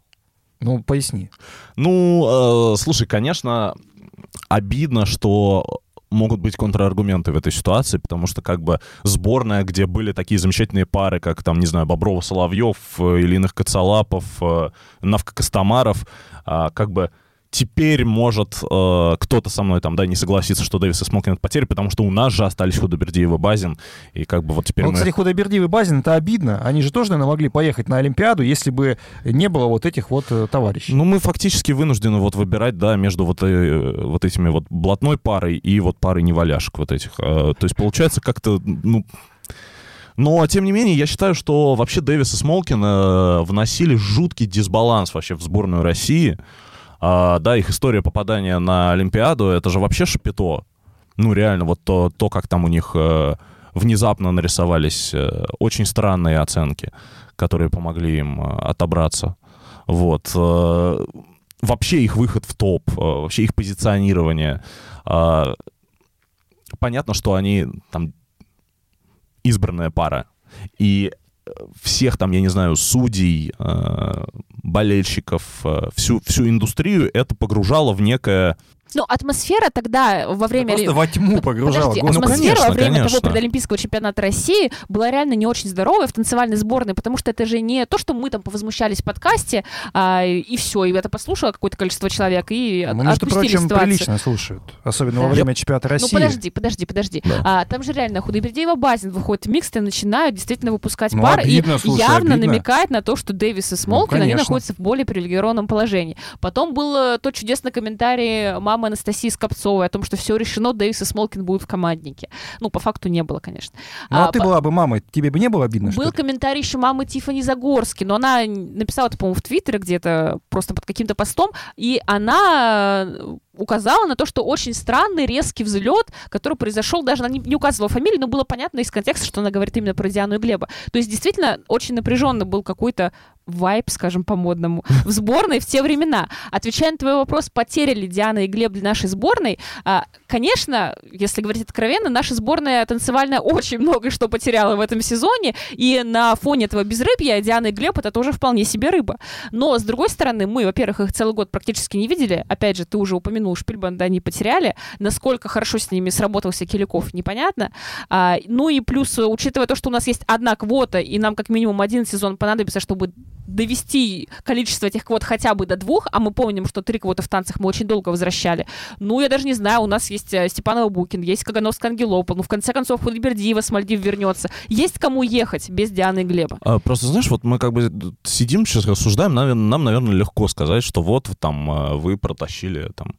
Ну, 0.61 0.83
поясни. 0.83 1.29
Ну, 1.77 2.73
э, 2.73 2.77
слушай, 2.79 3.07
конечно, 3.07 3.75
обидно, 4.49 5.05
что 5.05 5.83
могут 6.11 6.41
быть 6.41 6.57
контраргументы 6.57 7.33
в 7.33 7.37
этой 7.37 7.53
ситуации, 7.53 7.99
потому 7.99 8.27
что 8.27 8.41
как 8.41 8.63
бы 8.63 8.81
сборная, 9.03 9.65
где 9.65 9.85
были 9.87 10.13
такие 10.13 10.39
замечательные 10.39 10.87
пары, 10.87 11.21
как 11.21 11.43
там, 11.43 11.59
не 11.61 11.67
знаю, 11.67 11.85
Боброва-Соловьев 11.87 12.77
э, 13.01 13.19
или 13.21 13.35
иных 13.37 13.53
Коцалапов, 13.55 14.25
э, 14.41 14.71
Навка-Костомаров, 15.03 16.07
а, 16.47 16.71
как 16.71 16.91
бы 16.91 17.11
теперь 17.51 18.05
может 18.05 18.59
э, 18.63 19.17
кто-то 19.19 19.49
со 19.49 19.63
мной 19.63 19.81
там, 19.81 19.97
да, 19.97 20.07
не 20.07 20.15
согласиться, 20.15 20.63
что 20.63 20.79
Дэвис 20.79 21.01
и 21.01 21.05
Смолкин 21.05 21.33
это 21.33 21.41
потери, 21.41 21.65
потому 21.65 21.91
что 21.91 22.05
у 22.05 22.11
нас 22.11 22.33
же 22.33 22.45
остались 22.45 22.79
Худобердиев 22.79 23.33
и 23.33 23.39
Базин, 23.39 23.79
и 24.13 24.25
как 24.25 24.45
бы 24.45 24.55
вот 24.55 24.67
теперь 24.67 24.85
Ну, 24.85 24.91
мы... 24.91 24.97
кстати, 24.97 25.13
Худобердиев 25.13 25.65
и 25.65 25.67
Базин, 25.67 26.01
это 26.01 26.15
обидно. 26.15 26.61
Они 26.63 26.83
же 26.83 26.93
тоже, 26.93 27.11
наверное, 27.11 27.31
могли 27.31 27.49
поехать 27.49 27.89
на 27.89 27.97
Олимпиаду, 27.97 28.43
если 28.43 28.71
бы 28.71 28.99
не 29.25 29.49
было 29.49 29.67
вот 29.67 29.87
этих 29.87 30.11
вот 30.11 30.27
э, 30.31 30.47
товарищей. 30.51 30.95
Ну, 30.95 31.05
мы 31.05 31.19
фактически 31.19 31.73
вынуждены 31.73 32.19
вот 32.19 32.35
выбирать, 32.35 32.77
да, 32.77 32.97
между 32.97 33.25
вот, 33.25 33.43
э, 33.43 34.03
вот 34.05 34.25
этими 34.25 34.49
вот 34.49 34.65
блатной 34.69 35.17
парой 35.17 35.57
и 35.57 35.81
вот 35.81 35.99
парой 35.99 36.23
неваляшек 36.23 36.77
вот 36.79 36.93
этих. 36.93 37.13
Э, 37.19 37.55
То 37.59 37.65
есть 37.65 37.77
получается 37.77 38.21
как-то, 38.21 38.61
ну... 38.63 39.07
Но, 40.17 40.47
тем 40.47 40.65
не 40.65 40.73
менее, 40.73 40.97
я 40.97 41.07
считаю, 41.07 41.35
что 41.35 41.75
вообще 41.75 42.01
Дэвис 42.01 42.33
и 42.33 42.37
Смолкин 42.37 42.83
э, 42.85 43.41
вносили 43.43 43.97
жуткий 43.97 44.47
дисбаланс 44.47 45.13
вообще 45.13 45.35
в 45.35 45.43
сборную 45.43 45.83
России. 45.83 46.39
А, 47.01 47.39
да, 47.39 47.57
их 47.57 47.69
история 47.69 48.03
попадания 48.03 48.59
на 48.59 48.93
Олимпиаду, 48.93 49.49
это 49.49 49.69
же 49.69 49.79
вообще 49.79 50.07
шапито. 50.07 50.65
Ну, 51.17 51.33
реально, 51.33 51.65
вот 51.67 51.81
то, 51.85 52.11
то 52.17 52.31
как 52.31 52.49
там 52.49 52.65
у 52.65 52.69
них 52.69 52.93
э, 52.95 53.35
внезапно 53.75 54.33
нарисовались 54.33 55.13
э, 55.13 55.45
очень 55.59 55.85
странные 55.85 56.39
оценки, 56.41 56.91
которые 57.37 57.69
помогли 57.69 58.19
им 58.19 58.41
э, 58.41 58.59
отобраться. 58.59 59.37
Вот. 59.87 60.31
э, 60.35 61.05
Вообще 61.63 62.03
их 62.03 62.17
выход 62.17 62.45
в 62.45 62.55
топ, 62.55 62.83
э, 62.91 62.95
вообще 62.97 63.45
их 63.45 63.55
позиционирование. 63.55 64.63
А, 65.05 65.55
Понятно, 66.81 67.15
что 67.15 67.35
они 67.35 67.67
там 67.91 68.13
избранная 69.49 69.91
пара. 69.91 70.27
И 70.79 71.13
э, 71.47 71.51
всех 71.83 72.17
там, 72.17 72.33
я 72.33 72.41
не 72.41 72.49
знаю, 72.49 72.77
судей, 72.77 73.53
э, 73.59 74.25
болельщиков, 74.63 75.43
э, 75.65 75.89
всю, 75.95 76.21
всю 76.21 76.49
индустрию 76.49 77.11
это 77.13 77.35
погружало 77.35 77.93
в 77.93 78.01
некое... 78.01 78.57
Ну, 78.95 79.05
атмосфера 79.09 79.69
тогда 79.73 80.27
во 80.29 80.47
время... 80.47 80.75
Просто 80.75 80.93
во 80.93 81.07
тьму 81.07 81.41
погружало. 81.41 81.91
Подожди, 81.93 82.01
господи. 82.01 82.25
атмосфера 82.25 82.47
конечно, 82.55 82.69
во 82.69 82.75
время 82.75 82.97
конечно. 82.99 83.21
того 83.21 83.31
предолимпийского 83.31 83.79
чемпионата 83.79 84.23
России 84.23 84.71
была 84.89 85.11
реально 85.11 85.35
не 85.35 85.47
очень 85.47 85.69
здоровая 85.69 86.07
в 86.07 86.13
танцевальной 86.13 86.57
сборной, 86.57 86.95
потому 86.95 87.17
что 87.19 87.31
это 87.31 87.45
же 87.47 87.61
не 87.61 87.85
то, 87.87 87.99
что 87.99 88.15
мы 88.15 88.31
там 88.31 88.43
повозмущались 88.43 88.99
в 88.99 89.05
подкасте, 89.05 89.65
а, 89.93 90.25
и 90.25 90.57
все, 90.57 90.85
и 90.85 90.93
это 90.93 91.09
послушало 91.09 91.53
какое-то 91.53 91.77
количество 91.77 92.09
человек, 92.09 92.47
и 92.51 92.89
Ну, 92.93 93.03
между 93.03 93.27
прочим, 93.27 93.65
ситуацию. 93.65 93.81
прилично 93.89 94.19
слушают. 94.19 94.63
Особенно 94.85 95.21
во 95.23 95.29
Да. 95.29 95.35
время 95.35 95.55
чемпионата 95.55 95.89
России. 95.89 96.09
Ну 96.13 96.19
подожди, 96.19 96.51
подожди, 96.51 96.87
подожди. 96.87 97.23
Да. 97.25 97.41
А, 97.45 97.65
там 97.67 97.83
же 97.83 97.93
реально 97.93 98.21
Худайбердиева 98.21 98.77
Базин 98.77 99.11
выходит 99.11 99.47
в 99.47 99.51
микс, 99.51 99.71
и 99.75 99.81
начинают 99.81 100.37
действительно 100.37 100.71
выпускать 100.73 101.13
Ну, 101.13 101.23
пар, 101.23 101.41
обидно, 101.41 101.75
и 101.75 101.79
слушай, 101.79 101.99
явно 102.01 102.35
обидно. 102.35 102.53
намекает 102.53 102.91
на 102.91 103.03
то, 103.03 103.17
что 103.17 103.33
Дэвис 103.33 103.73
и 103.73 103.77
Смолкин, 103.77 104.17
они 104.17 104.23
конечно. 104.33 104.39
находятся 104.43 104.73
в 104.75 104.79
более 104.79 105.05
привилегированном 105.05 105.67
положении. 105.67 106.17
Потом 106.41 106.73
был 106.73 106.97
э, 106.97 107.19
тот 107.19 107.35
чудесный 107.35 107.73
комментарий 107.73 108.59
мамы 108.61 108.76
Анастасии 108.85 109.29
Скопцовой 109.29 109.87
о 109.87 109.89
том, 109.89 110.03
что 110.03 110.17
все 110.17 110.37
решено, 110.37 110.73
Дэвис 110.73 111.03
и 111.03 111.05
Смолкин 111.05 111.45
будут 111.45 111.63
в 111.63 111.67
команднике. 111.67 112.29
Ну, 112.61 112.71
по 112.71 112.79
факту 112.79 113.09
не 113.09 113.23
было, 113.23 113.39
конечно. 113.41 113.79
Ну, 114.11 114.17
а, 114.19 114.29
А, 114.29 114.33
ты 114.33 114.39
по- 114.39 114.45
была 114.47 114.61
бы 114.61 114.71
мамой, 114.71 115.03
тебе 115.11 115.31
бы 115.31 115.39
не 115.39 115.49
было 115.49 115.65
обидно, 115.65 115.91
был 115.93 116.13
комментарий 116.13 116.61
еще 116.61 116.79
мамы 116.79 117.07
Тифани 117.07 117.43
Загорски, 117.43 118.05
но 118.05 118.17
она 118.17 118.43
написала 118.47 119.07
это, 119.09 119.17
по-моему, 119.19 119.35
в 119.35 119.43
Твиттере 119.43 119.79
где-то, 119.79 120.39
просто 120.49 120.75
под 120.75 120.85
каким-то 120.87 121.15
постом, 121.15 121.51
и 121.77 122.01
она 122.07 123.05
э, 123.07 123.37
указала 123.57 124.07
на 124.07 124.17
то, 124.17 124.27
что 124.27 124.45
очень 124.45 124.75
странный 124.75 125.27
резкий 125.27 125.65
взлет, 125.65 126.13
который 126.29 126.55
произошел, 126.55 127.03
даже 127.03 127.25
она 127.25 127.33
не, 127.33 127.41
не 127.41 127.57
указывала 127.57 127.89
фамилию, 127.89 128.21
но 128.21 128.27
было 128.27 128.45
понятно 128.45 128.81
из 128.81 128.91
контекста, 128.91 129.27
что 129.27 129.41
она 129.41 129.51
говорит 129.51 129.77
именно 129.77 129.95
про 129.95 130.09
Диану 130.09 130.37
и 130.37 130.39
Глеба. 130.39 130.69
То 130.93 130.99
есть 130.99 131.11
действительно 131.11 131.61
очень 131.69 131.95
напряженно 131.95 132.45
был 132.45 132.63
какой-то 132.63 133.13
вайп, 133.47 133.91
скажем 133.91 134.25
по-модному, 134.25 134.85
в 135.05 135.11
сборной 135.11 135.61
в 135.61 135.67
те 135.67 135.83
времена. 135.83 136.29
Отвечая 136.51 136.93
на 136.93 136.99
твой 136.99 137.15
вопрос, 137.15 137.49
потеряли 137.49 138.07
Диана 138.07 138.45
и 138.45 138.47
Глеб 138.47 138.73
для 138.73 138.83
нашей 138.83 139.09
сборной, 139.09 139.59
а, 139.85 140.05
конечно, 140.27 140.97
если 141.11 141.41
говорить 141.41 141.63
откровенно, 141.63 142.09
наша 142.11 142.35
сборная 142.35 142.85
танцевальная 142.87 143.41
очень 143.41 143.79
много 143.79 144.11
что 144.11 144.29
потеряла 144.29 144.77
в 144.77 144.81
этом 144.81 145.01
сезоне, 145.01 145.55
и 145.73 146.03
на 146.05 146.35
фоне 146.37 146.67
этого 146.67 146.85
безрыбья 146.85 147.41
Диана 147.41 147.69
и 147.69 147.71
Глеб 147.73 147.99
это 147.99 148.11
тоже 148.11 148.33
вполне 148.33 148.65
себе 148.65 148.91
рыба. 148.91 149.19
Но, 149.53 149.79
с 149.79 149.83
другой 149.83 150.09
стороны, 150.09 150.47
мы, 150.47 150.65
во-первых, 150.65 151.01
их 151.01 151.13
целый 151.13 151.35
год 151.35 151.51
практически 151.51 151.97
не 151.97 152.07
видели. 152.07 152.45
Опять 152.49 152.77
же, 152.77 152.85
ты 152.85 152.99
уже 152.99 153.17
упомянул, 153.17 153.57
Шпильбанда 153.57 154.05
они 154.05 154.21
потеряли. 154.21 154.75
Насколько 154.99 155.49
хорошо 155.49 155.79
с 155.79 155.91
ними 155.91 156.11
сработался 156.11 156.67
Киликов, 156.67 157.15
непонятно. 157.15 157.73
А, 158.09 158.37
ну 158.47 158.69
и 158.69 158.81
плюс, 158.81 159.19
учитывая 159.19 159.67
то, 159.67 159.75
что 159.75 159.89
у 159.89 159.93
нас 159.93 160.07
есть 160.07 160.23
одна 160.27 160.57
квота, 160.57 161.01
и 161.01 161.19
нам 161.19 161.35
как 161.35 161.49
минимум 161.49 161.81
один 161.81 162.07
сезон 162.07 162.37
понадобится, 162.37 162.81
чтобы 162.81 163.13
довести 163.47 164.29
количество 164.43 164.87
этих 164.87 165.05
квот 165.05 165.25
хотя 165.25 165.55
бы 165.55 165.67
до 165.67 165.77
двух, 165.77 166.07
а 166.13 166.21
мы 166.21 166.31
помним, 166.31 166.67
что 166.67 166.83
три 166.83 166.99
квоты 166.99 167.23
в 167.23 167.29
танцах 167.29 167.61
мы 167.61 167.69
очень 167.69 167.87
долго 167.87 168.11
возвращали. 168.11 168.67
Ну, 168.99 169.21
я 169.21 169.29
даже 169.29 169.45
не 169.45 169.55
знаю, 169.55 169.81
у 169.83 169.87
нас 169.87 170.11
есть 170.11 170.35
э, 170.35 170.49
Степанова 170.49 170.89
Букин, 170.89 171.23
есть 171.23 171.45
Кагановская 171.45 171.91
Ангелопол, 171.91 172.37
ну, 172.37 172.43
в 172.43 172.49
конце 172.49 172.73
концов, 172.73 173.03
Худбердиева 173.03 173.61
с 173.61 173.71
Мальдив 173.71 174.05
вернется. 174.05 174.51
Есть 174.69 174.99
кому 174.99 175.23
ехать 175.23 175.71
без 175.71 175.91
Дианы 175.91 176.21
и 176.21 176.25
Глеба. 176.25 176.59
А, 176.63 176.79
Просто, 176.79 177.07
знаешь, 177.07 177.31
вот 177.31 177.45
мы 177.45 177.59
как 177.59 177.73
бы 177.73 177.91
сидим 178.23 178.67
сейчас, 178.67 178.87
рассуждаем, 178.87 179.35
нам, 179.35 179.69
нам, 179.69 179.85
наверное, 179.85 180.15
легко 180.15 180.49
сказать, 180.49 180.83
что 180.83 181.03
вот 181.03 181.31
там 181.39 181.71
э, 181.71 181.95
вы 181.97 182.17
протащили 182.17 182.91
там 182.95 183.15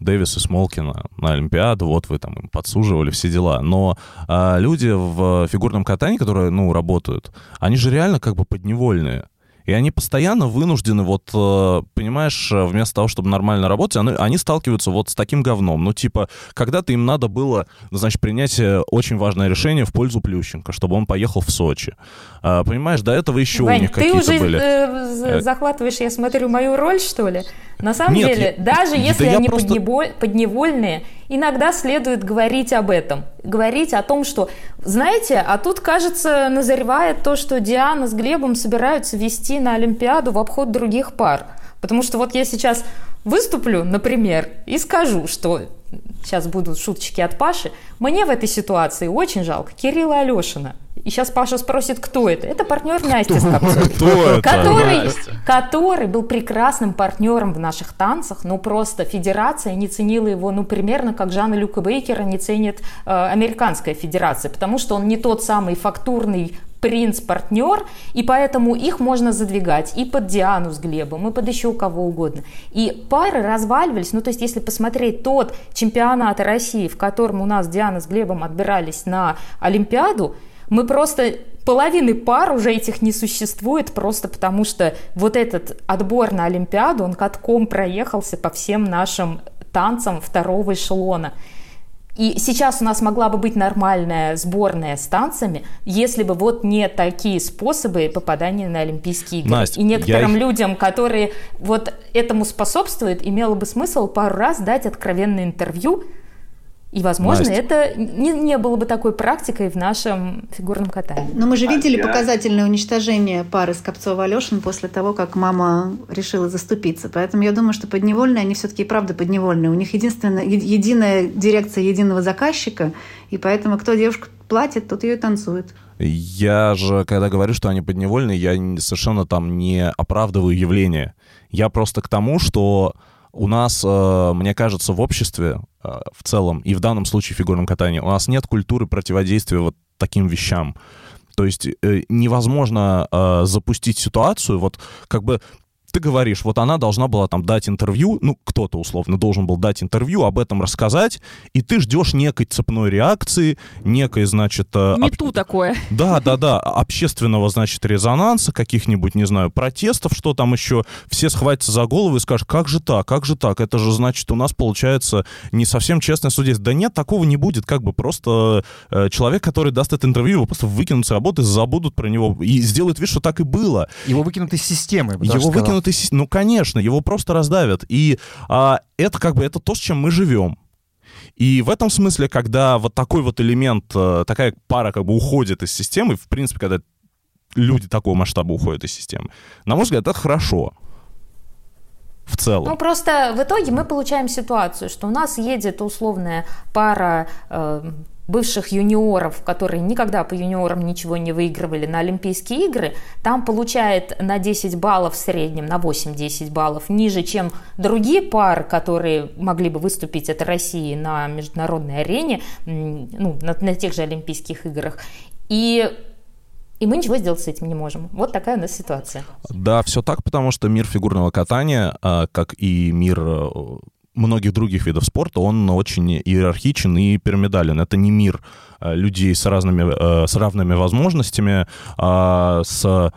Дэвис 0.00 0.36
и 0.36 0.40
Смолкина 0.40 1.04
на 1.16 1.32
Олимпиаду, 1.32 1.86
вот 1.86 2.08
вы 2.08 2.18
там 2.18 2.34
им 2.34 2.48
подсуживали, 2.48 3.10
все 3.10 3.30
дела. 3.30 3.60
Но 3.60 3.96
а, 4.28 4.58
люди 4.58 4.88
в 4.90 5.48
фигурном 5.48 5.84
катании, 5.84 6.18
которые, 6.18 6.50
ну, 6.50 6.72
работают, 6.72 7.32
они 7.58 7.76
же 7.76 7.90
реально 7.90 8.20
как 8.20 8.36
бы 8.36 8.44
подневольные. 8.44 9.26
И 9.64 9.72
они 9.72 9.90
постоянно 9.90 10.46
вынуждены, 10.46 11.02
вот, 11.04 11.30
э, 11.32 11.82
понимаешь, 11.94 12.50
э, 12.52 12.64
вместо 12.66 12.96
того, 12.96 13.08
чтобы 13.08 13.30
нормально 13.30 13.68
работать, 13.68 13.96
они, 13.96 14.12
они 14.18 14.36
сталкиваются 14.38 14.90
вот 14.90 15.08
с 15.08 15.14
таким 15.14 15.42
говном. 15.42 15.82
Ну, 15.84 15.92
типа, 15.92 16.28
когда-то 16.52 16.92
им 16.92 17.06
надо 17.06 17.28
было, 17.28 17.66
значит, 17.90 18.20
принять 18.20 18.58
э, 18.60 18.80
очень 18.90 19.16
важное 19.16 19.48
решение 19.48 19.84
в 19.84 19.92
пользу 19.92 20.20
Плющенко, 20.20 20.72
чтобы 20.72 20.96
он 20.96 21.06
поехал 21.06 21.40
в 21.40 21.50
Сочи. 21.50 21.94
А, 22.42 22.62
понимаешь, 22.64 23.00
до 23.00 23.12
этого 23.12 23.38
еще 23.38 23.62
у 23.62 23.66
Вань, 23.66 23.80
них 23.82 23.90
ты 23.92 23.94
какие-то 24.02 24.18
уже 24.18 24.38
были. 24.38 24.58
з- 24.58 25.24
Э, 25.24 25.40
захватываешь, 25.40 25.96
я 26.00 26.10
смотрю, 26.10 26.48
мою 26.50 26.76
роль, 26.76 27.00
что 27.00 27.28
ли? 27.28 27.42
На 27.78 27.94
самом 27.94 28.14
Нет, 28.14 28.28
деле, 28.28 28.54
я- 28.58 28.62
даже 28.64 28.92
да 28.92 28.96
если 28.98 29.24
я 29.26 29.38
они 29.38 29.48
просто- 29.48 29.68
подневольные, 30.20 31.02
иногда 31.28 31.72
следует 31.72 32.22
говорить 32.24 32.72
об 32.72 32.90
этом. 32.90 33.24
Говорить 33.42 33.92
о 33.94 34.02
том, 34.02 34.24
что, 34.24 34.48
знаете, 34.84 35.38
а 35.46 35.58
тут, 35.58 35.80
кажется, 35.80 36.48
назревает 36.50 37.22
то, 37.22 37.36
что 37.36 37.60
Диана 37.60 38.06
с 38.06 38.14
Глебом 38.14 38.54
собираются 38.54 39.16
вести 39.16 39.53
на 39.60 39.74
Олимпиаду 39.74 40.32
в 40.32 40.38
обход 40.38 40.70
других 40.70 41.14
пар. 41.14 41.46
Потому 41.80 42.02
что 42.02 42.18
вот 42.18 42.34
я 42.34 42.44
сейчас 42.44 42.84
выступлю, 43.24 43.84
например, 43.84 44.48
и 44.66 44.78
скажу, 44.78 45.26
что 45.26 45.62
сейчас 46.24 46.46
будут 46.46 46.78
шуточки 46.78 47.20
от 47.20 47.38
Паши, 47.38 47.72
мне 47.98 48.24
в 48.24 48.30
этой 48.30 48.48
ситуации 48.48 49.08
очень 49.08 49.44
жалко 49.44 49.72
Кирилла 49.74 50.20
Алешина. 50.20 50.76
И 51.04 51.10
сейчас 51.10 51.30
Паша 51.30 51.58
спросит, 51.58 51.98
кто 52.00 52.30
это. 52.30 52.46
Это 52.46 52.64
партнер 52.64 53.02
Насти 53.04 53.38
Скопцовой. 53.38 53.90
Кто 53.90 54.08
это? 54.08 54.42
Который, 54.42 55.10
который 55.44 56.06
был 56.06 56.22
прекрасным 56.22 56.94
партнером 56.94 57.52
в 57.52 57.58
наших 57.58 57.92
танцах, 57.92 58.44
но 58.44 58.56
просто 58.56 59.04
федерация 59.04 59.74
не 59.74 59.88
ценила 59.88 60.28
его, 60.28 60.50
ну, 60.50 60.64
примерно 60.64 61.12
как 61.12 61.30
Жана 61.30 61.54
Люка 61.54 61.82
Бейкера 61.82 62.22
не 62.22 62.38
ценит 62.38 62.80
э, 63.04 63.10
американская 63.10 63.94
федерация, 63.94 64.50
потому 64.50 64.78
что 64.78 64.94
он 64.94 65.06
не 65.06 65.18
тот 65.18 65.42
самый 65.42 65.74
фактурный 65.74 66.56
принц-партнер, 66.84 67.86
и 68.12 68.22
поэтому 68.22 68.74
их 68.74 69.00
можно 69.00 69.32
задвигать 69.32 69.96
и 69.96 70.04
под 70.04 70.26
Диану 70.26 70.70
с 70.70 70.78
Глебом, 70.78 71.26
и 71.26 71.32
под 71.32 71.48
еще 71.48 71.72
кого 71.72 72.04
угодно. 72.04 72.44
И 72.72 73.06
пары 73.08 73.40
разваливались, 73.40 74.12
ну 74.12 74.20
то 74.20 74.28
есть 74.28 74.42
если 74.42 74.60
посмотреть 74.60 75.22
тот 75.22 75.54
чемпионат 75.72 76.40
России, 76.40 76.86
в 76.88 76.98
котором 76.98 77.40
у 77.40 77.46
нас 77.46 77.68
Диана 77.68 78.00
с 78.00 78.06
Глебом 78.06 78.44
отбирались 78.44 79.06
на 79.06 79.38
Олимпиаду, 79.60 80.36
мы 80.68 80.86
просто 80.86 81.36
половины 81.64 82.12
пар 82.12 82.52
уже 82.52 82.74
этих 82.74 83.00
не 83.00 83.12
существует, 83.12 83.94
просто 83.94 84.28
потому 84.28 84.64
что 84.66 84.94
вот 85.14 85.36
этот 85.36 85.80
отбор 85.86 86.32
на 86.32 86.44
Олимпиаду, 86.44 87.02
он 87.04 87.14
катком 87.14 87.66
проехался 87.66 88.36
по 88.36 88.50
всем 88.50 88.84
нашим 88.84 89.40
танцам 89.72 90.20
второго 90.20 90.74
эшелона. 90.74 91.32
И 92.16 92.38
сейчас 92.38 92.80
у 92.80 92.84
нас 92.84 93.02
могла 93.02 93.28
бы 93.28 93.38
быть 93.38 93.56
нормальная 93.56 94.36
сборная 94.36 94.96
с 94.96 95.06
танцами, 95.06 95.64
если 95.84 96.22
бы 96.22 96.34
вот 96.34 96.62
не 96.62 96.88
такие 96.88 97.40
способы 97.40 98.10
попадания 98.12 98.68
на 98.68 98.80
Олимпийские 98.80 99.40
игры. 99.40 99.50
Настя, 99.50 99.80
и 99.80 99.82
некоторым 99.82 100.34
я... 100.34 100.38
людям, 100.38 100.76
которые 100.76 101.32
вот 101.58 101.92
этому 102.12 102.44
способствуют, 102.44 103.20
имело 103.26 103.54
бы 103.54 103.66
смысл 103.66 104.06
пару 104.06 104.36
раз 104.36 104.60
дать 104.60 104.86
откровенное 104.86 105.44
интервью 105.44 106.04
и, 106.94 107.02
возможно, 107.02 107.48
Настя. 107.48 107.60
это 107.60 107.94
не, 107.96 108.30
не 108.30 108.56
было 108.56 108.76
бы 108.76 108.86
такой 108.86 109.12
практикой 109.12 109.68
в 109.68 109.74
нашем 109.74 110.48
фигурном 110.56 110.90
катании. 110.90 111.32
Но 111.34 111.48
мы 111.48 111.56
же 111.56 111.66
видели 111.66 112.00
показательное 112.00 112.64
уничтожение 112.64 113.42
пары 113.42 113.72
Скопцова-Алешин 113.72 114.60
после 114.60 114.88
того, 114.88 115.12
как 115.12 115.34
мама 115.34 115.96
решила 116.08 116.48
заступиться. 116.48 117.08
Поэтому 117.08 117.42
я 117.42 117.50
думаю, 117.50 117.72
что 117.72 117.88
подневольные, 117.88 118.42
они 118.42 118.54
все-таки 118.54 118.82
и 118.82 118.84
правда 118.84 119.12
подневольные. 119.12 119.72
У 119.72 119.74
них 119.74 119.92
единственная, 119.92 120.44
единая 120.44 121.26
дирекция 121.26 121.82
единого 121.82 122.22
заказчика, 122.22 122.92
и 123.30 123.38
поэтому 123.38 123.76
кто 123.76 123.94
девушку 123.94 124.28
платит, 124.48 124.86
тот 124.86 125.02
ее 125.02 125.14
и 125.14 125.16
танцует. 125.16 125.74
Я 125.98 126.76
же, 126.76 127.04
когда 127.06 127.28
говорю, 127.28 127.54
что 127.54 127.68
они 127.70 127.80
подневольные, 127.80 128.38
я 128.38 128.52
совершенно 128.80 129.26
там 129.26 129.58
не 129.58 129.90
оправдываю 129.90 130.56
явление. 130.56 131.14
Я 131.50 131.70
просто 131.70 132.02
к 132.02 132.08
тому, 132.08 132.38
что 132.38 132.94
у 133.34 133.48
нас, 133.48 133.82
э, 133.84 134.32
мне 134.34 134.54
кажется, 134.54 134.92
в 134.92 135.00
обществе 135.00 135.60
э, 135.82 136.00
в 136.12 136.22
целом, 136.22 136.60
и 136.60 136.74
в 136.74 136.80
данном 136.80 137.04
случае 137.04 137.34
в 137.34 137.38
фигурном 137.38 137.66
катании, 137.66 137.98
у 137.98 138.06
нас 138.06 138.28
нет 138.28 138.46
культуры 138.46 138.86
противодействия 138.86 139.58
вот 139.58 139.76
таким 139.98 140.26
вещам. 140.26 140.76
То 141.36 141.44
есть 141.44 141.66
э, 141.66 142.02
невозможно 142.08 143.08
запустить 143.44 143.98
ситуацию, 143.98 144.58
вот 144.58 144.78
как 145.08 145.24
бы 145.24 145.40
ты 145.94 146.00
говоришь, 146.00 146.42
вот 146.42 146.58
она 146.58 146.76
должна 146.76 147.06
была 147.06 147.28
там 147.28 147.44
дать 147.44 147.68
интервью, 147.68 148.18
ну, 148.20 148.36
кто-то 148.42 148.78
условно 148.78 149.16
должен 149.16 149.46
был 149.46 149.56
дать 149.56 149.80
интервью, 149.80 150.24
об 150.24 150.40
этом 150.40 150.60
рассказать, 150.60 151.22
и 151.52 151.62
ты 151.62 151.80
ждешь 151.80 152.14
некой 152.14 152.46
цепной 152.46 152.90
реакции, 152.90 153.58
некой, 153.84 154.24
значит... 154.24 154.70
Э, 154.74 154.96
Мету 154.98 155.28
об... 155.28 155.34
такое. 155.34 155.76
Да, 155.90 156.20
да, 156.20 156.36
да, 156.36 156.58
общественного, 156.58 157.48
значит, 157.48 157.86
резонанса, 157.86 158.50
каких-нибудь, 158.50 159.14
не 159.14 159.24
знаю, 159.24 159.52
протестов, 159.52 160.14
что 160.16 160.34
там 160.34 160.52
еще, 160.52 160.82
все 161.06 161.30
схватятся 161.30 161.70
за 161.70 161.86
голову 161.86 162.16
и 162.16 162.20
скажут, 162.20 162.48
как 162.48 162.66
же 162.66 162.80
так, 162.80 163.06
как 163.06 163.24
же 163.24 163.36
так, 163.36 163.60
это 163.60 163.78
же, 163.78 163.92
значит, 163.92 164.28
у 164.32 164.34
нас 164.34 164.52
получается 164.52 165.24
не 165.52 165.64
совсем 165.64 166.00
честное 166.00 166.30
судейство. 166.30 166.64
Да 166.64 166.74
нет, 166.74 166.92
такого 166.92 167.22
не 167.22 167.36
будет, 167.36 167.66
как 167.66 167.84
бы 167.84 167.92
просто 167.92 168.64
э, 168.90 169.10
человек, 169.10 169.44
который 169.44 169.70
даст 169.70 169.92
это 169.92 170.08
интервью, 170.08 170.38
его 170.38 170.46
просто 170.46 170.66
выкинут 170.66 171.06
с 171.06 171.12
работы, 171.12 171.42
забудут 171.44 171.94
про 171.94 172.08
него 172.08 172.36
и 172.42 172.60
сделают 172.62 172.98
вид, 172.98 173.08
что 173.08 173.20
так 173.20 173.38
и 173.38 173.44
было. 173.44 173.88
Его 174.08 174.24
выкинут 174.24 174.52
из 174.54 174.64
системы. 174.64 175.12
Его 175.22 175.50
выкинут 175.50 175.83
ты, 175.84 175.92
ну, 176.10 176.26
конечно, 176.26 176.78
его 176.78 177.00
просто 177.00 177.34
раздавят. 177.34 177.84
И 177.88 178.18
а, 178.48 178.80
это 178.96 179.18
как 179.18 179.34
бы 179.34 179.44
это 179.44 179.60
то, 179.60 179.74
с 179.74 179.78
чем 179.78 179.98
мы 179.98 180.10
живем. 180.10 180.58
И 181.36 181.62
в 181.62 181.70
этом 181.70 181.90
смысле, 181.90 182.28
когда 182.28 182.78
вот 182.78 182.94
такой 182.94 183.22
вот 183.22 183.40
элемент, 183.40 183.84
э, 183.94 184.24
такая 184.26 184.54
пара 184.68 184.92
как 184.92 185.04
бы 185.04 185.14
уходит 185.14 185.62
из 185.62 185.72
системы, 185.72 186.16
в 186.16 186.28
принципе, 186.28 186.60
когда 186.60 186.78
люди 187.56 187.88
такого 187.88 188.14
масштаба 188.14 188.52
уходят 188.52 188.84
из 188.84 188.92
системы, 188.92 189.30
на 189.64 189.74
мой 189.74 189.84
взгляд, 189.84 190.02
это 190.06 190.18
хорошо. 190.18 190.72
В 192.24 192.38
целом. 192.38 192.64
Ну, 192.64 192.76
просто 192.76 193.34
в 193.36 193.42
итоге 193.42 193.70
мы 193.70 193.84
получаем 193.84 194.28
ситуацию, 194.28 194.88
что 194.88 195.08
у 195.08 195.10
нас 195.10 195.36
едет 195.36 195.82
условная 195.82 196.46
пара 196.72 197.28
э, 197.50 197.92
бывших 198.26 198.68
юниоров, 198.68 199.42
которые 199.42 199.80
никогда 199.80 200.24
по 200.24 200.34
юниорам 200.34 200.80
ничего 200.80 201.16
не 201.16 201.32
выигрывали 201.32 201.86
на 201.86 201.98
Олимпийские 201.98 202.66
игры, 202.66 202.94
там 203.22 203.44
получает 203.44 204.16
на 204.20 204.38
10 204.38 204.76
баллов 204.76 205.14
в 205.14 205.16
среднем, 205.16 205.66
на 205.66 205.76
8-10 205.76 206.50
баллов 206.50 206.88
ниже, 206.88 207.22
чем 207.22 207.52
другие 207.76 208.22
пары, 208.22 208.64
которые 208.64 209.30
могли 209.36 209.68
бы 209.68 209.78
выступить 209.78 210.30
от 210.30 210.40
России 210.42 210.94
на 210.94 211.26
международной 211.28 212.00
арене, 212.00 212.40
ну, 212.64 213.38
на, 213.42 213.56
на 213.60 213.74
тех 213.74 213.92
же 213.92 214.02
Олимпийских 214.02 214.66
играх. 214.66 214.98
И 215.48 215.90
и 216.80 216.86
мы 216.86 216.96
ничего 216.96 217.16
сделать 217.16 217.40
с 217.40 217.46
этим 217.48 217.68
не 217.68 217.74
можем. 217.74 218.08
Вот 218.12 218.32
такая 218.32 218.56
у 218.56 218.60
нас 218.60 218.72
ситуация. 218.72 219.24
Да, 219.48 219.82
все 219.82 220.02
так, 220.02 220.22
потому 220.24 220.50
что 220.50 220.68
мир 220.68 220.84
фигурного 220.84 221.30
катания, 221.30 221.96
а, 222.02 222.26
как 222.26 222.54
и 222.58 222.90
мир 222.90 223.20
э, 223.20 223.50
многих 224.14 224.52
других 224.52 224.86
видов 224.86 225.04
спорта, 225.04 225.40
он 225.40 225.68
очень 225.70 226.12
иерархичен 226.12 226.96
и 226.96 227.18
пирамидален. 227.18 227.80
Это 227.80 227.96
не 227.96 228.10
мир 228.10 228.40
э, 228.80 228.94
людей 228.94 229.34
с 229.34 229.46
разными, 229.46 229.92
э, 229.92 230.26
с 230.26 230.36
равными 230.36 230.74
возможностями, 230.74 231.66
а 231.96 232.62
с 232.64 233.12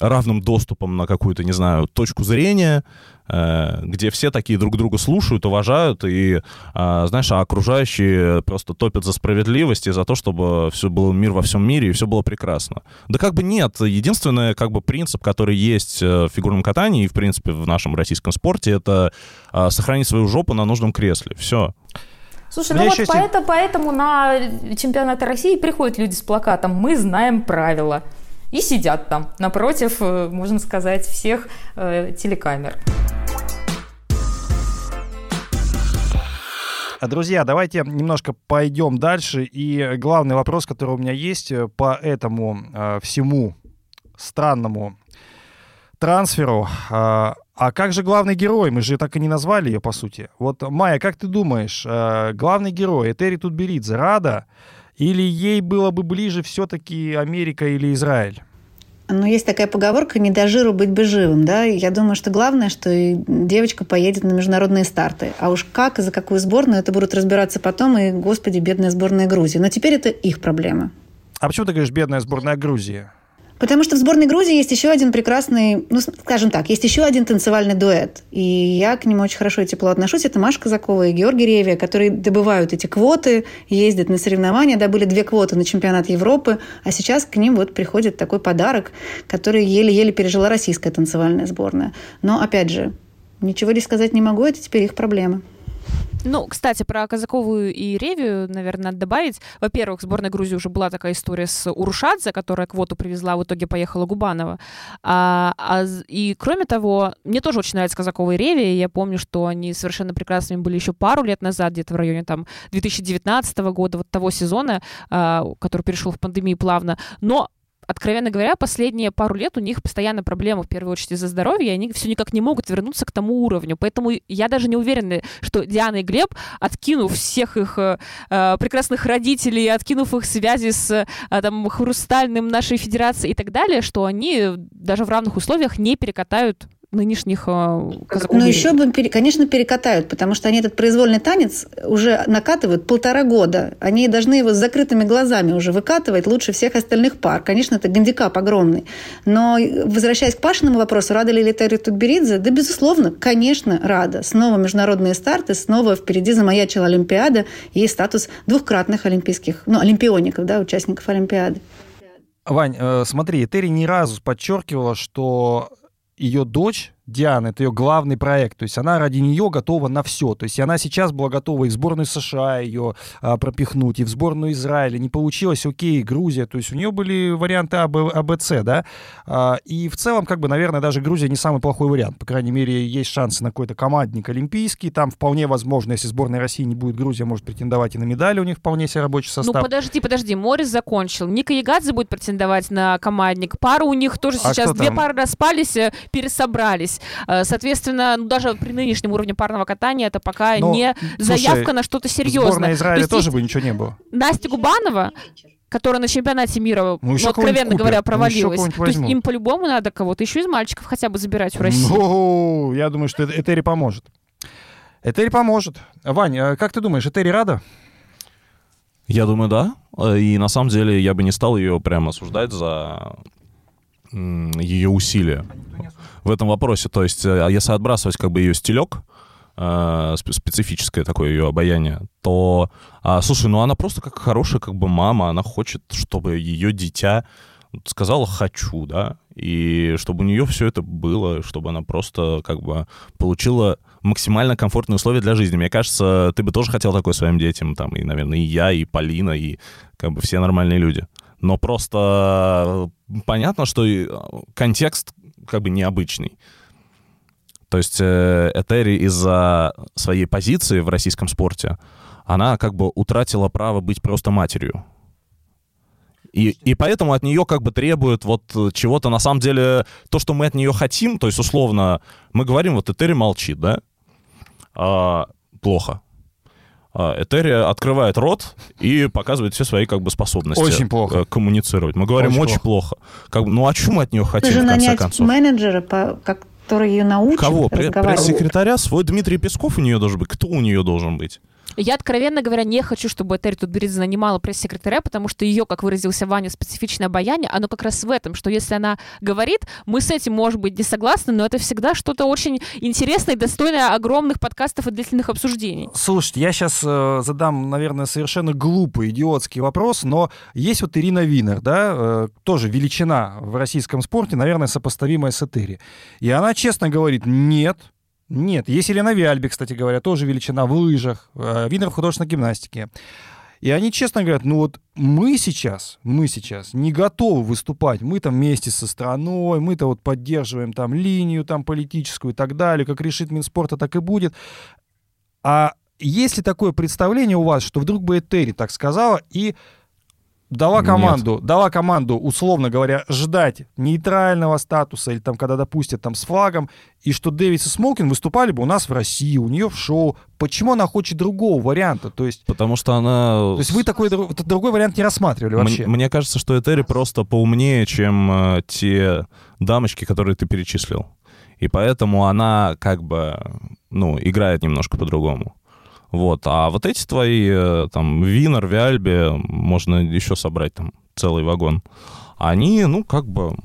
равным 0.00 0.40
доступом 0.40 0.96
на 0.96 1.06
какую-то, 1.06 1.44
не 1.44 1.52
знаю, 1.52 1.86
точку 1.86 2.24
зрения, 2.24 2.84
где 3.28 4.10
все 4.10 4.30
такие 4.30 4.58
друг 4.58 4.76
друга 4.76 4.98
слушают, 4.98 5.44
уважают, 5.44 6.04
и, 6.04 6.40
а, 6.74 7.06
знаешь, 7.06 7.30
а 7.32 7.40
окружающие 7.40 8.42
просто 8.42 8.74
топят 8.74 9.04
за 9.04 9.12
справедливость 9.12 9.86
и 9.86 9.92
за 9.92 10.04
то, 10.04 10.14
чтобы 10.14 10.70
все 10.72 10.88
было 10.88 11.12
мир 11.12 11.32
во 11.32 11.42
всем 11.42 11.66
мире, 11.66 11.88
и 11.88 11.92
все 11.92 12.06
было 12.06 12.22
прекрасно. 12.22 12.82
Да 13.08 13.18
как 13.18 13.34
бы 13.34 13.42
нет. 13.42 13.80
Единственный 13.80 14.54
как 14.54 14.70
бы 14.70 14.80
принцип, 14.80 15.22
который 15.22 15.56
есть 15.56 16.02
э, 16.02 16.24
в 16.24 16.28
фигурном 16.28 16.62
катании 16.62 17.04
и, 17.04 17.08
в 17.08 17.12
принципе, 17.12 17.52
в 17.52 17.66
нашем 17.66 17.94
российском 17.94 18.32
спорте, 18.32 18.72
это 18.72 19.12
а, 19.52 19.70
сохранить 19.70 20.08
свою 20.08 20.26
жопу 20.28 20.54
на 20.54 20.64
нужном 20.64 20.92
кресле. 20.92 21.36
Все. 21.36 21.74
Слушай, 22.50 22.76
ну 22.76 22.84
вот 22.88 22.98
поэтому, 23.06 23.44
поэтому 23.46 23.92
на 23.92 24.40
чемпионаты 24.76 25.26
России 25.26 25.56
приходят 25.56 25.98
люди 25.98 26.14
с 26.14 26.22
плакатом 26.22 26.72
«Мы 26.72 26.96
знаем 26.96 27.42
правила» 27.42 28.02
и 28.50 28.60
сидят 28.60 29.08
там 29.08 29.30
напротив, 29.38 29.96
э, 30.00 30.28
можно 30.28 30.58
сказать, 30.58 31.06
всех 31.06 31.48
э, 31.76 32.12
телекамер. 32.16 32.78
Друзья, 37.00 37.44
давайте 37.44 37.84
немножко 37.86 38.34
пойдем 38.46 38.98
дальше. 38.98 39.44
И 39.44 39.96
главный 39.96 40.34
вопрос, 40.34 40.66
который 40.66 40.94
у 40.94 40.98
меня 40.98 41.12
есть 41.12 41.52
э, 41.52 41.68
по 41.68 41.94
этому 41.94 42.58
э, 42.74 42.98
всему 43.02 43.54
странному 44.16 44.98
трансферу. 45.98 46.66
Э, 46.90 47.34
а 47.54 47.72
как 47.72 47.92
же 47.92 48.02
главный 48.02 48.34
герой? 48.34 48.70
Мы 48.70 48.80
же 48.82 48.96
так 48.98 49.16
и 49.16 49.20
не 49.20 49.28
назвали 49.28 49.68
ее, 49.68 49.80
по 49.80 49.92
сути. 49.92 50.28
Вот, 50.38 50.62
Майя, 50.62 50.98
как 50.98 51.16
ты 51.16 51.28
думаешь, 51.28 51.86
э, 51.86 52.32
главный 52.32 52.72
герой 52.72 53.12
Этери 53.12 53.36
Тутберидзе, 53.36 53.96
Рада 53.96 54.46
или 54.98 55.22
ей 55.22 55.60
было 55.60 55.90
бы 55.90 56.02
ближе 56.02 56.42
все-таки 56.42 57.14
Америка 57.14 57.66
или 57.66 57.94
Израиль? 57.94 58.42
Ну, 59.10 59.24
есть 59.24 59.46
такая 59.46 59.66
поговорка 59.66 60.18
«не 60.18 60.30
до 60.30 60.48
жиру 60.48 60.74
быть 60.74 60.90
бы 60.90 61.04
живым», 61.04 61.46
да, 61.46 61.64
и 61.64 61.78
я 61.78 61.90
думаю, 61.90 62.14
что 62.14 62.30
главное, 62.30 62.68
что 62.68 62.90
девочка 62.92 63.86
поедет 63.86 64.22
на 64.22 64.32
международные 64.32 64.84
старты. 64.84 65.32
А 65.38 65.48
уж 65.48 65.64
как 65.64 65.98
и 65.98 66.02
за 66.02 66.10
какую 66.10 66.40
сборную, 66.40 66.80
это 66.80 66.92
будут 66.92 67.14
разбираться 67.14 67.58
потом, 67.58 67.96
и, 67.96 68.10
господи, 68.10 68.58
бедная 68.58 68.90
сборная 68.90 69.26
Грузии. 69.26 69.58
Но 69.58 69.70
теперь 69.70 69.94
это 69.94 70.10
их 70.10 70.42
проблема. 70.42 70.90
А 71.40 71.46
почему 71.46 71.64
ты 71.64 71.72
говоришь 71.72 71.90
«бедная 71.90 72.20
сборная 72.20 72.56
Грузии»? 72.56 73.06
Потому 73.58 73.82
что 73.82 73.96
в 73.96 73.98
сборной 73.98 74.26
Грузии 74.26 74.54
есть 74.54 74.70
еще 74.70 74.88
один 74.88 75.12
прекрасный, 75.12 75.86
ну, 75.90 76.00
скажем 76.00 76.50
так, 76.50 76.68
есть 76.70 76.84
еще 76.84 77.02
один 77.02 77.24
танцевальный 77.24 77.74
дуэт. 77.74 78.22
И 78.30 78.40
я 78.40 78.96
к 78.96 79.04
нему 79.04 79.22
очень 79.22 79.38
хорошо 79.38 79.62
и 79.62 79.66
тепло 79.66 79.90
отношусь. 79.90 80.24
Это 80.24 80.38
Маша 80.38 80.60
Казакова 80.60 81.08
и 81.08 81.12
Георгий 81.12 81.46
Ревия, 81.46 81.76
которые 81.76 82.10
добывают 82.10 82.72
эти 82.72 82.86
квоты, 82.86 83.44
ездят 83.68 84.08
на 84.08 84.18
соревнования, 84.18 84.76
добыли 84.76 85.04
две 85.04 85.24
квоты 85.24 85.56
на 85.56 85.64
чемпионат 85.64 86.08
Европы, 86.08 86.58
а 86.84 86.92
сейчас 86.92 87.24
к 87.24 87.36
ним 87.36 87.56
вот 87.56 87.74
приходит 87.74 88.16
такой 88.16 88.38
подарок, 88.38 88.92
который 89.26 89.64
еле-еле 89.64 90.12
пережила 90.12 90.48
российская 90.48 90.90
танцевальная 90.90 91.46
сборная. 91.46 91.92
Но, 92.22 92.40
опять 92.40 92.70
же, 92.70 92.92
ничего 93.40 93.72
здесь 93.72 93.84
сказать 93.84 94.12
не 94.12 94.20
могу, 94.20 94.44
это 94.44 94.60
теперь 94.60 94.84
их 94.84 94.94
проблемы. 94.94 95.42
Ну, 96.28 96.46
кстати, 96.46 96.82
про 96.82 97.06
Казакову 97.06 97.58
и 97.60 97.96
Ревию, 97.96 98.52
наверное, 98.52 98.86
надо 98.86 98.98
добавить. 98.98 99.40
Во-первых, 99.62 100.02
сборная 100.02 100.28
Грузии 100.28 100.56
уже 100.56 100.68
была 100.68 100.90
такая 100.90 101.12
история 101.12 101.46
с 101.46 101.70
Урушадзе, 101.70 102.32
которая 102.32 102.66
квоту 102.66 102.96
привезла, 102.96 103.34
в 103.36 103.44
итоге 103.44 103.66
поехала 103.66 104.04
Губанова. 104.04 104.58
А, 105.02 105.54
а, 105.56 105.84
и 106.06 106.34
кроме 106.38 106.66
того, 106.66 107.14
мне 107.24 107.40
тоже 107.40 107.60
очень 107.60 107.76
нравится 107.76 107.96
Казакова 107.96 108.32
и 108.32 108.36
Ревия. 108.36 108.74
Я 108.74 108.90
помню, 108.90 109.18
что 109.18 109.46
они 109.46 109.72
совершенно 109.72 110.12
прекрасными 110.12 110.60
были 110.60 110.74
еще 110.74 110.92
пару 110.92 111.22
лет 111.22 111.40
назад, 111.40 111.72
где-то 111.72 111.94
в 111.94 111.96
районе 111.96 112.24
там 112.24 112.46
2019 112.72 113.58
года, 113.72 113.96
вот 113.96 114.10
того 114.10 114.30
сезона, 114.30 114.82
а, 115.08 115.46
который 115.58 115.82
перешел 115.82 116.12
в 116.12 116.20
пандемию 116.20 116.58
плавно. 116.58 116.98
Но 117.22 117.48
откровенно 117.88 118.30
говоря, 118.30 118.54
последние 118.54 119.10
пару 119.10 119.34
лет 119.34 119.56
у 119.56 119.60
них 119.60 119.82
постоянно 119.82 120.22
проблемы, 120.22 120.62
в 120.62 120.68
первую 120.68 120.92
очередь, 120.92 121.12
из-за 121.12 121.26
здоровья, 121.26 121.72
и 121.72 121.74
они 121.74 121.90
все 121.92 122.08
никак 122.08 122.32
не 122.32 122.40
могут 122.40 122.68
вернуться 122.68 123.04
к 123.06 123.10
тому 123.10 123.42
уровню. 123.44 123.76
Поэтому 123.76 124.12
я 124.28 124.48
даже 124.48 124.68
не 124.68 124.76
уверена, 124.76 125.22
что 125.40 125.64
Диана 125.64 125.96
и 125.96 126.02
Глеб, 126.02 126.34
откинув 126.60 127.12
всех 127.12 127.56
их 127.56 127.78
э, 127.78 127.98
э 128.30 128.56
прекрасных 128.60 129.06
родителей, 129.06 129.68
откинув 129.68 130.12
их 130.14 130.26
связи 130.26 130.70
с 130.70 130.90
э, 130.90 131.06
там, 131.40 131.68
хрустальным 131.68 132.48
нашей 132.48 132.76
федерацией 132.76 133.32
и 133.32 133.34
так 133.34 133.50
далее, 133.50 133.80
что 133.80 134.04
они 134.04 134.52
даже 134.56 135.04
в 135.04 135.08
равных 135.08 135.36
условиях 135.36 135.78
не 135.78 135.96
перекатают 135.96 136.68
нынешних 136.90 137.44
э, 137.46 137.90
казаков. 138.08 138.38
Ну, 138.38 138.46
еще 138.46 138.72
бы, 138.72 138.90
конечно, 138.92 139.46
перекатают, 139.46 140.08
потому 140.08 140.34
что 140.34 140.48
они 140.48 140.60
этот 140.60 140.74
произвольный 140.74 141.18
танец 141.18 141.66
уже 141.84 142.22
накатывают 142.26 142.86
полтора 142.86 143.24
года. 143.24 143.76
Они 143.78 144.08
должны 144.08 144.34
его 144.34 144.54
с 144.54 144.56
закрытыми 144.56 145.04
глазами 145.04 145.52
уже 145.52 145.72
выкатывать 145.72 146.26
лучше 146.26 146.52
всех 146.52 146.76
остальных 146.76 147.18
пар. 147.18 147.42
Конечно, 147.42 147.76
это 147.76 147.88
гандикап 147.88 148.38
огромный. 148.38 148.86
Но, 149.26 149.58
возвращаясь 149.84 150.34
к 150.34 150.40
Пашиному 150.40 150.78
вопросу, 150.78 151.12
рада 151.12 151.30
ли 151.30 151.42
Литари 151.42 151.76
Тутберидзе? 151.76 152.38
Да, 152.38 152.50
безусловно, 152.50 153.10
конечно, 153.10 153.78
рада. 153.82 154.22
Снова 154.22 154.56
международные 154.56 155.12
старты, 155.12 155.54
снова 155.54 155.94
впереди 155.94 156.32
замаячила 156.32 156.86
Олимпиада 156.86 157.44
и 157.74 157.86
статус 157.86 158.30
двухкратных 158.46 159.04
олимпийских, 159.04 159.64
ну, 159.66 159.78
олимпиоников, 159.78 160.46
да, 160.46 160.58
участников 160.58 161.06
Олимпиады. 161.10 161.60
Вань, 162.46 162.76
э, 162.78 163.04
смотри, 163.06 163.46
Терри 163.46 163.68
ни 163.68 163.84
разу 163.84 164.22
подчеркивала, 164.22 164.94
что 164.94 165.68
ее 166.18 166.44
дочь 166.44 166.92
Диана, 167.08 167.48
это 167.48 167.62
ее 167.62 167.72
главный 167.72 168.18
проект. 168.18 168.58
То 168.58 168.64
есть 168.64 168.76
она 168.76 168.98
ради 168.98 169.18
нее 169.18 169.48
готова 169.48 169.88
на 169.88 170.02
все. 170.02 170.34
То 170.34 170.44
есть 170.44 170.60
она 170.60 170.76
сейчас 170.76 171.10
была 171.10 171.30
готова 171.30 171.64
и 171.64 171.68
в 171.68 171.72
сборную 171.72 172.04
США 172.04 172.58
ее 172.58 172.94
а, 173.22 173.38
пропихнуть, 173.38 173.98
и 173.98 174.04
в 174.04 174.08
сборную 174.08 174.52
Израиля. 174.52 174.98
Не 174.98 175.08
получилось, 175.08 175.64
окей, 175.64 176.02
Грузия. 176.02 176.44
То 176.44 176.58
есть 176.58 176.70
у 176.70 176.76
нее 176.76 176.92
были 176.92 177.30
варианты 177.30 177.78
А, 177.78 177.88
Б, 177.88 178.10
а, 178.12 178.22
Б, 178.22 178.36
С, 178.38 178.62
да. 178.62 178.84
А, 179.26 179.56
и 179.64 179.88
в 179.88 179.96
целом, 179.96 180.26
как 180.26 180.38
бы, 180.38 180.48
наверное, 180.48 180.82
даже 180.82 181.00
Грузия 181.00 181.30
не 181.30 181.36
самый 181.36 181.62
плохой 181.62 181.88
вариант. 181.88 182.18
По 182.18 182.26
крайней 182.26 182.50
мере, 182.50 182.86
есть 182.86 183.10
шансы 183.10 183.42
на 183.42 183.50
какой-то 183.50 183.74
командник 183.74 184.28
олимпийский. 184.28 184.90
Там 184.90 185.10
вполне 185.10 185.46
возможно, 185.46 185.92
если 185.92 186.08
сборная 186.08 186.40
России 186.40 186.64
не 186.64 186.74
будет, 186.74 186.96
Грузия 186.96 187.24
может 187.24 187.46
претендовать 187.46 187.94
и 187.94 187.98
на 187.98 188.04
медали. 188.04 188.38
У 188.38 188.44
них 188.44 188.58
вполне 188.58 188.86
себе 188.86 189.00
рабочий 189.00 189.30
состав. 189.30 189.54
Ну 189.54 189.62
подожди, 189.62 190.00
подожди, 190.00 190.34
Морис 190.34 190.68
закончил. 190.68 191.26
Ника 191.26 191.54
Ягадзе 191.54 191.94
будет 191.94 192.10
претендовать 192.10 192.70
на 192.70 192.98
командник. 192.98 193.58
Пару 193.58 193.86
у 193.86 193.94
них 193.94 194.18
тоже 194.18 194.38
а 194.44 194.52
сейчас, 194.52 194.72
две 194.74 194.90
пары 194.90 195.14
распались, 195.14 195.74
э, 195.76 195.90
пересобрались. 196.10 196.97
Э, 197.26 197.44
соответственно, 197.44 198.16
ну, 198.16 198.26
даже 198.26 198.54
при 198.54 198.72
нынешнем 198.72 199.12
уровне 199.12 199.34
парного 199.34 199.64
катания 199.64 200.06
это 200.06 200.20
пока 200.20 200.56
Но, 200.58 200.72
не 200.74 200.94
слушай, 201.16 201.42
заявка 201.42 201.72
на 201.72 201.82
что-то 201.82 202.08
серьезное. 202.08 202.52
Сборная 202.52 202.72
Израиля 202.72 203.02
То 203.04 203.10
тоже 203.10 203.30
бы 203.30 203.42
ничего 203.42 203.62
не 203.62 203.72
было. 203.72 203.96
Настя 204.12 204.48
Губанова 204.48 205.12
которая 205.68 206.00
на 206.00 206.08
чемпионате 206.08 206.60
мира, 206.60 206.82
ну, 206.82 206.98
ну 207.02 207.28
откровенно 207.28 207.76
говоря, 207.76 207.98
ну, 207.98 208.02
провалилась. 208.02 208.58
Ну, 208.58 208.70
То 208.70 208.86
есть 208.86 209.00
им 209.00 209.20
по-любому 209.20 209.66
надо 209.66 209.90
кого-то 209.90 210.24
еще 210.24 210.40
из 210.40 210.46
мальчиков 210.46 210.86
хотя 210.86 211.08
бы 211.08 211.18
забирать 211.18 211.56
в 211.56 211.60
Россию. 211.60 211.88
Ну, 211.88 212.72
я 212.72 212.88
думаю, 212.88 213.08
что 213.08 213.24
Этери 213.24 213.60
поможет. 213.60 214.06
Этери 215.02 215.28
поможет. 215.28 215.76
Вань, 216.04 216.38
а 216.38 216.56
как 216.56 216.72
ты 216.72 216.80
думаешь, 216.80 217.06
Этери 217.06 217.28
рада? 217.28 217.60
Я 219.06 219.26
думаю, 219.26 219.48
да. 219.48 219.74
И 220.16 220.38
на 220.38 220.48
самом 220.48 220.68
деле 220.68 221.00
я 221.00 221.14
бы 221.14 221.22
не 221.22 221.32
стал 221.32 221.56
ее 221.56 221.80
прямо 221.80 222.10
осуждать 222.10 222.52
за 222.52 223.16
ее 224.12 224.88
усилия 224.88 225.44
в 226.24 226.30
этом 226.30 226.48
вопросе. 226.48 226.88
То 226.88 227.02
есть, 227.02 227.24
э, 227.24 227.48
если 227.50 227.72
отбрасывать 227.72 228.16
как 228.16 228.30
бы 228.30 228.40
ее 228.40 228.54
стилек, 228.54 229.02
э, 229.56 230.14
специфическое 230.16 231.04
такое 231.04 231.30
ее 231.30 231.48
обаяние, 231.48 232.00
то, 232.22 232.70
а, 233.02 233.20
слушай, 233.22 233.48
ну 233.48 233.60
она 233.60 233.74
просто 233.74 234.00
как 234.00 234.18
хорошая 234.18 234.60
как 234.60 234.74
бы 234.74 234.88
мама, 234.88 235.28
она 235.30 235.42
хочет, 235.42 235.82
чтобы 235.90 236.38
ее 236.38 236.72
дитя 236.72 237.24
сказала 237.84 238.26
«хочу», 238.26 238.86
да, 238.86 239.18
и 239.34 239.94
чтобы 239.98 240.24
у 240.24 240.26
нее 240.26 240.46
все 240.46 240.66
это 240.66 240.82
было, 240.82 241.42
чтобы 241.42 241.70
она 241.70 241.82
просто 241.82 242.40
как 242.44 242.62
бы 242.62 242.86
получила 243.18 243.78
максимально 244.02 244.56
комфортные 244.56 244.96
условия 244.96 245.20
для 245.20 245.34
жизни. 245.34 245.56
Мне 245.56 245.70
кажется, 245.70 246.32
ты 246.34 246.42
бы 246.42 246.50
тоже 246.50 246.70
хотел 246.70 246.92
такое 246.92 247.12
своим 247.14 247.38
детям, 247.38 247.74
там, 247.74 247.94
и, 247.94 248.04
наверное, 248.04 248.38
и 248.38 248.42
я, 248.42 248.72
и 248.72 248.84
Полина, 248.84 249.32
и 249.32 249.58
как 249.96 250.12
бы 250.12 250.20
все 250.20 250.40
нормальные 250.40 250.78
люди. 250.78 251.06
Но 251.40 251.56
просто 251.56 252.90
понятно, 253.26 253.66
что 253.66 253.84
контекст 254.54 255.14
как 255.46 255.62
бы 255.62 255.70
необычный. 255.70 256.38
То 257.68 257.78
есть 257.78 258.00
э, 258.00 258.50
Этери 258.54 258.96
из-за 259.04 259.74
своей 259.94 260.26
позиции 260.26 260.80
в 260.80 260.88
российском 260.88 261.28
спорте, 261.28 261.78
она 262.24 262.56
как 262.56 262.74
бы 262.74 262.90
утратила 262.94 263.48
право 263.48 263.80
быть 263.80 264.02
просто 264.02 264.30
матерью. 264.30 264.84
И, 266.32 266.50
и 266.50 266.74
поэтому 266.74 267.12
от 267.12 267.22
нее 267.22 267.44
как 267.46 267.62
бы 267.62 267.72
требуют 267.72 268.24
вот 268.24 268.42
чего-то, 268.74 269.08
на 269.08 269.18
самом 269.18 269.40
деле, 269.40 269.86
то, 270.10 270.18
что 270.18 270.34
мы 270.34 270.46
от 270.46 270.54
нее 270.54 270.72
хотим, 270.72 271.18
то 271.18 271.26
есть 271.26 271.38
условно, 271.38 272.00
мы 272.32 272.44
говорим, 272.44 272.74
вот 272.74 272.90
Этери 272.90 273.14
молчит, 273.14 273.58
да? 273.58 273.80
А, 274.74 275.28
плохо. 275.60 276.02
А, 277.00 277.14
Этери 277.22 277.50
открывает 277.50 278.18
рот 278.18 278.56
и 278.80 279.06
показывает 279.06 279.54
все 279.54 279.62
свои 279.62 279.86
как 279.86 280.02
бы 280.02 280.10
способности 280.10 280.60
очень 280.60 280.88
плохо. 280.88 281.24
коммуницировать. 281.24 281.94
Мы 281.94 282.06
говорим 282.06 282.32
очень, 282.32 282.40
очень 282.40 282.60
плохо. 282.60 282.96
плохо. 282.96 283.28
Как, 283.30 283.46
ну 283.46 283.68
а 283.68 283.72
чем 283.72 283.94
мы 283.94 284.02
от 284.02 284.12
нее 284.12 284.24
хотим 284.24 284.52
Даже 284.52 284.66
в 284.66 284.68
конце 284.68 284.96
концов? 284.96 285.28
менеджера, 285.28 285.80
по, 285.80 286.18
который 286.24 286.90
ее 286.90 287.04
научит 287.04 287.38
Кого? 287.38 287.68
Пресс-секретаря? 287.68 288.76
Свой 288.78 289.04
Дмитрий 289.04 289.36
Песков 289.38 289.78
у 289.78 289.80
нее 289.80 290.00
должен 290.00 290.18
быть? 290.18 290.28
Кто 290.28 290.48
у 290.48 290.60
нее 290.60 290.82
должен 290.82 291.18
быть? 291.18 291.40
Я, 291.80 291.94
откровенно 291.94 292.42
говоря, 292.42 292.64
не 292.64 292.82
хочу, 292.82 293.08
чтобы 293.08 293.36
Этери 293.36 293.54
Тутберидзе 293.54 293.94
занимала 293.94 294.40
пресс-секретаря, 294.40 295.00
потому 295.00 295.28
что 295.28 295.44
ее, 295.44 295.64
как 295.64 295.84
выразился 295.84 296.26
Ваня, 296.26 296.50
специфичное 296.50 297.06
обаяние, 297.06 297.48
оно 297.50 297.68
как 297.68 297.82
раз 297.82 298.02
в 298.02 298.10
этом, 298.10 298.34
что 298.34 298.50
если 298.50 298.74
она 298.74 298.98
говорит, 299.20 299.60
мы 299.86 300.00
с 300.00 300.10
этим, 300.10 300.32
может 300.32 300.60
быть, 300.60 300.76
не 300.76 300.82
согласны, 300.82 301.32
но 301.32 301.46
это 301.46 301.58
всегда 301.58 301.94
что-то 301.94 302.24
очень 302.24 302.58
интересное 302.80 303.36
и 303.36 303.38
достойное 303.38 303.94
огромных 303.94 304.40
подкастов 304.40 304.88
и 304.88 304.90
длительных 304.90 305.28
обсуждений. 305.28 305.88
Слушайте, 305.94 306.40
я 306.40 306.50
сейчас 306.50 306.82
э, 306.84 307.20
задам, 307.24 307.70
наверное, 307.70 308.06
совершенно 308.06 308.52
глупый, 308.52 309.10
идиотский 309.10 309.60
вопрос, 309.60 310.02
но 310.02 310.30
есть 310.54 310.82
вот 310.82 310.96
Ирина 310.96 311.20
Винер, 311.20 311.60
да, 311.60 311.92
э, 311.94 312.28
тоже 312.42 312.68
величина 312.68 313.36
в 313.40 313.54
российском 313.54 314.02
спорте, 314.02 314.34
наверное, 314.34 314.66
сопоставимая 314.66 315.30
с 315.30 315.42
Этери. 315.42 315.78
И 316.18 316.28
она 316.28 316.54
честно 316.54 316.88
говорит, 316.88 317.24
нет, 317.24 317.78
нет, 318.28 318.68
есть 318.68 318.88
Елена 318.90 319.14
Виальби, 319.14 319.48
кстати 319.48 319.72
говоря, 319.72 320.00
тоже 320.00 320.26
величина 320.26 320.66
в 320.66 320.72
лыжах, 320.72 321.30
э, 321.34 321.68
Винер 321.70 321.90
в 321.90 321.94
художественной 321.94 322.28
гимнастике. 322.28 322.88
И 323.60 323.70
они 323.70 323.90
честно 323.90 324.22
говорят, 324.22 324.44
ну 324.44 324.56
вот 324.56 324.80
мы 324.94 325.36
сейчас, 325.36 325.98
мы 326.04 326.28
сейчас 326.28 326.74
не 326.74 326.92
готовы 326.92 327.42
выступать, 327.42 328.02
мы 328.02 328.20
там 328.20 328.34
вместе 328.34 328.70
со 328.70 328.86
страной, 328.86 329.58
мы-то 329.60 329.86
вот 329.86 330.00
поддерживаем 330.00 330.72
там 330.72 330.94
линию 330.94 331.44
там 331.44 331.64
политическую 331.64 332.32
и 332.32 332.36
так 332.36 332.54
далее, 332.54 332.86
как 332.86 333.00
решит 333.00 333.32
Минспорта, 333.32 333.76
так 333.76 333.96
и 333.96 334.00
будет. 334.00 334.34
А 335.42 335.72
есть 335.98 336.36
ли 336.36 336.42
такое 336.42 336.72
представление 336.72 337.36
у 337.36 337.42
вас, 337.42 337.62
что 337.62 337.80
вдруг 337.80 338.04
бы 338.04 338.18
Этери 338.18 338.52
так 338.52 338.70
сказала, 338.70 339.20
и 339.30 339.56
дала 340.50 340.82
команду, 340.82 341.36
Нет. 341.36 341.44
дала 341.44 341.70
команду, 341.70 342.16
условно 342.16 342.70
говоря, 342.70 343.04
ждать 343.08 343.62
нейтрального 343.76 344.56
статуса 344.56 345.12
или 345.12 345.18
там, 345.18 345.36
когда 345.36 345.56
допустят 345.56 346.00
там 346.00 346.14
с 346.14 346.24
флагом, 346.24 346.70
и 347.02 347.12
что 347.12 347.30
Дэвис 347.30 347.66
и 347.66 347.68
Смолкин 347.68 348.08
выступали 348.08 348.50
бы 348.52 348.62
у 348.62 348.66
нас 348.66 348.88
в 348.88 348.92
России, 348.92 349.36
у 349.36 349.48
нее 349.48 349.68
в 349.68 349.76
шоу. 349.76 350.16
Почему 350.38 350.72
она 350.72 350.86
хочет 350.86 351.18
другого 351.18 351.60
варианта? 351.62 352.10
То 352.10 352.26
есть, 352.26 352.44
Потому 352.46 352.76
что 352.76 352.94
она... 352.94 353.54
То 353.54 353.58
есть 353.58 353.72
вы 353.72 353.84
такой 353.84 354.08
другой 354.08 354.72
вариант 354.72 354.96
не 354.96 355.02
рассматривали 355.02 355.54
вообще? 355.54 355.86
Мне, 355.86 355.96
мне 355.96 356.10
кажется, 356.10 356.38
что 356.38 356.58
Этери 356.58 356.82
просто 356.82 357.24
поумнее, 357.24 357.86
чем 357.86 358.30
э, 358.30 358.62
те 358.66 359.26
дамочки, 359.60 360.04
которые 360.04 360.36
ты 360.36 360.46
перечислил. 360.46 361.06
И 361.58 361.68
поэтому 361.68 362.26
она 362.26 362.76
как 362.78 363.02
бы, 363.02 363.36
ну, 363.90 364.18
играет 364.20 364.62
немножко 364.62 364.96
по-другому. 364.96 365.54
Вот. 366.10 366.42
А 366.44 366.70
вот 366.70 366.86
эти 366.86 367.06
твои, 367.06 367.48
э, 367.50 367.88
там, 367.92 368.22
Винер, 368.22 368.66
Виальби, 368.66 369.30
можно 369.48 369.96
еще 369.96 370.36
собрать 370.36 370.74
там 370.74 370.92
целый 371.14 371.44
вагон. 371.44 371.82
Они, 372.38 372.84
ну, 372.84 373.04
как 373.04 373.26
бы, 373.26 373.56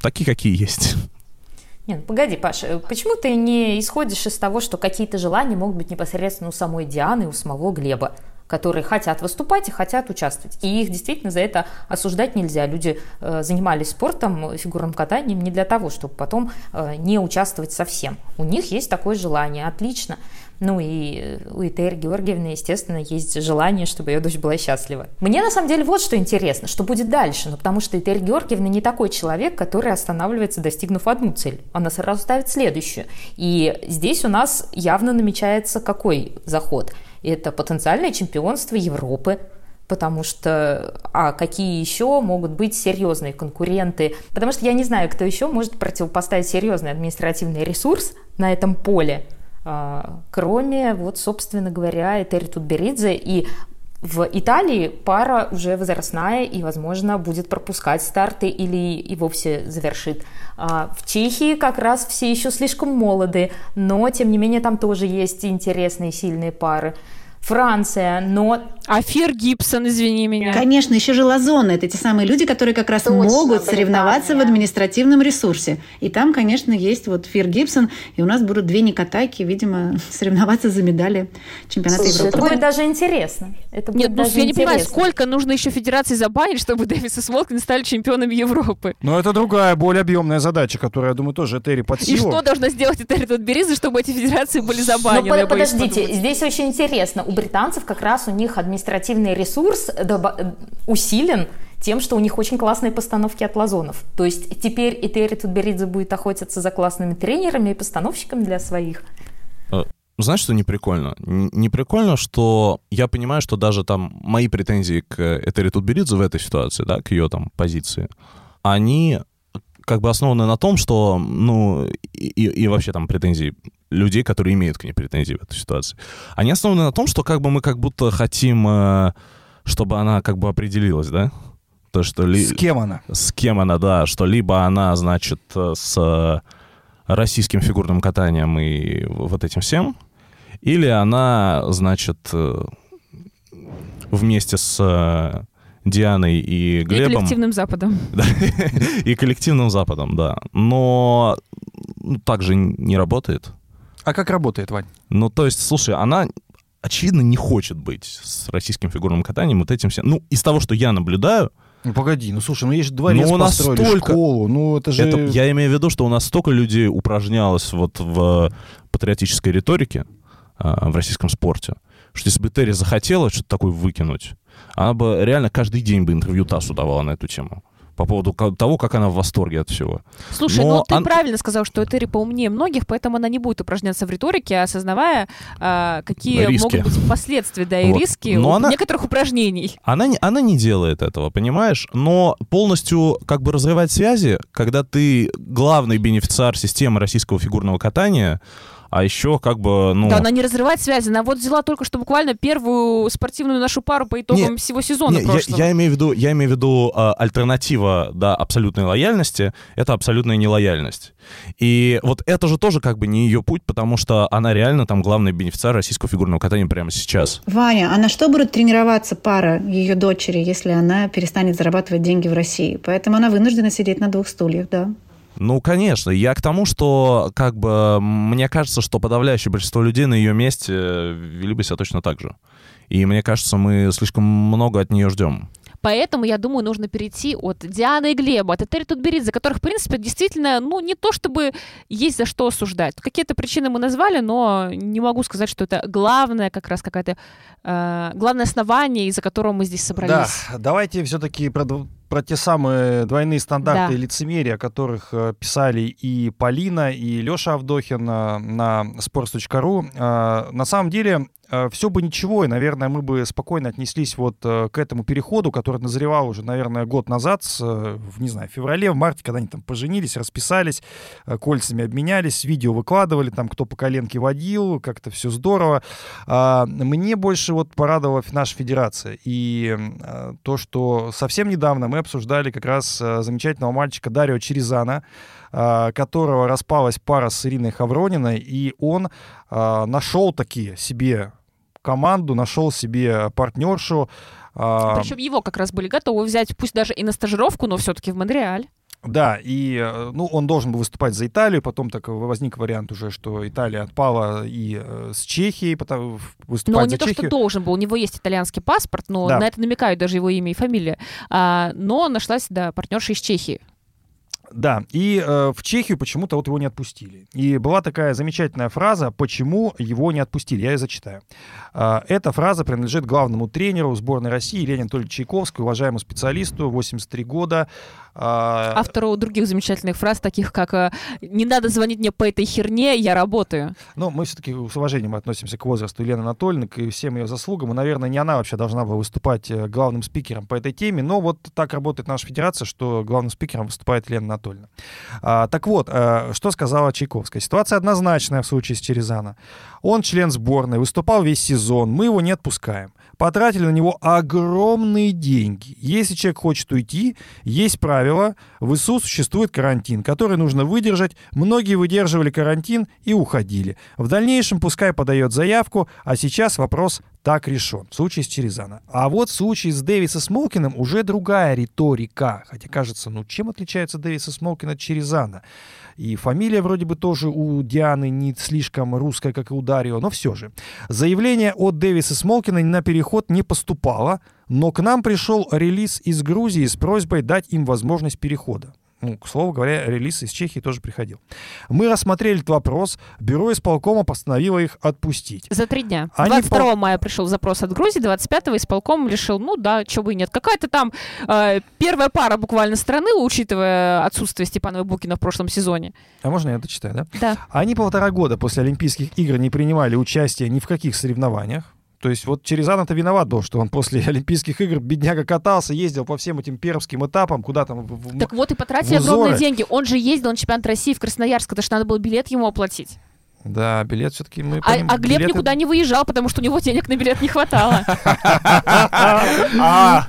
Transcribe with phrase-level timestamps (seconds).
[0.00, 0.94] такие, какие есть.
[1.86, 5.76] Нет, ну погоди, Паша, э, почему ты не исходишь из того, что какие-то желания могут
[5.76, 8.12] быть непосредственно у самой Дианы и у самого Глеба?
[8.46, 10.58] которые хотят выступать и хотят участвовать.
[10.62, 12.66] И их действительно за это осуждать нельзя.
[12.66, 18.18] Люди э, занимались спортом, фигурным катанием не для того, чтобы потом э, не участвовать совсем.
[18.38, 20.16] У них есть такое желание, отлично.
[20.60, 25.08] Ну и у Этери Георгиевны, естественно, есть желание, чтобы ее дочь была счастлива.
[25.20, 27.50] Мне на самом деле вот что интересно, что будет дальше.
[27.50, 31.60] Ну потому что Этери Георгиевна не такой человек, который останавливается, достигнув одну цель.
[31.72, 33.06] Она сразу ставит следующую.
[33.36, 36.92] И здесь у нас явно намечается какой заход–
[37.22, 39.40] это потенциальное чемпионство Европы,
[39.88, 44.14] потому что, а какие еще могут быть серьезные конкуренты?
[44.32, 49.26] Потому что я не знаю, кто еще может противопоставить серьезный административный ресурс на этом поле,
[50.30, 53.14] кроме, вот, собственно говоря, Этери Тутберидзе.
[53.14, 53.48] И
[54.02, 60.22] в Италии пара уже возрастная и, возможно, будет пропускать старты или и вовсе завершит.
[60.56, 65.06] А, в Чехии как раз все еще слишком молоды, но, тем не менее, там тоже
[65.06, 66.94] есть интересные сильные пары.
[67.46, 68.62] Франция, но...
[68.88, 70.52] А Фир Гибсон, извини меня.
[70.52, 71.72] Конечно, еще же Лазоны.
[71.72, 73.70] Это те самые люди, которые как раз Точно, могут Британия.
[73.72, 75.78] соревноваться в административном ресурсе.
[76.00, 80.70] И там, конечно, есть вот Фир Гибсон, и у нас будут две Никотайки, видимо, соревноваться
[80.70, 81.28] за медали
[81.68, 82.38] чемпионата Слушай, Европы.
[82.38, 83.54] Это будет даже интересно.
[83.72, 84.98] Это будет Нет, ну даже я не понимаю, интересно.
[85.00, 88.94] сколько нужно еще федерации забанить, чтобы Дэвис и Смолкин стали чемпионами Европы?
[89.02, 92.30] Но это другая, более объемная задача, которая, я думаю, тоже Этери под И силу.
[92.30, 95.28] что должна сделать Этери Тутберидзе, чтобы эти федерации были Ну, забанены?
[95.28, 96.14] под- боюсь подождите, подумать.
[96.20, 97.24] здесь очень интересно.
[97.24, 100.52] У британцев как раз у них административный ресурс э,
[100.86, 101.46] усилен
[101.80, 104.02] тем, что у них очень классные постановки от лазонов.
[104.16, 109.02] То есть теперь Этери Тутберидзе будет охотиться за классными тренерами и постановщиками для своих.
[110.18, 111.14] Знаешь, что не прикольно?
[111.26, 116.22] Н- Не прикольно, что я понимаю, что даже там мои претензии к Этери Тутберидзе в
[116.22, 118.08] этой ситуации, да, к ее там позиции,
[118.62, 119.20] они
[119.86, 123.54] как бы основаны на том, что, ну, и, и- вообще там претензии
[123.90, 125.96] людей, которые имеют к ней претензии в этой ситуации,
[126.34, 129.12] они основаны на том, что как бы мы как будто хотим, э,
[129.64, 131.30] чтобы она как бы определилась, да?
[131.92, 132.44] То, что ли...
[132.44, 133.00] С кем она?
[133.10, 136.40] с кем она, да, что либо она, значит, э, с э,
[137.06, 139.96] российским фигурным катанием и вот этим всем,
[140.62, 142.18] или она, значит,
[144.10, 145.46] вместе с
[145.86, 147.98] Дианой и И Глебом коллективным Западом.
[149.04, 150.36] и коллективным Западом, да.
[150.52, 151.38] Но
[152.02, 153.52] ну, так же не работает.
[154.04, 154.86] А как работает, Вань?
[155.08, 156.26] Ну, то есть, слушай, она
[156.82, 160.06] очевидно не хочет быть с российским фигурным катанием, вот этим всем.
[160.08, 161.50] Ну, из того, что я наблюдаю,
[161.84, 164.76] Ну погоди, ну слушай, ну есть же дворец Ну, у нас построили, столько- школу, ну
[164.76, 165.02] это же...
[165.04, 168.52] Это, я имею в виду, что у нас столько людей упражнялось вот в
[168.90, 170.04] патриотической риторике
[170.58, 171.74] а, в российском спорте,
[172.16, 174.32] что если бы Терри захотела что-то такое выкинуть,
[174.74, 177.62] она бы реально каждый день бы интервью ТАССу давала на эту тему.
[177.94, 180.02] По поводу того, как она в восторге от всего.
[180.30, 183.62] Слушай, Но ну ты он- правильно сказал, что Этери поумнее многих, поэтому она не будет
[183.62, 185.28] упражняться в риторике, осознавая,
[185.60, 186.76] а, какие Риски.
[186.76, 187.98] могут быть последствия, да, и Вот.
[187.98, 189.76] риски Но у она- некоторых упражнений.
[189.82, 191.88] Она не, она не делает этого, понимаешь?
[191.94, 198.42] Но полностью как бы разрывать связи, когда ты главный бенефициар системы российского фигурного катания,
[198.96, 200.08] а еще как бы, ну...
[200.08, 201.10] Да, она не разрывает связи.
[201.10, 205.16] Она вот взяла только что буквально первую спортивную нашу пару по итогам Не, всего сезона
[205.16, 205.58] Не, я, прошлого.
[205.58, 210.36] я имею в виду, я имею в виду а, альтернатива, да, абсолютной лояльности, это абсолютная
[210.36, 211.12] нелояльность.
[211.58, 215.02] И вот это же тоже как бы не ее путь, потому что она реально там
[215.02, 217.42] главный бенефициар российского фигурного катания прямо сейчас.
[217.46, 222.32] Ваня, а на что будет тренироваться пара ее дочери, если она перестанет зарабатывать деньги в
[222.32, 222.80] России?
[222.82, 224.94] Поэтому она вынуждена сидеть на двух стульях, да.
[225.36, 226.10] Ну, конечно.
[226.10, 230.72] Я к тому, что, как бы, мне кажется, что подавляющее большинство людей на ее месте
[230.74, 232.36] э, вели бы себя точно так же.
[232.88, 235.48] И мне кажется, мы слишком много от нее ждем.
[235.80, 239.98] Поэтому, я думаю, нужно перейти от Дианы и Глеба, от Этери Тутберидзе, которых, в принципе,
[239.98, 241.52] действительно, ну, не то чтобы
[241.88, 242.94] есть за что осуждать.
[243.00, 247.16] Какие-то причины мы назвали, но не могу сказать, что это главное, как раз какая-то,
[247.62, 250.46] э, главное основание, из-за которого мы здесь собрались.
[250.50, 253.94] Да, давайте все-таки про, дв- про те самые двойные стандарты Да.
[253.94, 259.86] и лицемерие, о которых э, писали и Полина, и Леша Авдохин э, на sports.ru.
[259.94, 261.26] Э, на самом деле,
[261.70, 265.80] все бы ничего, и, наверное, мы бы спокойно отнеслись вот э, к этому переходу, который
[265.80, 269.46] назревал уже, наверное, год назад, э, в, не знаю, в феврале, в марте, когда они
[269.46, 270.82] там поженились, расписались,
[271.26, 275.82] э, кольцами обменялись, видео выкладывали, там, кто по коленке водил, как-то все здорово.
[276.26, 279.18] А, Мне больше вот порадовала наша федерация.
[279.24, 285.02] И э, то, что совсем недавно мы обсуждали как раз э, замечательного мальчика Дарио Черезана,
[285.02, 289.06] э, которого распалась пара с Ириной Хаврониной, и он
[289.50, 291.32] э, нашел такие себе
[291.82, 294.08] команду, нашел себе партнершу.
[294.54, 298.10] а, Причем его как раз были готовы взять, пусть даже и на стажировку, но все-таки
[298.12, 298.66] в Монреаль.
[299.04, 303.12] Да, и э, ну, он должен был выступать за Италию, потом так возник вариант уже,
[303.12, 306.18] что Италия отпала и э, с Чехией, потому,
[306.48, 307.30] выступать Но он за не то, что Чехию.
[307.30, 309.38] должен был, у него есть итальянский паспорт, но Да.
[309.38, 310.98] на это намекают даже его имя и фамилия.
[311.30, 313.60] А, но нашлась, да, партнерша из Чехии.
[314.52, 317.26] Да, и э, в Чехию почему-то вот его не отпустили.
[317.32, 320.62] И была такая замечательная фраза, почему его не отпустили.
[320.62, 321.22] Я ее зачитаю.
[321.74, 327.68] Э, эта фраза принадлежит главному тренеру сборной России Лене Анатольевичу Чайковской, уважаемому специалисту, 83 года.
[328.14, 330.90] Э, Автору других замечательных фраз, таких как э,
[331.20, 333.74] «Не надо звонить мне по этой херне, я работаю».
[333.94, 337.72] Ну, мы все-таки с уважением относимся к возрасту Елены Анатольевны, к всем ее заслугам.
[337.72, 341.02] И, наверное, не она вообще должна была выступать э, главным спикером по этой теме.
[341.02, 344.68] Но вот так работает наша федерация, что главным спикером выступает Лена Анатольевна.
[345.22, 347.40] А, так вот, а, что сказала Чайковская?
[347.40, 349.36] Ситуация однозначная в случае с Черезана.
[349.82, 352.92] Он член сборной, выступал весь сезон, мы его не отпускаем.
[353.18, 355.74] Потратили на него огромные деньги.
[355.80, 358.36] Если человек хочет уйти, есть правило.
[358.60, 361.16] В ИСУ существует карантин, который нужно выдержать.
[361.32, 363.78] Многие выдерживали карантин и уходили.
[363.96, 367.88] В дальнейшем пускай подает заявку, а сейчас вопрос так решен.
[367.90, 368.82] В случае с Черезана.
[368.86, 372.44] А вот в случае с Дэвиса Смолкиным уже другая риторика.
[372.46, 375.42] Хотя кажется, ну чем отличается Дэвиса Смолкин от Черезана?
[375.96, 380.08] И фамилия вроде бы тоже у Дианы не слишком русская, как и у Дарио, но
[380.08, 380.52] все же.
[380.88, 386.64] Заявление от Дэвиса Смолкина на переход не поступало, но к нам пришел релиз из Грузии
[386.64, 388.72] с просьбой дать им возможность перехода.
[389.02, 391.20] Ну, к слову говоря, релиз из Чехии тоже приходил.
[391.68, 392.98] Мы рассмотрели этот вопрос.
[393.20, 395.46] Бюро исполкома постановило их отпустить.
[395.50, 396.08] За три дня.
[396.16, 400.12] Они 22 пол- мая пришел запрос от Грузии, 25-го исполком решил, ну да, чего бы
[400.14, 400.30] и нет.
[400.30, 400.92] Какая-то там
[401.28, 405.92] э, первая пара буквально страны, учитывая отсутствие Степанова и Букина в прошлом сезоне.
[406.22, 407.06] А можно я дочитаю, да?
[407.20, 407.36] Да.
[407.50, 411.75] Они полтора года после Олимпийских игр не принимали участие ни в каких соревнованиях.
[412.00, 416.16] То есть вот Черезан-то виноват был, что он после Олимпийских игр бедняга катался, ездил по
[416.16, 417.86] всем этим пермским этапам, куда там...
[417.86, 419.64] в- в- Так вот и потратили огромные деньги.
[419.68, 422.98] Он же ездил на чемпионат России в Красноярск, потому что надо было билет ему оплатить.
[423.44, 424.58] Да, билет все-таки мы...
[424.58, 427.20] А, помним, а Глеб билеты- никуда не выезжал, потому что у него денег на билет
[427.22, 427.80] не хватало.
[429.58, 430.08] А!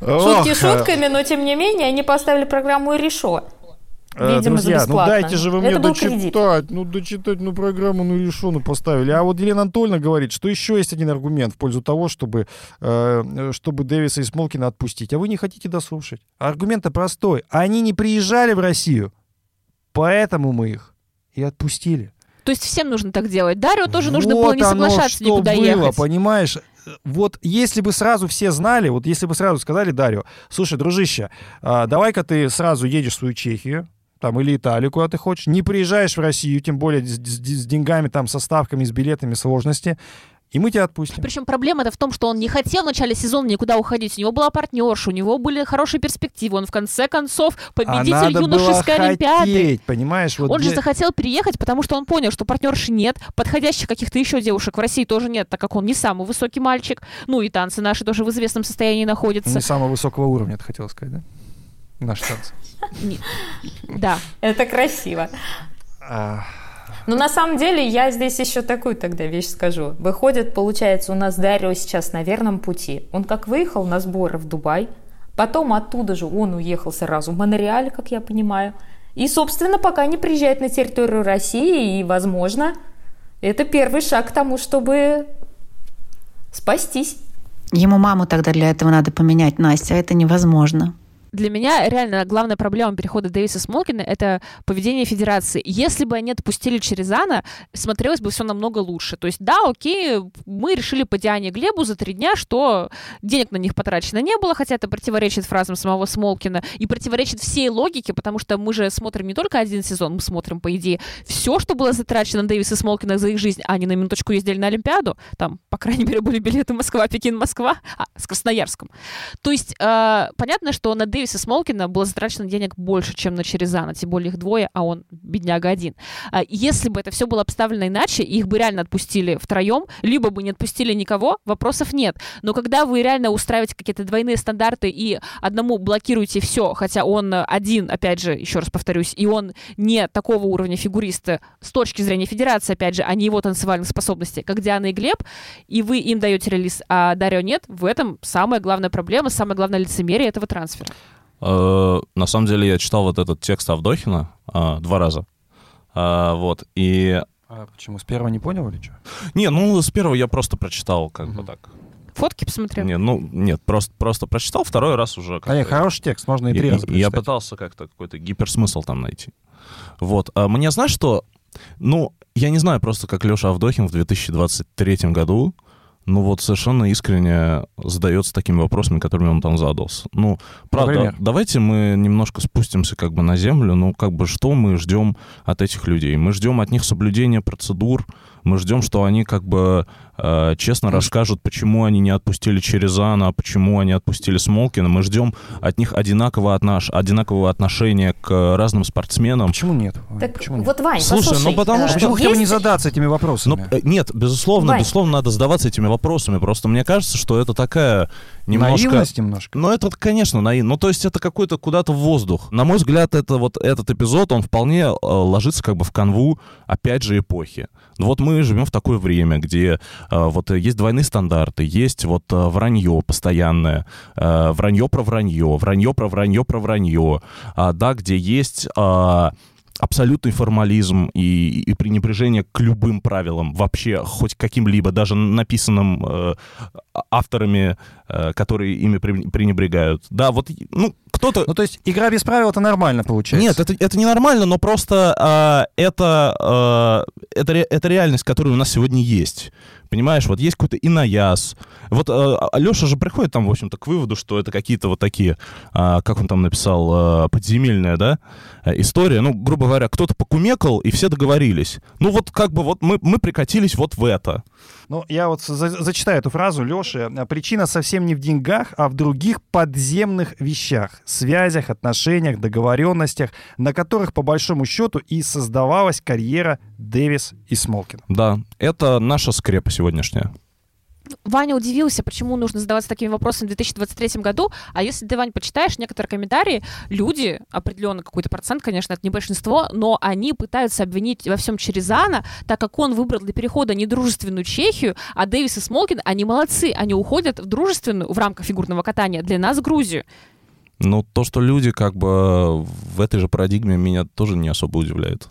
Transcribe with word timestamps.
Шутки 0.00 0.54
шутками, 0.54 1.06
но 1.06 1.22
тем 1.22 1.44
не 1.44 1.54
менее 1.54 1.88
они 1.88 2.02
поставили 2.02 2.44
программу 2.44 2.94
«Решо». 2.94 3.44
Э, 4.16 4.36
Видимо, 4.36 4.56
Друзья, 4.56 4.76
ну 4.78 4.82
бесплатно. 4.86 5.12
дайте 5.14 5.36
же 5.36 5.50
вы 5.50 5.60
мне 5.60 5.70
Это 5.70 5.80
дочитать, 5.80 6.70
ну 6.70 6.84
дочитать, 6.84 7.40
ну 7.40 7.52
программу, 7.52 8.04
ну 8.04 8.18
решено 8.18 8.60
поставили. 8.60 9.10
А 9.10 9.22
вот 9.22 9.38
Елена 9.40 9.62
Анатольевна 9.62 9.98
говорит, 9.98 10.32
что 10.32 10.48
еще 10.48 10.76
есть 10.76 10.92
один 10.92 11.10
аргумент 11.10 11.54
в 11.54 11.56
пользу 11.56 11.82
того, 11.82 12.08
чтобы, 12.08 12.46
э, 12.80 13.50
чтобы 13.52 13.84
Дэвиса 13.84 14.20
и 14.20 14.24
Смолкина 14.24 14.66
отпустить. 14.68 15.12
А 15.12 15.18
вы 15.18 15.28
не 15.28 15.36
хотите 15.36 15.68
дослушать. 15.68 16.20
Аргумент-то 16.38 16.90
простой. 16.90 17.44
Они 17.48 17.80
не 17.80 17.92
приезжали 17.92 18.52
в 18.52 18.58
Россию, 18.60 19.12
поэтому 19.92 20.52
мы 20.52 20.70
их 20.70 20.94
и 21.34 21.42
отпустили. 21.42 22.12
То 22.44 22.52
есть 22.52 22.62
всем 22.64 22.88
нужно 22.88 23.12
так 23.12 23.28
делать. 23.28 23.60
Дарио 23.60 23.86
тоже 23.86 24.10
нужно 24.10 24.34
Вот 24.34 24.44
было 24.44 24.54
не 24.54 24.62
оно 24.62 24.70
соглашаться 24.70 25.16
что 25.16 25.24
никуда 25.24 25.54
было, 25.54 25.64
ехать. 25.64 25.96
понимаешь? 25.96 26.58
Вот 27.04 27.38
если 27.42 27.82
бы 27.82 27.92
сразу 27.92 28.26
все 28.26 28.50
знали, 28.50 28.88
вот 28.88 29.06
если 29.06 29.26
бы 29.26 29.34
сразу 29.34 29.58
сказали 29.60 29.90
Дарью, 29.90 30.24
слушай, 30.48 30.78
дружище, 30.78 31.30
а, 31.60 31.86
давай-ка 31.86 32.24
ты 32.24 32.48
сразу 32.48 32.86
едешь 32.86 33.12
в 33.12 33.18
свою 33.18 33.34
Чехию, 33.34 33.86
там, 34.20 34.38
или 34.40 34.56
Италию, 34.56 34.90
куда 34.90 35.08
ты 35.08 35.16
хочешь, 35.18 35.46
не 35.46 35.62
приезжаешь 35.62 36.16
в 36.16 36.20
Россию, 36.20 36.60
тем 36.60 36.78
более 36.78 37.04
с, 37.04 37.16
с- 37.16 37.38
с 37.62 37.66
деньгами, 37.66 38.08
там, 38.08 38.26
со 38.26 38.38
ставками, 38.38 38.84
с 38.84 38.92
билетами, 38.92 39.34
сложности, 39.34 39.98
и 40.50 40.58
мы 40.58 40.72
тебя 40.72 40.82
отпустим. 40.82 41.22
Причем 41.22 41.44
проблема-то 41.44 41.92
в 41.92 41.96
том, 41.96 42.10
что 42.10 42.26
он 42.28 42.36
не 42.40 42.48
хотел 42.48 42.82
в 42.82 42.86
начале 42.86 43.14
сезона 43.14 43.46
никуда 43.46 43.78
уходить. 43.78 44.18
У 44.18 44.20
него 44.20 44.32
была 44.32 44.50
партнерша, 44.50 45.10
у 45.10 45.12
него 45.12 45.38
были 45.38 45.62
хорошие 45.62 46.00
перспективы. 46.00 46.58
Он 46.58 46.66
в 46.66 46.72
конце 46.72 47.06
концов 47.06 47.54
А 47.56 47.72
победитель 47.72 48.32
было 48.34 48.58
юношеской 48.58 48.96
олимпиады. 48.96 49.52
хотеть, 49.52 49.82
понимаешь? 49.82 50.36
Вот 50.40 50.50
Он 50.50 50.58
же 50.58 50.66
где- 50.70 50.74
захотел 50.74 51.12
приехать, 51.12 51.56
потому 51.56 51.84
что 51.84 51.94
он 51.96 52.04
понял, 52.04 52.32
что 52.32 52.44
партнерши 52.44 52.90
нет, 52.90 53.16
подходящих 53.36 53.86
каких-то 53.88 54.18
еще 54.18 54.40
девушек 54.42 54.76
в 54.76 54.80
России 54.80 55.04
тоже 55.04 55.28
нет, 55.28 55.48
так 55.48 55.60
как 55.60 55.76
он 55.76 55.86
не 55.86 55.94
самый 55.94 56.26
высокий 56.26 56.58
мальчик. 56.58 57.00
Ну 57.28 57.42
и 57.42 57.48
танцы 57.48 57.80
наши 57.80 58.04
тоже 58.04 58.24
в 58.24 58.30
известном 58.30 58.64
состоянии 58.64 59.04
находятся. 59.04 59.54
Не 59.54 59.60
самого 59.60 59.90
высокого 59.90 60.26
уровня, 60.26 60.58
ты 60.58 60.64
хотел 60.64 60.88
сказать, 60.88 61.14
да? 61.14 61.22
Наш 62.00 62.20
танцы. 62.20 62.54
Да. 63.88 64.18
Это 64.40 64.66
красиво. 64.66 65.28
А, 66.00 66.40
Но 67.06 67.16
на 67.16 67.28
самом 67.28 67.58
деле 67.58 67.86
я 67.86 68.10
здесь 68.10 68.38
еще 68.38 68.62
такую 68.62 68.96
тогда 68.96 69.26
вещь 69.26 69.48
скажу. 69.48 69.94
Выходит, 69.98 70.54
получается, 70.54 71.12
у 71.12 71.14
нас 71.14 71.36
Дарио 71.36 71.74
сейчас 71.74 72.12
на 72.12 72.22
верном 72.22 72.58
пути. 72.58 73.08
Он 73.12 73.24
как 73.24 73.46
выехал 73.46 73.84
на 73.84 74.00
сборы 74.00 74.38
в 74.38 74.46
Дубай, 74.46 74.88
потом 75.36 75.72
оттуда 75.72 76.14
же 76.14 76.26
он 76.26 76.54
уехал 76.54 76.90
сразу 76.90 77.32
в 77.32 77.36
Монреаль, 77.36 77.90
как 77.90 78.10
я 78.10 78.20
понимаю. 78.20 78.72
И, 79.14 79.28
собственно, 79.28 79.78
пока 79.78 80.06
не 80.06 80.16
приезжает 80.16 80.60
на 80.60 80.68
территорию 80.68 81.22
России, 81.22 82.00
и, 82.00 82.04
возможно, 82.04 82.74
это 83.40 83.64
первый 83.64 84.00
шаг 84.00 84.28
к 84.28 84.32
тому, 84.32 84.56
чтобы 84.56 85.26
спастись. 86.52 87.16
Ему 87.72 87.98
маму 87.98 88.26
тогда 88.26 88.52
для 88.52 88.70
этого 88.70 88.90
надо 88.90 89.12
поменять, 89.12 89.58
Настя, 89.58 89.94
а 89.94 89.98
это 89.98 90.14
невозможно. 90.14 90.94
Для 91.32 91.50
меня 91.50 91.88
реально 91.88 92.24
главная 92.24 92.56
проблема 92.56 92.96
перехода 92.96 93.30
Дэвиса 93.30 93.58
Смолкина— 93.58 94.00
это 94.06 94.42
поведение 94.64 95.04
Федерации. 95.04 95.62
Если 95.64 96.04
бы 96.04 96.16
они 96.16 96.32
отпустили 96.32 96.78
Черезана, 96.78 97.44
смотрелось 97.72 98.20
бы 98.20 98.30
все 98.30 98.44
намного 98.44 98.78
лучше. 98.78 99.16
То 99.16 99.26
есть, 99.26 99.38
да, 99.40 99.56
окей, 99.66 100.20
мы 100.46 100.74
решили 100.74 101.04
по 101.04 101.18
Диане 101.18 101.50
Глебу 101.50 101.84
за 101.84 101.96
три 101.96 102.12
дня, 102.12 102.36
что 102.36 102.90
денег 103.22 103.50
на 103.50 103.56
них 103.56 103.74
потрачено 103.74 104.18
не 104.18 104.36
было, 104.38 104.54
хотя 104.54 104.74
это 104.74 104.88
противоречит 104.88 105.44
фразам 105.44 105.76
самого 105.76 106.06
Смолкина 106.06 106.62
и 106.76 106.86
противоречит 106.86 107.40
всей 107.40 107.68
логике, 107.68 108.12
потому 108.12 108.38
что 108.38 108.58
мы 108.58 108.72
же 108.72 108.90
смотрим 108.90 109.26
не 109.26 109.34
только 109.34 109.58
один 109.58 109.82
сезон, 109.82 110.14
мы 110.14 110.20
смотрим, 110.20 110.60
по 110.60 110.74
идее, 110.74 111.00
все, 111.24 111.58
что 111.58 111.74
было 111.74 111.92
затрачено 111.92 112.46
Дэвиса 112.46 112.76
Смолкина 112.76 113.18
за 113.18 113.28
их 113.28 113.38
жизнь, 113.38 113.62
а 113.66 113.74
они 113.74 113.86
на 113.86 113.92
минуточку 113.92 114.32
ездили 114.32 114.58
на 114.58 114.66
Олимпиаду, 114.66 115.16
там, 115.36 115.60
по 115.68 115.78
крайней 115.78 116.04
мере, 116.04 116.20
были 116.20 116.38
билеты 116.38 116.74
Москва, 116.74 117.06
Пекин, 117.08 117.36
Москва, 117.36 117.80
а, 117.96 118.04
с 118.16 118.26
Красноярском. 118.26 118.90
То 119.42 119.50
есть, 119.50 119.74
э, 119.78 120.28
понятно, 120.36 120.72
что 120.72 120.94
на 120.94 121.06
Дэвиса 121.06 121.19
Смолкина 121.26 121.88
было 121.88 122.04
затрачено 122.04 122.46
денег 122.46 122.74
больше, 122.76 123.14
чем 123.14 123.34
на 123.34 123.44
Черезана, 123.44 123.94
тем 123.94 124.10
более 124.10 124.30
их 124.30 124.38
двое, 124.38 124.68
а 124.72 124.84
он 124.84 125.04
бедняга 125.10 125.68
один. 125.68 125.94
А 126.30 126.42
если 126.48 126.88
бы 126.88 127.00
это 127.00 127.10
все 127.10 127.26
было 127.26 127.42
обставлено 127.42 127.86
иначе, 127.86 128.22
их 128.22 128.48
бы 128.48 128.58
реально 128.58 128.82
отпустили 128.82 129.38
втроем, 129.40 129.84
либо 130.02 130.30
бы 130.30 130.42
не 130.42 130.50
отпустили 130.50 130.92
никого, 130.92 131.38
вопросов 131.44 131.92
нет. 131.92 132.16
Но 132.42 132.54
когда 132.54 132.86
вы 132.86 133.02
реально 133.02 133.30
устраиваете 133.30 133.74
какие-то 133.74 134.04
двойные 134.04 134.36
стандарты 134.36 134.88
и 134.90 135.18
одному 135.40 135.78
блокируете 135.78 136.40
все, 136.40 136.74
хотя 136.74 137.04
он 137.04 137.32
э, 137.32 137.44
один, 137.44 137.90
опять 137.90 138.20
же, 138.20 138.32
еще 138.32 138.58
раз 138.60 138.70
повторюсь, 138.70 139.14
и 139.16 139.26
он 139.26 139.52
не 139.76 140.08
такого 140.08 140.44
уровня 140.44 140.76
фигуриста 140.76 141.40
с 141.60 141.72
точки 141.72 142.02
зрения 142.02 142.26
федерации, 142.26 142.72
опять 142.72 142.94
же, 142.94 143.02
а 143.02 143.14
не 143.14 143.26
его 143.26 143.40
танцевальных 143.40 143.88
способностей, 143.88 144.42
как 144.42 144.60
Диана 144.60 144.86
и 144.86 144.92
Глеб, 144.92 145.22
и 145.68 145.82
вы 145.82 145.98
им 145.98 146.18
даете 146.18 146.50
релиз, 146.50 146.82
а 146.88 147.14
Дарио 147.14 147.40
нет, 147.40 147.64
в 147.68 147.84
этом 147.84 148.18
самая 148.22 148.60
главная 148.60 148.90
проблема, 148.90 149.30
самое 149.30 149.56
главное 149.56 149.80
лицемерие 149.80 150.28
этого 150.28 150.46
трансфера. 150.46 150.90
Э, 151.40 152.00
На 152.14 152.26
самом 152.26 152.46
деле 152.46 152.66
я 152.68 152.78
читал 152.78 153.02
вот 153.04 153.18
этот 153.18 153.40
текст 153.40 153.68
Авдохина 153.70 154.32
э, 154.52 154.78
два 154.80 154.98
раза. 154.98 155.24
А, 155.94 156.34
Вот, 156.34 156.64
и... 156.76 157.20
а 157.48 157.66
почему, 157.66 157.98
с 157.98 158.04
первого 158.04 158.28
не 158.28 158.38
понял 158.38 158.68
или 158.68 158.80
что? 158.80 158.92
Не, 159.34 159.50
ну, 159.50 159.80
с 159.82 159.90
первого 159.90 160.14
я 160.14 160.28
просто 160.28 160.56
прочитал, 160.56 161.10
как 161.10 161.32
бы 161.34 161.42
так. 161.44 161.58
Фотки 162.14 162.44
посмотрел. 162.44 162.84
Не, 162.86 162.98
ну, 162.98 163.18
нет, 163.20 163.60
просто, 163.64 163.92
просто 163.96 164.26
прочитал, 164.26 164.64
второй 164.64 164.94
раз 164.96 165.16
уже... 165.18 165.40
А, 165.44 165.54
нет, 165.54 165.66
как-то- 165.66 165.76
хороший 165.76 166.02
текст, 166.02 166.28
можно 166.28 166.48
и 166.48 166.52
три 166.52 166.68
И- 166.68 166.70
раза 166.70 166.86
и 166.86 166.90
Я 166.90 167.06
прочитать. 167.10 167.20
пытался 167.20 167.56
как-то 167.56 167.88
какой-то 167.88 168.18
гиперсмысл 168.18 168.82
там 168.82 169.00
найти. 169.00 169.32
Вот. 170.00 170.30
А 170.34 170.46
мне 170.48 170.70
знаешь 170.70 170.90
что? 170.92 171.24
Ну, 171.78 172.12
я 172.34 172.50
не 172.50 172.58
знаю 172.58 172.80
просто, 172.80 173.06
как 173.06 173.24
Леша 173.24 173.50
Авдохин 173.50 173.86
в 173.88 173.92
2023 173.92 175.10
году, 175.12 175.54
ну 176.10 176.22
вот 176.22 176.40
совершенно 176.40 176.90
искренне 176.90 177.64
задается 177.82 178.32
такими 178.32 178.60
вопросами, 178.60 178.98
которыми 178.98 179.28
он 179.28 179.40
там 179.40 179.56
задался. 179.56 180.08
Ну, 180.12 180.38
правда, 180.68 180.92
Например? 180.92 181.16
давайте 181.18 181.60
мы 181.60 181.94
немножко 181.96 182.40
спустимся 182.40 182.96
как 182.96 183.12
бы 183.12 183.22
на 183.22 183.36
землю. 183.36 183.74
Ну, 183.74 183.94
как 183.94 184.12
бы 184.12 184.26
что 184.26 184.52
мы 184.52 184.76
ждем 184.76 185.16
от 185.44 185.62
этих 185.62 185.86
людей? 185.86 186.16
Мы 186.16 186.32
ждем 186.32 186.60
от 186.60 186.70
них 186.70 186.84
соблюдения 186.84 187.40
процедур, 187.40 188.06
мы 188.42 188.58
ждем, 188.58 188.82
что 188.82 189.04
они 189.04 189.24
как 189.24 189.44
бы 189.44 189.86
э, 190.22 190.54
честно 190.56 190.90
расскажут, 190.90 191.42
почему 191.42 191.84
они 191.84 192.00
не 192.00 192.10
отпустили 192.10 192.60
Черезана, 192.60 193.32
почему 193.32 193.80
они 193.80 193.92
отпустили 193.92 194.36
Смолкина. 194.38 194.88
Мы 194.88 195.02
ждем 195.02 195.34
от 195.60 195.78
них 195.78 195.92
одинакового, 195.94 196.54
отнош... 196.54 196.90
одинакового 196.90 197.50
отношения 197.50 198.14
к 198.20 198.56
разным 198.56 198.84
спортсменам. 198.84 199.48
Почему 199.48 199.72
нет? 199.72 199.96
Так 200.20 200.34
Почему 200.34 200.58
нет? 200.58 200.66
вот, 200.66 200.80
Вань, 200.80 201.00
Слушай, 201.00 201.24
ну 201.26 201.30
послушай, 201.32 201.54
потому 201.56 201.84
э, 201.84 201.88
что- 201.88 201.94
Почему 201.94 202.14
хотя 202.14 202.28
бы 202.30 202.34
не 202.34 202.40
есть- 202.40 202.50
задаться 202.52 202.88
этими 202.88 203.04
Ну, 203.04 203.10
вопросами? 203.10 203.66
э, 203.70 203.80
нет, 203.82 204.10
безусловно, 204.14 204.68
Вань. 204.72 204.80
безусловно, 204.80 205.12
надо 205.12 205.30
задаваться 205.30 205.68
этими 205.68 205.86
вопросами. 205.86 206.38
Просто 206.38 206.68
мне 206.68 206.84
кажется, 206.84 207.16
что 207.18 207.40
это 207.40 207.54
такая 207.54 208.10
немножко... 208.46 208.88
Наивность 208.88 209.18
немножко. 209.18 209.58
Ну, 209.58 209.70
это, 209.70 209.88
конечно, 209.90 210.40
наивно. 210.40 210.70
Ну, 210.70 210.76
то 210.76 210.88
есть 210.88 211.04
это 211.04 211.18
какой-то 211.18 211.58
куда-то 211.58 211.92
в 211.92 211.96
воздух. 211.96 212.50
На 212.52 212.64
мой 212.64 212.76
взгляд, 212.78 213.14
это 213.14 213.36
вот 213.38 213.56
этот 213.56 213.90
эпизод, 213.90 214.32
он 214.32 214.42
вполне 214.42 214.82
э, 214.82 214.94
ложится 215.02 215.62
как 215.62 215.76
бы 215.76 215.84
в 215.84 215.92
канву, 215.92 216.38
опять 216.66 217.02
же, 217.02 217.18
эпохи. 217.18 217.66
Ну, 217.98 218.06
вот 218.06 218.20
мы 218.20 218.42
живем 218.42 218.64
в 218.64 218.70
такое 218.70 218.98
время, 218.98 219.38
где 219.38 219.78
вот 220.16 220.50
э, 220.50 220.58
есть 220.58 220.76
двойные 220.76 221.04
стандарты, 221.04 221.64
есть 221.64 222.04
вот 222.04 222.24
э, 222.32 222.36
вранье 222.36 223.00
постоянное, 223.06 223.86
э, 224.16 224.52
вранье 224.52 224.88
про 224.88 225.02
вранье, 225.02 225.56
вранье 225.56 225.94
про 225.94 226.08
вранье 226.08 226.44
про 226.44 226.58
вранье, 226.58 227.20
а, 227.54 227.72
да, 227.72 227.94
где 227.94 228.16
есть... 228.16 228.68
а, 228.76 229.32
абсолютный 229.80 230.30
формализм 230.30 231.06
и, 231.14 231.62
и 231.62 231.74
пренебрежение 231.74 232.44
к 232.52 232.60
любым 232.60 233.00
правилам, 233.00 233.54
вообще 233.54 234.02
хоть 234.04 234.34
каким-либо, 234.34 234.92
даже 234.92 235.14
написанным 235.14 236.04
э, 236.06 236.34
авторами, 237.10 237.78
э, 238.06 238.32
которые 238.34 238.74
ими 238.74 238.98
пре- 238.98 239.30
пренебрегают. 239.30 240.04
Да, 240.10 240.32
вот, 240.32 240.50
ну, 240.70 240.94
кто-то... 241.10 241.44
Ну, 241.46 241.54
то 241.54 241.62
есть 241.62 241.80
игра 241.86 242.10
без 242.10 242.22
правил 242.24 242.50
это 242.50 242.60
нормально 242.60 243.04
получается. 243.04 243.42
Нет, 243.42 243.58
это, 243.58 243.74
это 243.82 243.98
ненормально, 243.98 244.44
но 244.44 244.58
просто 244.58 245.14
а, 245.18 245.66
это, 245.76 246.36
а, 246.38 247.04
это, 247.34 247.52
ре- 247.54 247.66
это 247.70 247.88
реальность, 247.88 248.24
которая 248.24 248.52
у 248.52 248.58
нас 248.58 248.70
сегодня 248.70 249.00
есть. 249.00 249.50
Понимаешь, 249.90 250.26
вот 250.26 250.38
есть 250.38 250.56
какой-то 250.56 250.76
инояз. 250.76 251.56
Вот 251.90 252.08
Леша 252.08 252.86
же 252.86 252.96
приходит 252.96 253.32
там, 253.32 253.46
в 253.48 253.50
общем-то, 253.50 253.76
к 253.76 253.88
выводу, 253.88 254.14
что 254.14 254.38
это 254.38 254.52
какие-то 254.52 254.86
вот 254.86 255.00
такие, 255.00 255.36
а, 255.72 256.00
как 256.02 256.20
он 256.20 256.28
там 256.28 256.42
написал, 256.42 256.90
а, 256.92 257.28
подземельная, 257.28 257.96
да, 257.96 258.20
э, 258.64 258.80
история. 258.80 259.20
Ну, 259.20 259.34
грубо 259.34 259.66
говоря, 259.66 259.88
кто-то 259.88 260.14
покумекал, 260.14 260.78
и 260.78 260.92
все 260.92 261.08
договорились. 261.08 261.80
Ну, 261.98 262.12
вот 262.12 262.30
как 262.30 262.52
бы 262.52 262.62
вот 262.62 262.82
мы, 262.82 263.00
мы 263.02 263.18
прикатились 263.18 263.74
вот 263.74 263.96
в 263.96 264.04
это. 264.04 264.44
Ну, 264.88 265.04
я 265.08 265.28
вот 265.28 265.40
за- 265.40 265.82
зачитаю 265.82 266.18
эту 266.18 266.30
фразу 266.30 266.62
Леши. 266.62 267.10
Причина 267.28 267.66
совсем 267.66 268.06
не 268.06 268.14
в 268.14 268.20
деньгах, 268.20 268.68
а 268.76 268.88
в 268.88 268.94
других 268.94 269.42
подземных 269.42 270.40
вещах, 270.40 271.00
связях, 271.04 271.68
отношениях, 271.68 272.38
договоренностях, 272.38 273.30
на 273.56 273.72
которых, 273.72 274.12
по 274.12 274.22
большому 274.22 274.66
счету, 274.66 275.00
и 275.00 275.22
создавалась 275.22 276.00
карьера 276.00 276.60
Дэвис 276.80 277.34
и 277.48 277.54
Смолкина. 277.54 278.02
Да, 278.08 278.40
это 278.58 278.98
наша 278.98 279.32
скрепа 279.32 279.70
сегодняшняя. 279.70 280.32
Ваня 281.24 281.56
удивился, 281.56 282.02
почему 282.02 282.36
нужно 282.36 282.60
задаваться 282.60 282.88
такими 282.88 283.08
вопросами 283.08 283.48
в 283.48 283.50
2023 283.56 284.22
году. 284.22 284.50
А 284.72 284.82
если 284.82 285.06
ты, 285.06 285.16
Вань, 285.16 285.32
почитаешь 285.32 285.78
некоторые 285.78 286.08
комментарии, 286.08 286.62
люди, 286.88 287.40
определенно 287.50 288.02
какой-то 288.02 288.28
процент, 288.28 288.62
конечно, 288.62 288.92
это 288.92 289.00
не 289.02 289.10
большинство, 289.10 289.68
но 289.72 289.98
они 290.00 290.32
пытаются 290.32 290.82
обвинить 290.82 291.26
во 291.26 291.36
всем 291.36 291.56
Черезана, 291.56 292.24
так 292.46 292.60
как 292.60 292.78
он 292.78 292.94
выбрал 292.94 293.20
для 293.20 293.32
перехода 293.32 293.74
недружественную 293.74 294.44
Чехию, 294.44 294.94
а 295.14 295.26
Дэвис 295.26 295.56
и 295.56 295.60
Смолкин, 295.60 296.00
они 296.04 296.24
молодцы, 296.24 296.72
они 296.76 296.94
уходят 296.94 297.40
в 297.40 297.46
дружественную, 297.46 298.12
в 298.12 298.18
рамках 298.18 298.46
фигурного 298.46 298.82
катания, 298.82 299.22
для 299.22 299.38
нас 299.38 299.60
Грузию. 299.60 300.04
Ну, 300.78 301.04
то, 301.12 301.24
что 301.24 301.40
люди 301.40 301.72
как 301.72 301.94
бы 301.94 302.62
в 302.62 303.00
этой 303.00 303.20
же 303.20 303.28
парадигме, 303.28 303.76
меня 303.76 304.04
тоже 304.04 304.36
не 304.36 304.48
особо 304.48 304.78
удивляет. 304.78 305.28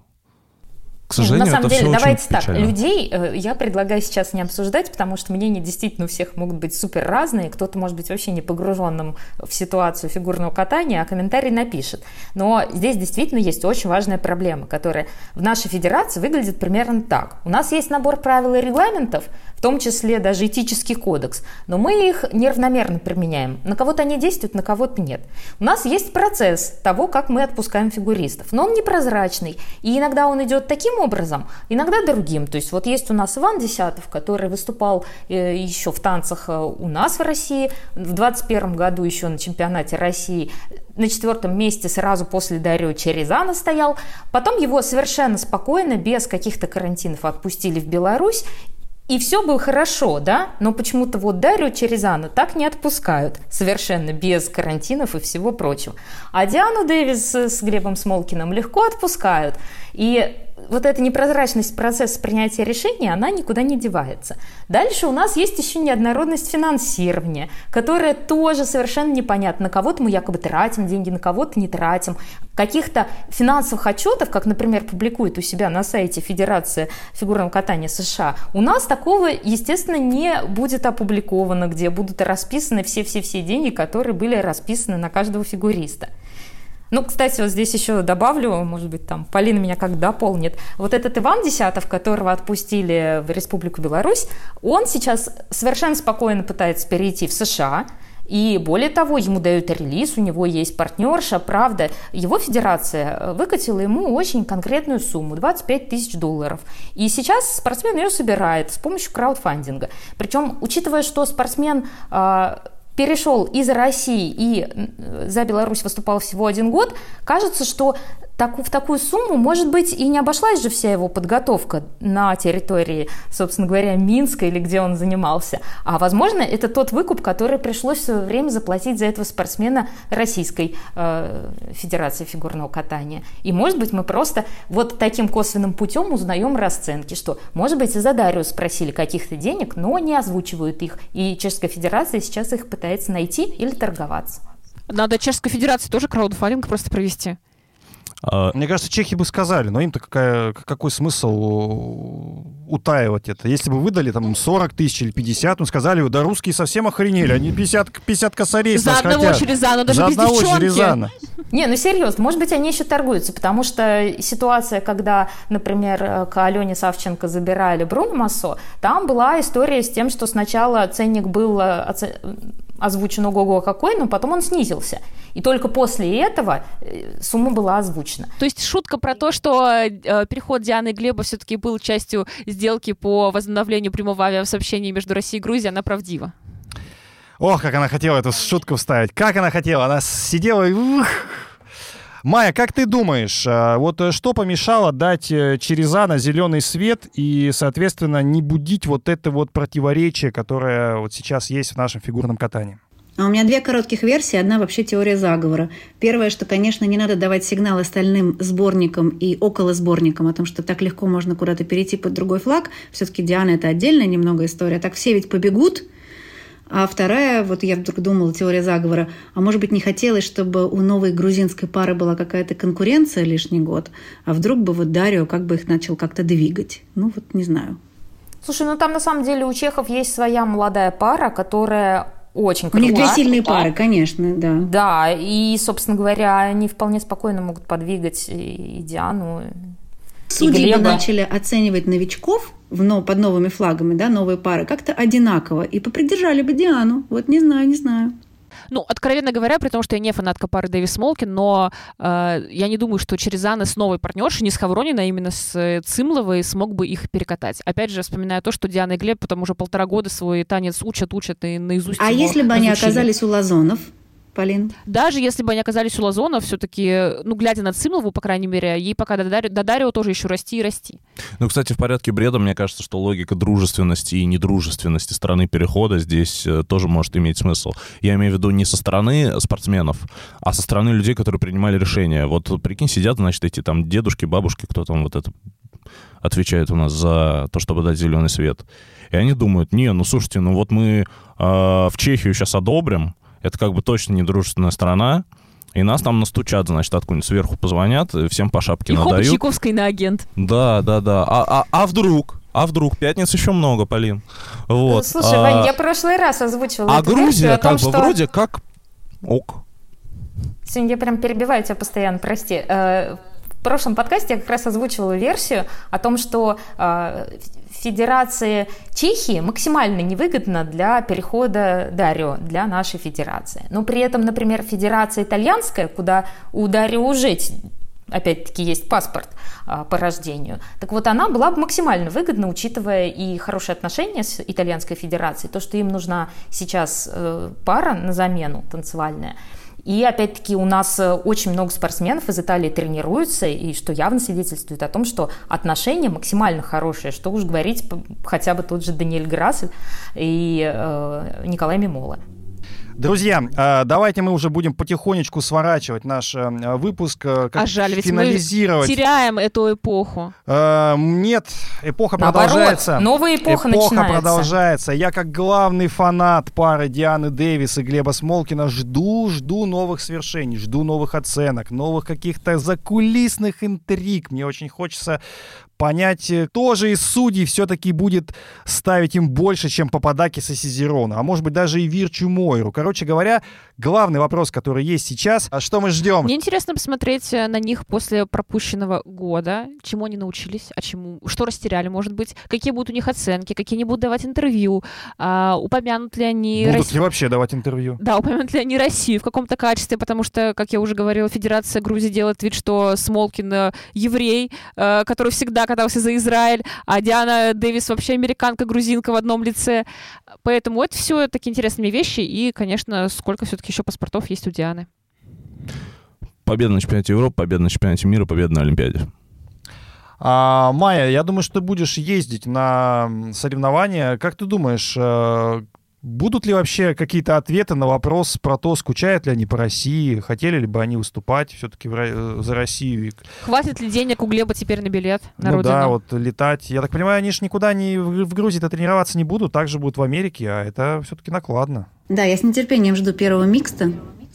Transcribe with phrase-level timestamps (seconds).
[1.09, 2.65] К сожалению, на самом это деле, очень давайте так, печально.
[2.65, 6.75] людей э, я предлагаю сейчас не обсуждать, потому что мнения действительно у всех могут быть
[6.75, 12.03] супер разные, кто-то может быть вообще не погруженным в ситуацию фигурного катания, а комментарий напишет.
[12.35, 17.37] Но здесь действительно есть очень важная проблема, которая в нашей федерации выглядит примерно так.
[17.43, 19.23] У нас есть набор правил и регламентов,
[19.59, 23.59] в том числе даже этический кодекс, но мы их неравномерно применяем.
[23.65, 25.19] На кого-то они действуют, на кого-то нет.
[25.59, 30.41] У нас есть процесс того, как мы отпускаем фигуристов, но он непрозрачный, и иногда он
[30.45, 32.47] идет таким образом, иногда другим.
[32.47, 36.57] То есть вот есть у нас Иван Десятов, который выступал э, еще в танцах э,
[36.57, 40.53] у нас в России, в 21 году еще на чемпионате России,
[40.95, 43.97] на четвертом месте сразу после Дарио Черезана стоял.
[44.31, 48.45] Потом его совершенно спокойно, без каких-то карантинов отпустили в Беларусь,
[49.09, 50.51] и все было хорошо, да?
[50.59, 55.95] Но почему-то вот Дарью Черезану так не отпускают, совершенно без карантинов и всего прочего.
[56.31, 59.55] А Диану Дэвис с Глебом Смолкиным легко отпускают.
[59.93, 60.37] И
[60.69, 64.37] вот эта непрозрачность процесса принятия решения, она никуда не девается.
[64.67, 69.65] Дальше у нас есть еще неоднородность финансирования, которая тоже совершенно непонятна.
[69.65, 72.17] На кого-то мы якобы тратим деньги, на кого-то не тратим.
[72.55, 78.61] Каких-то финансовых отчетов, как, например, публикует у себя на сайте Федерация фигурного катания США, у
[78.61, 85.09] нас такого, естественно, не будет опубликовано, где будут расписаны все-все-все деньги, которые были расписаны на
[85.09, 86.09] каждого фигуриста.
[86.91, 90.57] Ну, кстати, вот здесь еще добавлю, может быть, там Полина меня как дополнит.
[90.77, 94.27] Вот этот Иван Десятов, которого отпустили в Республику Беларусь,
[94.61, 97.85] он сейчас совершенно спокойно пытается перейти в США,
[98.29, 104.13] и более того, ему дают релиз, у него есть партнерша, правда, его федерация выкатила ему
[104.13, 106.59] очень конкретную сумму, 25 тысяч долларов.
[106.93, 109.89] И сейчас спортсмен ее собирает с помощью краудфандинга.
[110.17, 112.61] Причем, учитывая, что спортсмен а,
[112.99, 114.67] перешел из России и
[115.25, 116.93] за Беларусь выступал всего один год,
[117.23, 117.95] кажется, что
[118.39, 123.09] так, в такую сумму, может быть, и не обошлась же вся его подготовка на территории,
[123.29, 125.59] собственно говоря, Минска или где он занимался.
[125.83, 130.77] А, возможно, это тот выкуп, который пришлось в свое время заплатить за этого спортсмена Российской
[130.95, 133.23] э, Федерации фигурного катания.
[133.43, 137.99] И, может быть, мы просто вот таким косвенным путем узнаем расценки, что, может быть, и
[137.99, 140.97] за Дарью спросили каких-то денег, но не озвучивают их.
[141.11, 144.39] И Чешская Федерация сейчас их пытается найти или торговаться.
[144.87, 147.37] Надо Чешской Федерации тоже краудфандинг просто провести.
[148.21, 153.47] А, Мне кажется, чехи бы сказали, но им-то какая, какой смысл утаивать это?
[153.47, 157.31] Если бы выдали там 40 тысяч или 50, ну сказали бы, да русские совсем охренели,
[157.31, 159.37] они 50, 50 косарей За нас одного хотят.
[159.37, 160.59] Черезана, даже За без одного девчонки.
[160.59, 161.09] Черезана.
[161.51, 166.75] Не, ну серьезно, может быть, они еще торгуются, потому что ситуация, когда, например, к Алене
[166.75, 171.93] Савченко забирали Бруно Массо, там была история с тем, что сначала ценник был э,
[172.79, 175.01] озвучен ого-го какой, но потом он снизился.
[175.33, 178.27] И только после этого э, сумма была озвучена.
[178.39, 179.89] То есть шутка про то, что э,
[180.27, 185.43] переход Дианы и Глеба все-таки был частью сделки по возобновлению прямого авиасообщения между Россией и
[185.43, 186.33] Грузией, она правдива?
[187.37, 189.13] Ох, как она хотела эту шутку вставить.
[189.13, 189.85] Как она хотела.
[189.85, 190.73] Она сидела и...
[192.23, 197.51] Майя, как ты думаешь, э, вот э, что помешало дать э, Черезана зеленый свет и,
[197.53, 202.77] соответственно, не будить вот это вот противоречие, которое вот сейчас есть в нашем фигурном катании?
[203.15, 204.37] А у меня две коротких версии.
[204.37, 205.69] Одна вообще теория заговора.
[205.99, 210.61] Первое, что, конечно, не надо давать сигнал остальным сборникам и около сборникам о том, что
[210.61, 212.69] так легко можно куда-то перейти под другой флаг.
[212.91, 214.79] Все-таки Диана– это отдельная немного история.
[214.79, 215.83] Так все ведь побегут–
[216.69, 220.77] а вторая, вот я вдруг думала, теория заговора, а может быть не хотелось, чтобы у
[220.77, 223.89] новой грузинской пары была какая-то конкуренция лишний год,
[224.25, 226.83] а вдруг бы вот Дарио как бы их начал как-то двигать.
[226.95, 227.77] Ну вот не знаю.
[228.43, 232.81] Слушай, ну там на самом деле у чехов есть своя молодая пара, которая очень крутая.
[232.81, 234.59] У них две сильные пары, конечно, да.
[234.61, 239.41] Да, и, собственно говоря, они вполне спокойно могут подвигать и Диану,
[240.29, 245.63] Судьи бы начали оценивать новичков в, но, под новыми флагами, да, новые пары, как-то одинаково,
[245.63, 247.03] и попридержали бы Диану.
[247.09, 248.13] Вот не знаю, не знаю.
[248.69, 252.67] Ну, откровенно говоря, при том, что я не фанатка пары Дэвис Молкин, но э, я
[252.67, 256.43] не думаю, что Черезана с новой партнершей, не с Хавронина, а именно с э, Цимловой,
[256.43, 257.61] смог бы их перекатать.
[257.65, 261.13] Опять же, вспоминая то, что Диана и Глеб потом уже полтора года свой танец учат,
[261.13, 263.79] учат и наизусть А если бы они оказались у Лазонов?
[264.39, 264.71] Полин?
[264.85, 268.79] Даже если бы они оказались у Лазона, все-таки, ну, глядя на Цимлову, по крайней мере,
[268.79, 271.01] ей пока до Дарио, до Дарио тоже еще расти и расти.
[271.39, 276.47] Ну, кстати, в порядке бреда, мне кажется, что логика дружественности и недружественности стороны перехода здесь
[276.47, 277.73] э, тоже может иметь смысл.
[277.99, 279.97] Я имею в виду не со стороны спортсменов,
[280.39, 282.25] а со стороны людей, которые принимали решения.
[282.25, 285.33] Вот, прикинь, сидят, значит, эти там дедушки, бабушки, кто там вот это
[286.21, 288.65] отвечает у нас за то, чтобы дать зеленый свет.
[289.11, 291.03] И они думают, не, ну слушайте, ну вот мы э,
[291.37, 295.23] в Чехию сейчас одобрим, это как бы точно недружественная страна,
[295.73, 299.25] и нас там настучат, значит, откуда-нибудь сверху позвонят, всем по шапке и надают.
[299.25, 300.27] И Чайковской на агент.
[300.35, 301.23] Да, да, да.
[301.23, 302.39] А, а, а вдруг?
[302.51, 302.97] А вдруг?
[302.97, 304.23] Пятниц еще много, Полин.
[304.67, 305.05] Вот.
[305.05, 307.99] Слушай, а, Вань, я прошлый раз озвучивала А Грузия том, как бы что...
[307.99, 308.61] вроде как
[309.23, 309.63] ок.
[310.65, 312.55] Сегодня я прям перебиваю тебя постоянно, прости.
[312.67, 313.17] Э,
[313.59, 317.27] в прошлом подкасте я как раз озвучивала версию о том, что э,
[317.79, 323.65] Федерации Чехии максимально невыгодно для перехода Дарио, для нашей федерации.
[323.69, 327.37] Но при этом, например, Федерация Итальянская, куда у Дарио уже
[328.11, 329.29] опять-таки есть паспорт
[329.67, 330.59] а, по рождению.
[330.79, 335.59] Так вот, она была бы максимально выгодна, учитывая и хорошие отношения с Итальянской Федерацией, то,
[335.59, 339.35] что им нужна сейчас э, пара на замену танцевальная–
[339.85, 344.83] и опять-таки у нас э, очень много спортсменов из Италии тренируются, и что явно свидетельствует
[344.83, 347.83] о том, что отношения максимально хорошие, что уж говорить
[348.23, 349.65] хотя бы тот же Даниэль Грасс
[350.15, 352.19] и э, Николай Мимола.
[352.99, 357.93] Друзья, а, давайте мы уже будем потихонечку сворачивать наш э, выпуск, э, как а жаль,
[357.93, 358.89] ведь финализировать.
[358.89, 360.33] мы теряем эту эпоху.
[360.45, 361.47] Нет,
[361.81, 362.99] эпоха Наоборот, продолжается.
[362.99, 364.13] новая эпоха, эпоха начинается.
[364.13, 364.91] продолжается.
[364.91, 370.83] Я как главный фанат пары Дианы Дэвис и Глеба Смолкина жду, жду новых свершений, жду
[370.83, 374.29] новых оценок, новых каких-то закулисных интриг.
[374.29, 375.21] Мне очень хочется
[375.79, 378.33] понять, кто же из судей все-таки будет
[378.65, 382.73] ставить им больше, чем Пападакис и Сизерона, а может быть даже и Вирчу Мойру.
[382.73, 383.41] Короче говоря,
[383.77, 386.25] главный вопрос, который есть сейчас, а что мы ждем?
[386.25, 391.45] Мне интересно посмотреть э, на них после пропущенного года, чему они научились, а чему, что
[391.45, 394.83] растеряли, может быть, какие будут у них оценки, какие они будут давать интервью,
[395.17, 396.65] а, упомянут ли они...
[396.65, 396.91] Будут Рос...
[396.91, 397.97] ли вообще давать интервью?
[398.01, 401.81] Да, упомянут ли они Россию в каком-то качестве, потому что, как я уже говорила, Федерация
[401.81, 407.53] Грузии делает вид, что Смолкин э, еврей, э, который всегда катался за Израиль, а Диана
[407.53, 409.85] Дэвис вообще американка, грузинка в одном лице.
[410.41, 414.87] Поэтому это все такие интересные вещи, и, конечно, сколько все-таки еще паспортов есть у Дианы.
[416.43, 419.01] Победа на чемпионате Европы, победа на чемпионате мира, победа на Олимпиаде.
[420.17, 424.17] А, Майя, я думаю, что ты будешь ездить на соревнования.
[424.17, 425.61] Как ты думаешь, э,
[426.01, 430.57] Будут ли вообще какие-то ответы на вопрос про то, скучают ли они по России, хотели
[430.57, 433.11] ли бы они выступать все-таки э, за Россию?
[433.41, 435.73] Хватит ли денег у Глеба теперь на билет на ну родину?
[435.73, 436.69] да, вот летать.
[436.69, 440.01] Я так понимаю, они же никуда не в Грузии-то тренироваться не будут, также будут в
[440.01, 441.87] Америке, а это все-таки накладно.
[442.07, 443.91] Да, я с нетерпением жду первого микста.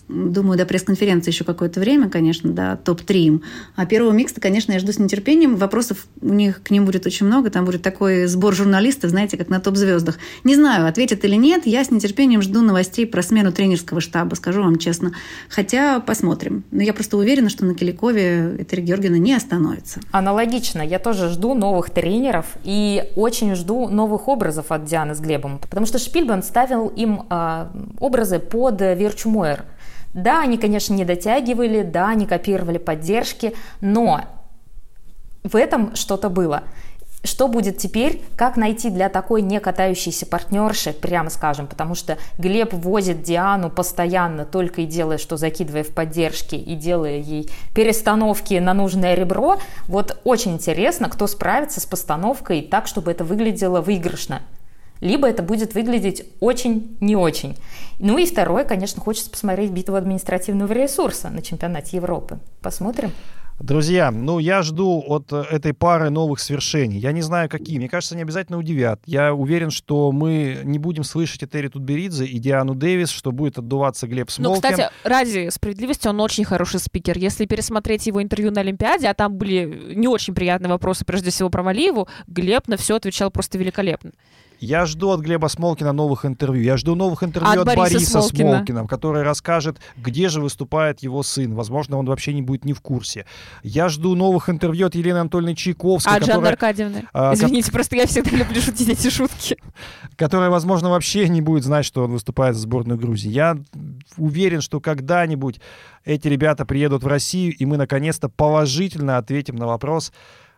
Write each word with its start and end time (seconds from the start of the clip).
Думаю, 0.09 0.59
до 0.59 0.67
пресс-конференции 0.67 1.31
еще 1.31 1.45
какое-то 1.45 1.81
время, 1.81 2.09
конечно, 2.09 2.51
да, 2.51 2.77
топ-3 2.77 3.15
им. 3.15 3.43
А 3.77 3.87
первого 3.87 4.13
микста, 4.13 4.41
конечно, 4.41 4.73
я 4.73 4.79
жду 4.79 4.93
с 4.93 4.99
нетерпением. 4.99 5.57
Вопросов 5.57 6.07
у 6.21 6.33
них 6.33 6.63
к 6.63 6.71
ним 6.71 6.85
будет 6.85 7.07
очень 7.07 7.27
много. 7.27 7.51
Там 7.51 7.65
будет 7.65 7.83
такой 7.83 8.27
сбор 8.27 8.55
журналистов, 8.55 9.11
знаете, 9.11 9.37
как 9.37 9.49
на 9.49 9.61
топ-звездах. 9.61 10.19
Не 10.45 10.57
знаю, 10.57 10.87
ответят 10.87 11.25
или 11.25 11.37
нет. 11.37 11.67
Я 11.67 11.85
с 11.85 11.91
нетерпением 11.91 12.43
жду 12.43 12.61
новостей 12.63 13.07
про 13.07 13.23
смену 13.23 13.53
тренерского 13.53 14.01
штаба, 14.01 14.35
скажу 14.35 14.63
вам 14.63 14.77
честно. 14.79 15.13
Хотя 15.49 16.01
посмотрим. 16.01 16.65
Но 16.71 16.83
я 16.83 16.93
просто 16.93 17.17
уверена, 17.17 17.49
что 17.49 17.65
на 17.65 17.75
Киликове 17.75 18.57
Этери 18.59 18.83
Георгиевна 18.83 19.19
не 19.19 19.35
остановится. 19.35 20.01
Аналогично. 20.13 20.83
Я 20.83 20.99
тоже 20.99 21.31
жду 21.31 21.55
новых 21.55 21.91
тренеров 21.91 22.47
и 22.65 23.05
очень 23.17 23.55
жду 23.55 23.89
новых 23.89 24.29
образов 24.29 24.67
от 24.71 24.85
Дианы 24.85 25.15
с 25.15 25.21
Глебом. 25.21 25.59
Потому 25.59 25.87
что 25.87 25.99
Шпильбан 25.99 26.43
ставил 26.43 26.89
им 26.89 27.23
э, 27.31 27.67
образы 28.01 28.39
под 28.39 28.81
Верчумойер. 28.81 29.65
Да, 30.15 30.41
они, 30.41 30.59
конечно, 30.59 30.95
не 30.95 31.05
дотягивали, 31.05 31.83
да, 31.83 32.11
они 32.11 32.27
копировали 32.27 32.79
поддержки, 32.79 33.55
но 33.81 34.23
в 35.43 35.57
этом 35.57 35.95
что-то 35.97 36.31
было. 36.31 36.63
Что 37.25 37.49
будет 37.49 37.79
теперь? 37.79 38.23
Как 38.37 38.57
найти 38.57 38.91
для 38.91 39.09
такой 39.09 39.41
не 39.41 39.59
катающейся 39.59 40.27
партнерши, 40.27 40.93
прямо 40.93 41.31
скажем, 41.31 41.67
потому 41.67 41.95
что 41.95 42.19
Глеб 42.39 42.75
возит 42.75 43.23
Диану 43.23 43.71
постоянно, 43.71 44.45
только 44.45 44.83
и 44.83 44.87
делая, 44.87 45.17
что 45.17 45.39
закидывая 45.39 45.85
в 45.85 45.89
поддержки 45.89 46.55
и 46.55 46.75
делая 46.75 47.17
ей 47.17 47.51
перестановки 47.75 48.55
на 48.55 48.75
нужное 48.75 49.15
ребро. 49.15 49.57
Вот 49.89 50.21
очень 50.25 50.53
интересно, 50.53 51.09
кто 51.09 51.27
справится 51.27 51.81
с 51.81 51.87
постановкой 51.87 52.61
так, 52.61 52.87
чтобы 52.87 53.11
это 53.11 53.25
выглядело 53.25 53.81
выигрышно 53.81 54.43
либо 55.05 55.29
это 55.29 55.43
будет 55.43 55.75
выглядеть 55.75 56.25
очень 56.41 56.97
не 57.01 57.15
очень. 57.15 57.57
Ну 57.99 58.17
и 58.19 58.25
второе, 58.25 58.65
конечно, 58.65 59.03
хочется 59.03 59.31
посмотреть 59.31 59.71
битву 59.71 59.97
административного 59.97 60.73
ресурса 60.73 61.29
на 61.29 61.43
чемпионате 61.43 61.99
Европы. 61.99 62.39
Посмотрим. 62.63 63.13
Друзья, 63.61 64.11
ну 64.11 64.41
я 64.41 64.63
жду 64.63 65.05
от 65.07 65.33
э, 65.33 65.45
этой 65.49 65.75
пары 65.75 66.11
новых 66.11 66.41
свершений. 66.41 66.99
Я 66.99 67.13
не 67.13 67.23
знаю, 67.23 67.49
какие. 67.49 67.79
Мне 67.79 67.89
кажется, 67.89 68.15
они 68.15 68.23
обязательно 68.23 68.59
удивят. 68.59 69.01
Я 69.07 69.33
уверен, 69.33 69.71
что 69.71 70.11
мы 70.11 70.61
не 70.65 70.79
будем 70.79 71.05
слышать 71.05 71.45
Этери 71.45 71.69
Тутберидзе 71.69 72.25
и 72.25 72.39
Диану 72.39 72.75
Дэвис, 72.75 73.11
что 73.11 73.31
будет 73.31 73.59
отдуваться 73.59 74.09
Глеб 74.09 74.31
Смолкин. 74.31 74.61
Ну, 74.61 74.71
кстати, 74.71 74.91
ради 75.05 75.51
справедливости, 75.51 76.09
он 76.09 76.21
очень 76.21 76.45
хороший 76.45 76.81
спикер. 76.81 77.17
Если 77.17 77.45
пересмотреть 77.45 78.07
его 78.07 78.21
интервью 78.23 78.51
на 78.51 78.63
Олимпиаде, 78.63 79.07
а 79.07 79.15
там 79.15 79.37
были 79.37 79.95
не 79.95 80.09
очень 80.09 80.35
приятные 80.35 80.71
вопросы, 80.71 81.05
прежде 81.05 81.31
всего 81.31 81.49
про 81.49 81.63
Валиеву, 81.63 82.09
Глеб 82.27 82.67
на 82.67 82.77
все 82.77 82.97
отвечал 82.97 83.31
просто 83.31 83.57
великолепно. 83.57 84.11
Я 84.65 84.87
жду 84.87 85.11
от 85.11 85.21
Глеба 85.21 85.49
Смолкина 85.49 85.93
новых 85.93 86.25
интервью. 86.25 86.63
Я 86.63 86.77
жду 86.79 86.95
новых 86.95 87.23
интервью 87.23 87.53
от, 87.53 87.59
от 87.59 87.77
Бориса, 87.77 87.95
Бориса 87.95 88.11
Смолкина. 88.11 88.51
Смолкина, 88.51 88.87
который 88.87 89.23
расскажет, 89.23 89.79
где 89.97 90.31
же 90.31 90.41
выступает 90.41 91.01
его 91.01 91.23
сын. 91.23 91.55
Возможно, 91.55 91.99
он 91.99 92.07
вообще 92.07 92.33
не 92.33 92.41
будет 92.41 92.65
не 92.65 92.73
в 92.73 92.81
курсе. 92.81 93.27
Я 93.63 93.91
жду 93.91 94.15
новых 94.15 94.49
интервью 94.49 94.87
от 94.87 94.95
Елены 94.95 95.19
Анатольевны 95.19 95.55
Чайковской. 95.55 96.13
А 96.13 96.17
от 96.17 96.25
которая, 96.25 96.53
Аркадьевны? 96.53 97.05
а, 97.13 97.35
Извините, 97.35 97.71
просто 97.71 97.97
я 97.97 98.07
всегда 98.07 98.31
люблю 98.31 98.61
шутить 98.63 98.89
эти 98.89 99.11
шутки. 99.11 99.59
которая, 100.17 100.49
возможно, 100.51 100.91
вообще 100.91 101.29
не 101.29 101.41
будет 101.41 101.65
знать, 101.65 101.85
что 101.85 102.05
он 102.05 102.13
выступает 102.13 102.55
за 102.55 102.63
сборную 102.63 102.99
Грузии. 102.99 103.29
Я 103.29 103.59
уверен, 104.17 104.61
что 104.61 104.81
когда-нибудь 104.81 105.61
эти 106.05 106.29
ребята 106.29 106.65
приедут 106.65 107.03
в 107.03 107.07
Россию, 107.07 107.55
и 107.55 107.67
мы 107.67 107.77
наконец-то 107.77 108.29
положительно 108.29 109.19
ответим 109.19 109.57
на 109.57 109.67
вопрос, 109.67 110.13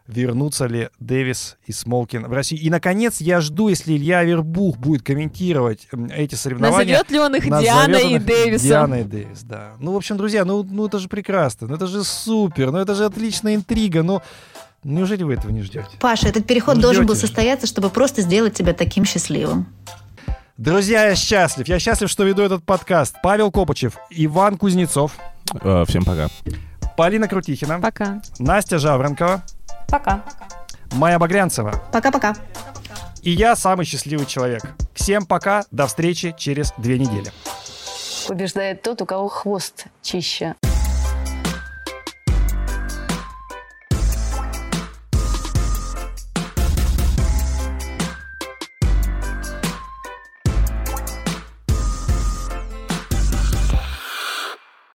вернутся 0.08 0.66
ли 0.66 0.88
Дэвис 1.00 1.56
и 1.66 1.72
Смолкин 1.72 2.26
в 2.26 2.32
Россию. 2.32 2.60
И, 2.62 2.70
наконец, 2.70 3.20
я 3.20 3.40
жду, 3.40 3.68
если 3.68 3.96
Илья 3.96 4.22
Вербух 4.24 4.76
будет 4.76 5.02
комментировать 5.02 5.88
эти 6.10 6.34
соревнования. 6.34 6.98
Назовет 6.98 7.10
ли 7.10 7.18
он 7.18 7.34
их 7.34 7.44
Дианой 7.44 8.04
он 8.04 8.10
и 8.10 8.14
их 8.14 8.24
Дэвисом? 8.24 8.68
Дианой 8.68 9.00
и 9.00 9.04
Дэвис, 9.04 9.42
да. 9.42 9.72
Ну, 9.80 9.92
в 9.92 9.96
общем, 9.96 10.16
друзья, 10.16 10.44
ну, 10.44 10.62
ну 10.62 10.86
это 10.86 10.98
же 10.98 11.08
прекрасно, 11.08 11.66
ну 11.66 11.74
это 11.74 11.86
же 11.86 12.04
супер, 12.04 12.70
ну 12.70 12.78
это 12.78 12.94
же 12.94 13.04
отличная 13.04 13.54
интрига, 13.54 14.02
ну 14.02 14.22
неужели 14.84 15.24
вы 15.24 15.34
этого 15.34 15.50
не 15.50 15.62
ждете? 15.62 15.88
Паша, 16.00 16.28
этот 16.28 16.46
переход 16.46 16.76
Ну, 16.76 16.82
должен 16.82 17.06
был 17.06 17.14
ждете 17.14 17.26
состояться, 17.26 17.66
чтобы 17.66 17.90
просто 17.90 18.22
сделать 18.22 18.54
тебя 18.54 18.72
таким 18.72 19.04
счастливым. 19.04 19.66
Друзья, 20.56 21.08
я 21.08 21.14
счастлив. 21.16 21.68
Я 21.68 21.78
счастлив, 21.78 22.08
что 22.08 22.24
веду 22.24 22.42
этот 22.42 22.64
подкаст. 22.64 23.16
Павел 23.22 23.50
Копычев, 23.50 23.96
Иван 24.10 24.56
Кузнецов, 24.56 25.16
Э, 25.62 25.84
Всем 25.86 26.04
пока. 26.04 26.28
Полина 26.96 27.28
Крутихина, 27.28 27.78
Пока. 27.80 28.22
Настя 28.38 28.78
Жаворонкова, 28.78 29.42
Пока. 29.88 30.22
Майя 30.92 31.18
Багрянцева 31.18 31.74
Пока-пока. 31.92 32.34
и 33.22 33.30
я 33.30 33.56
самый 33.56 33.84
счастливый 33.86 34.26
человек. 34.26 34.62
Всем 34.94 35.26
пока, 35.26 35.64
до 35.70 35.86
встречи 35.86 36.34
через 36.38 36.72
две 36.78 36.98
недели. 36.98 37.32
Побеждает 38.28 38.82
тот, 38.82 39.02
у 39.02 39.06
кого 39.06 39.28
хвост 39.28 39.86
чище. 40.02 40.54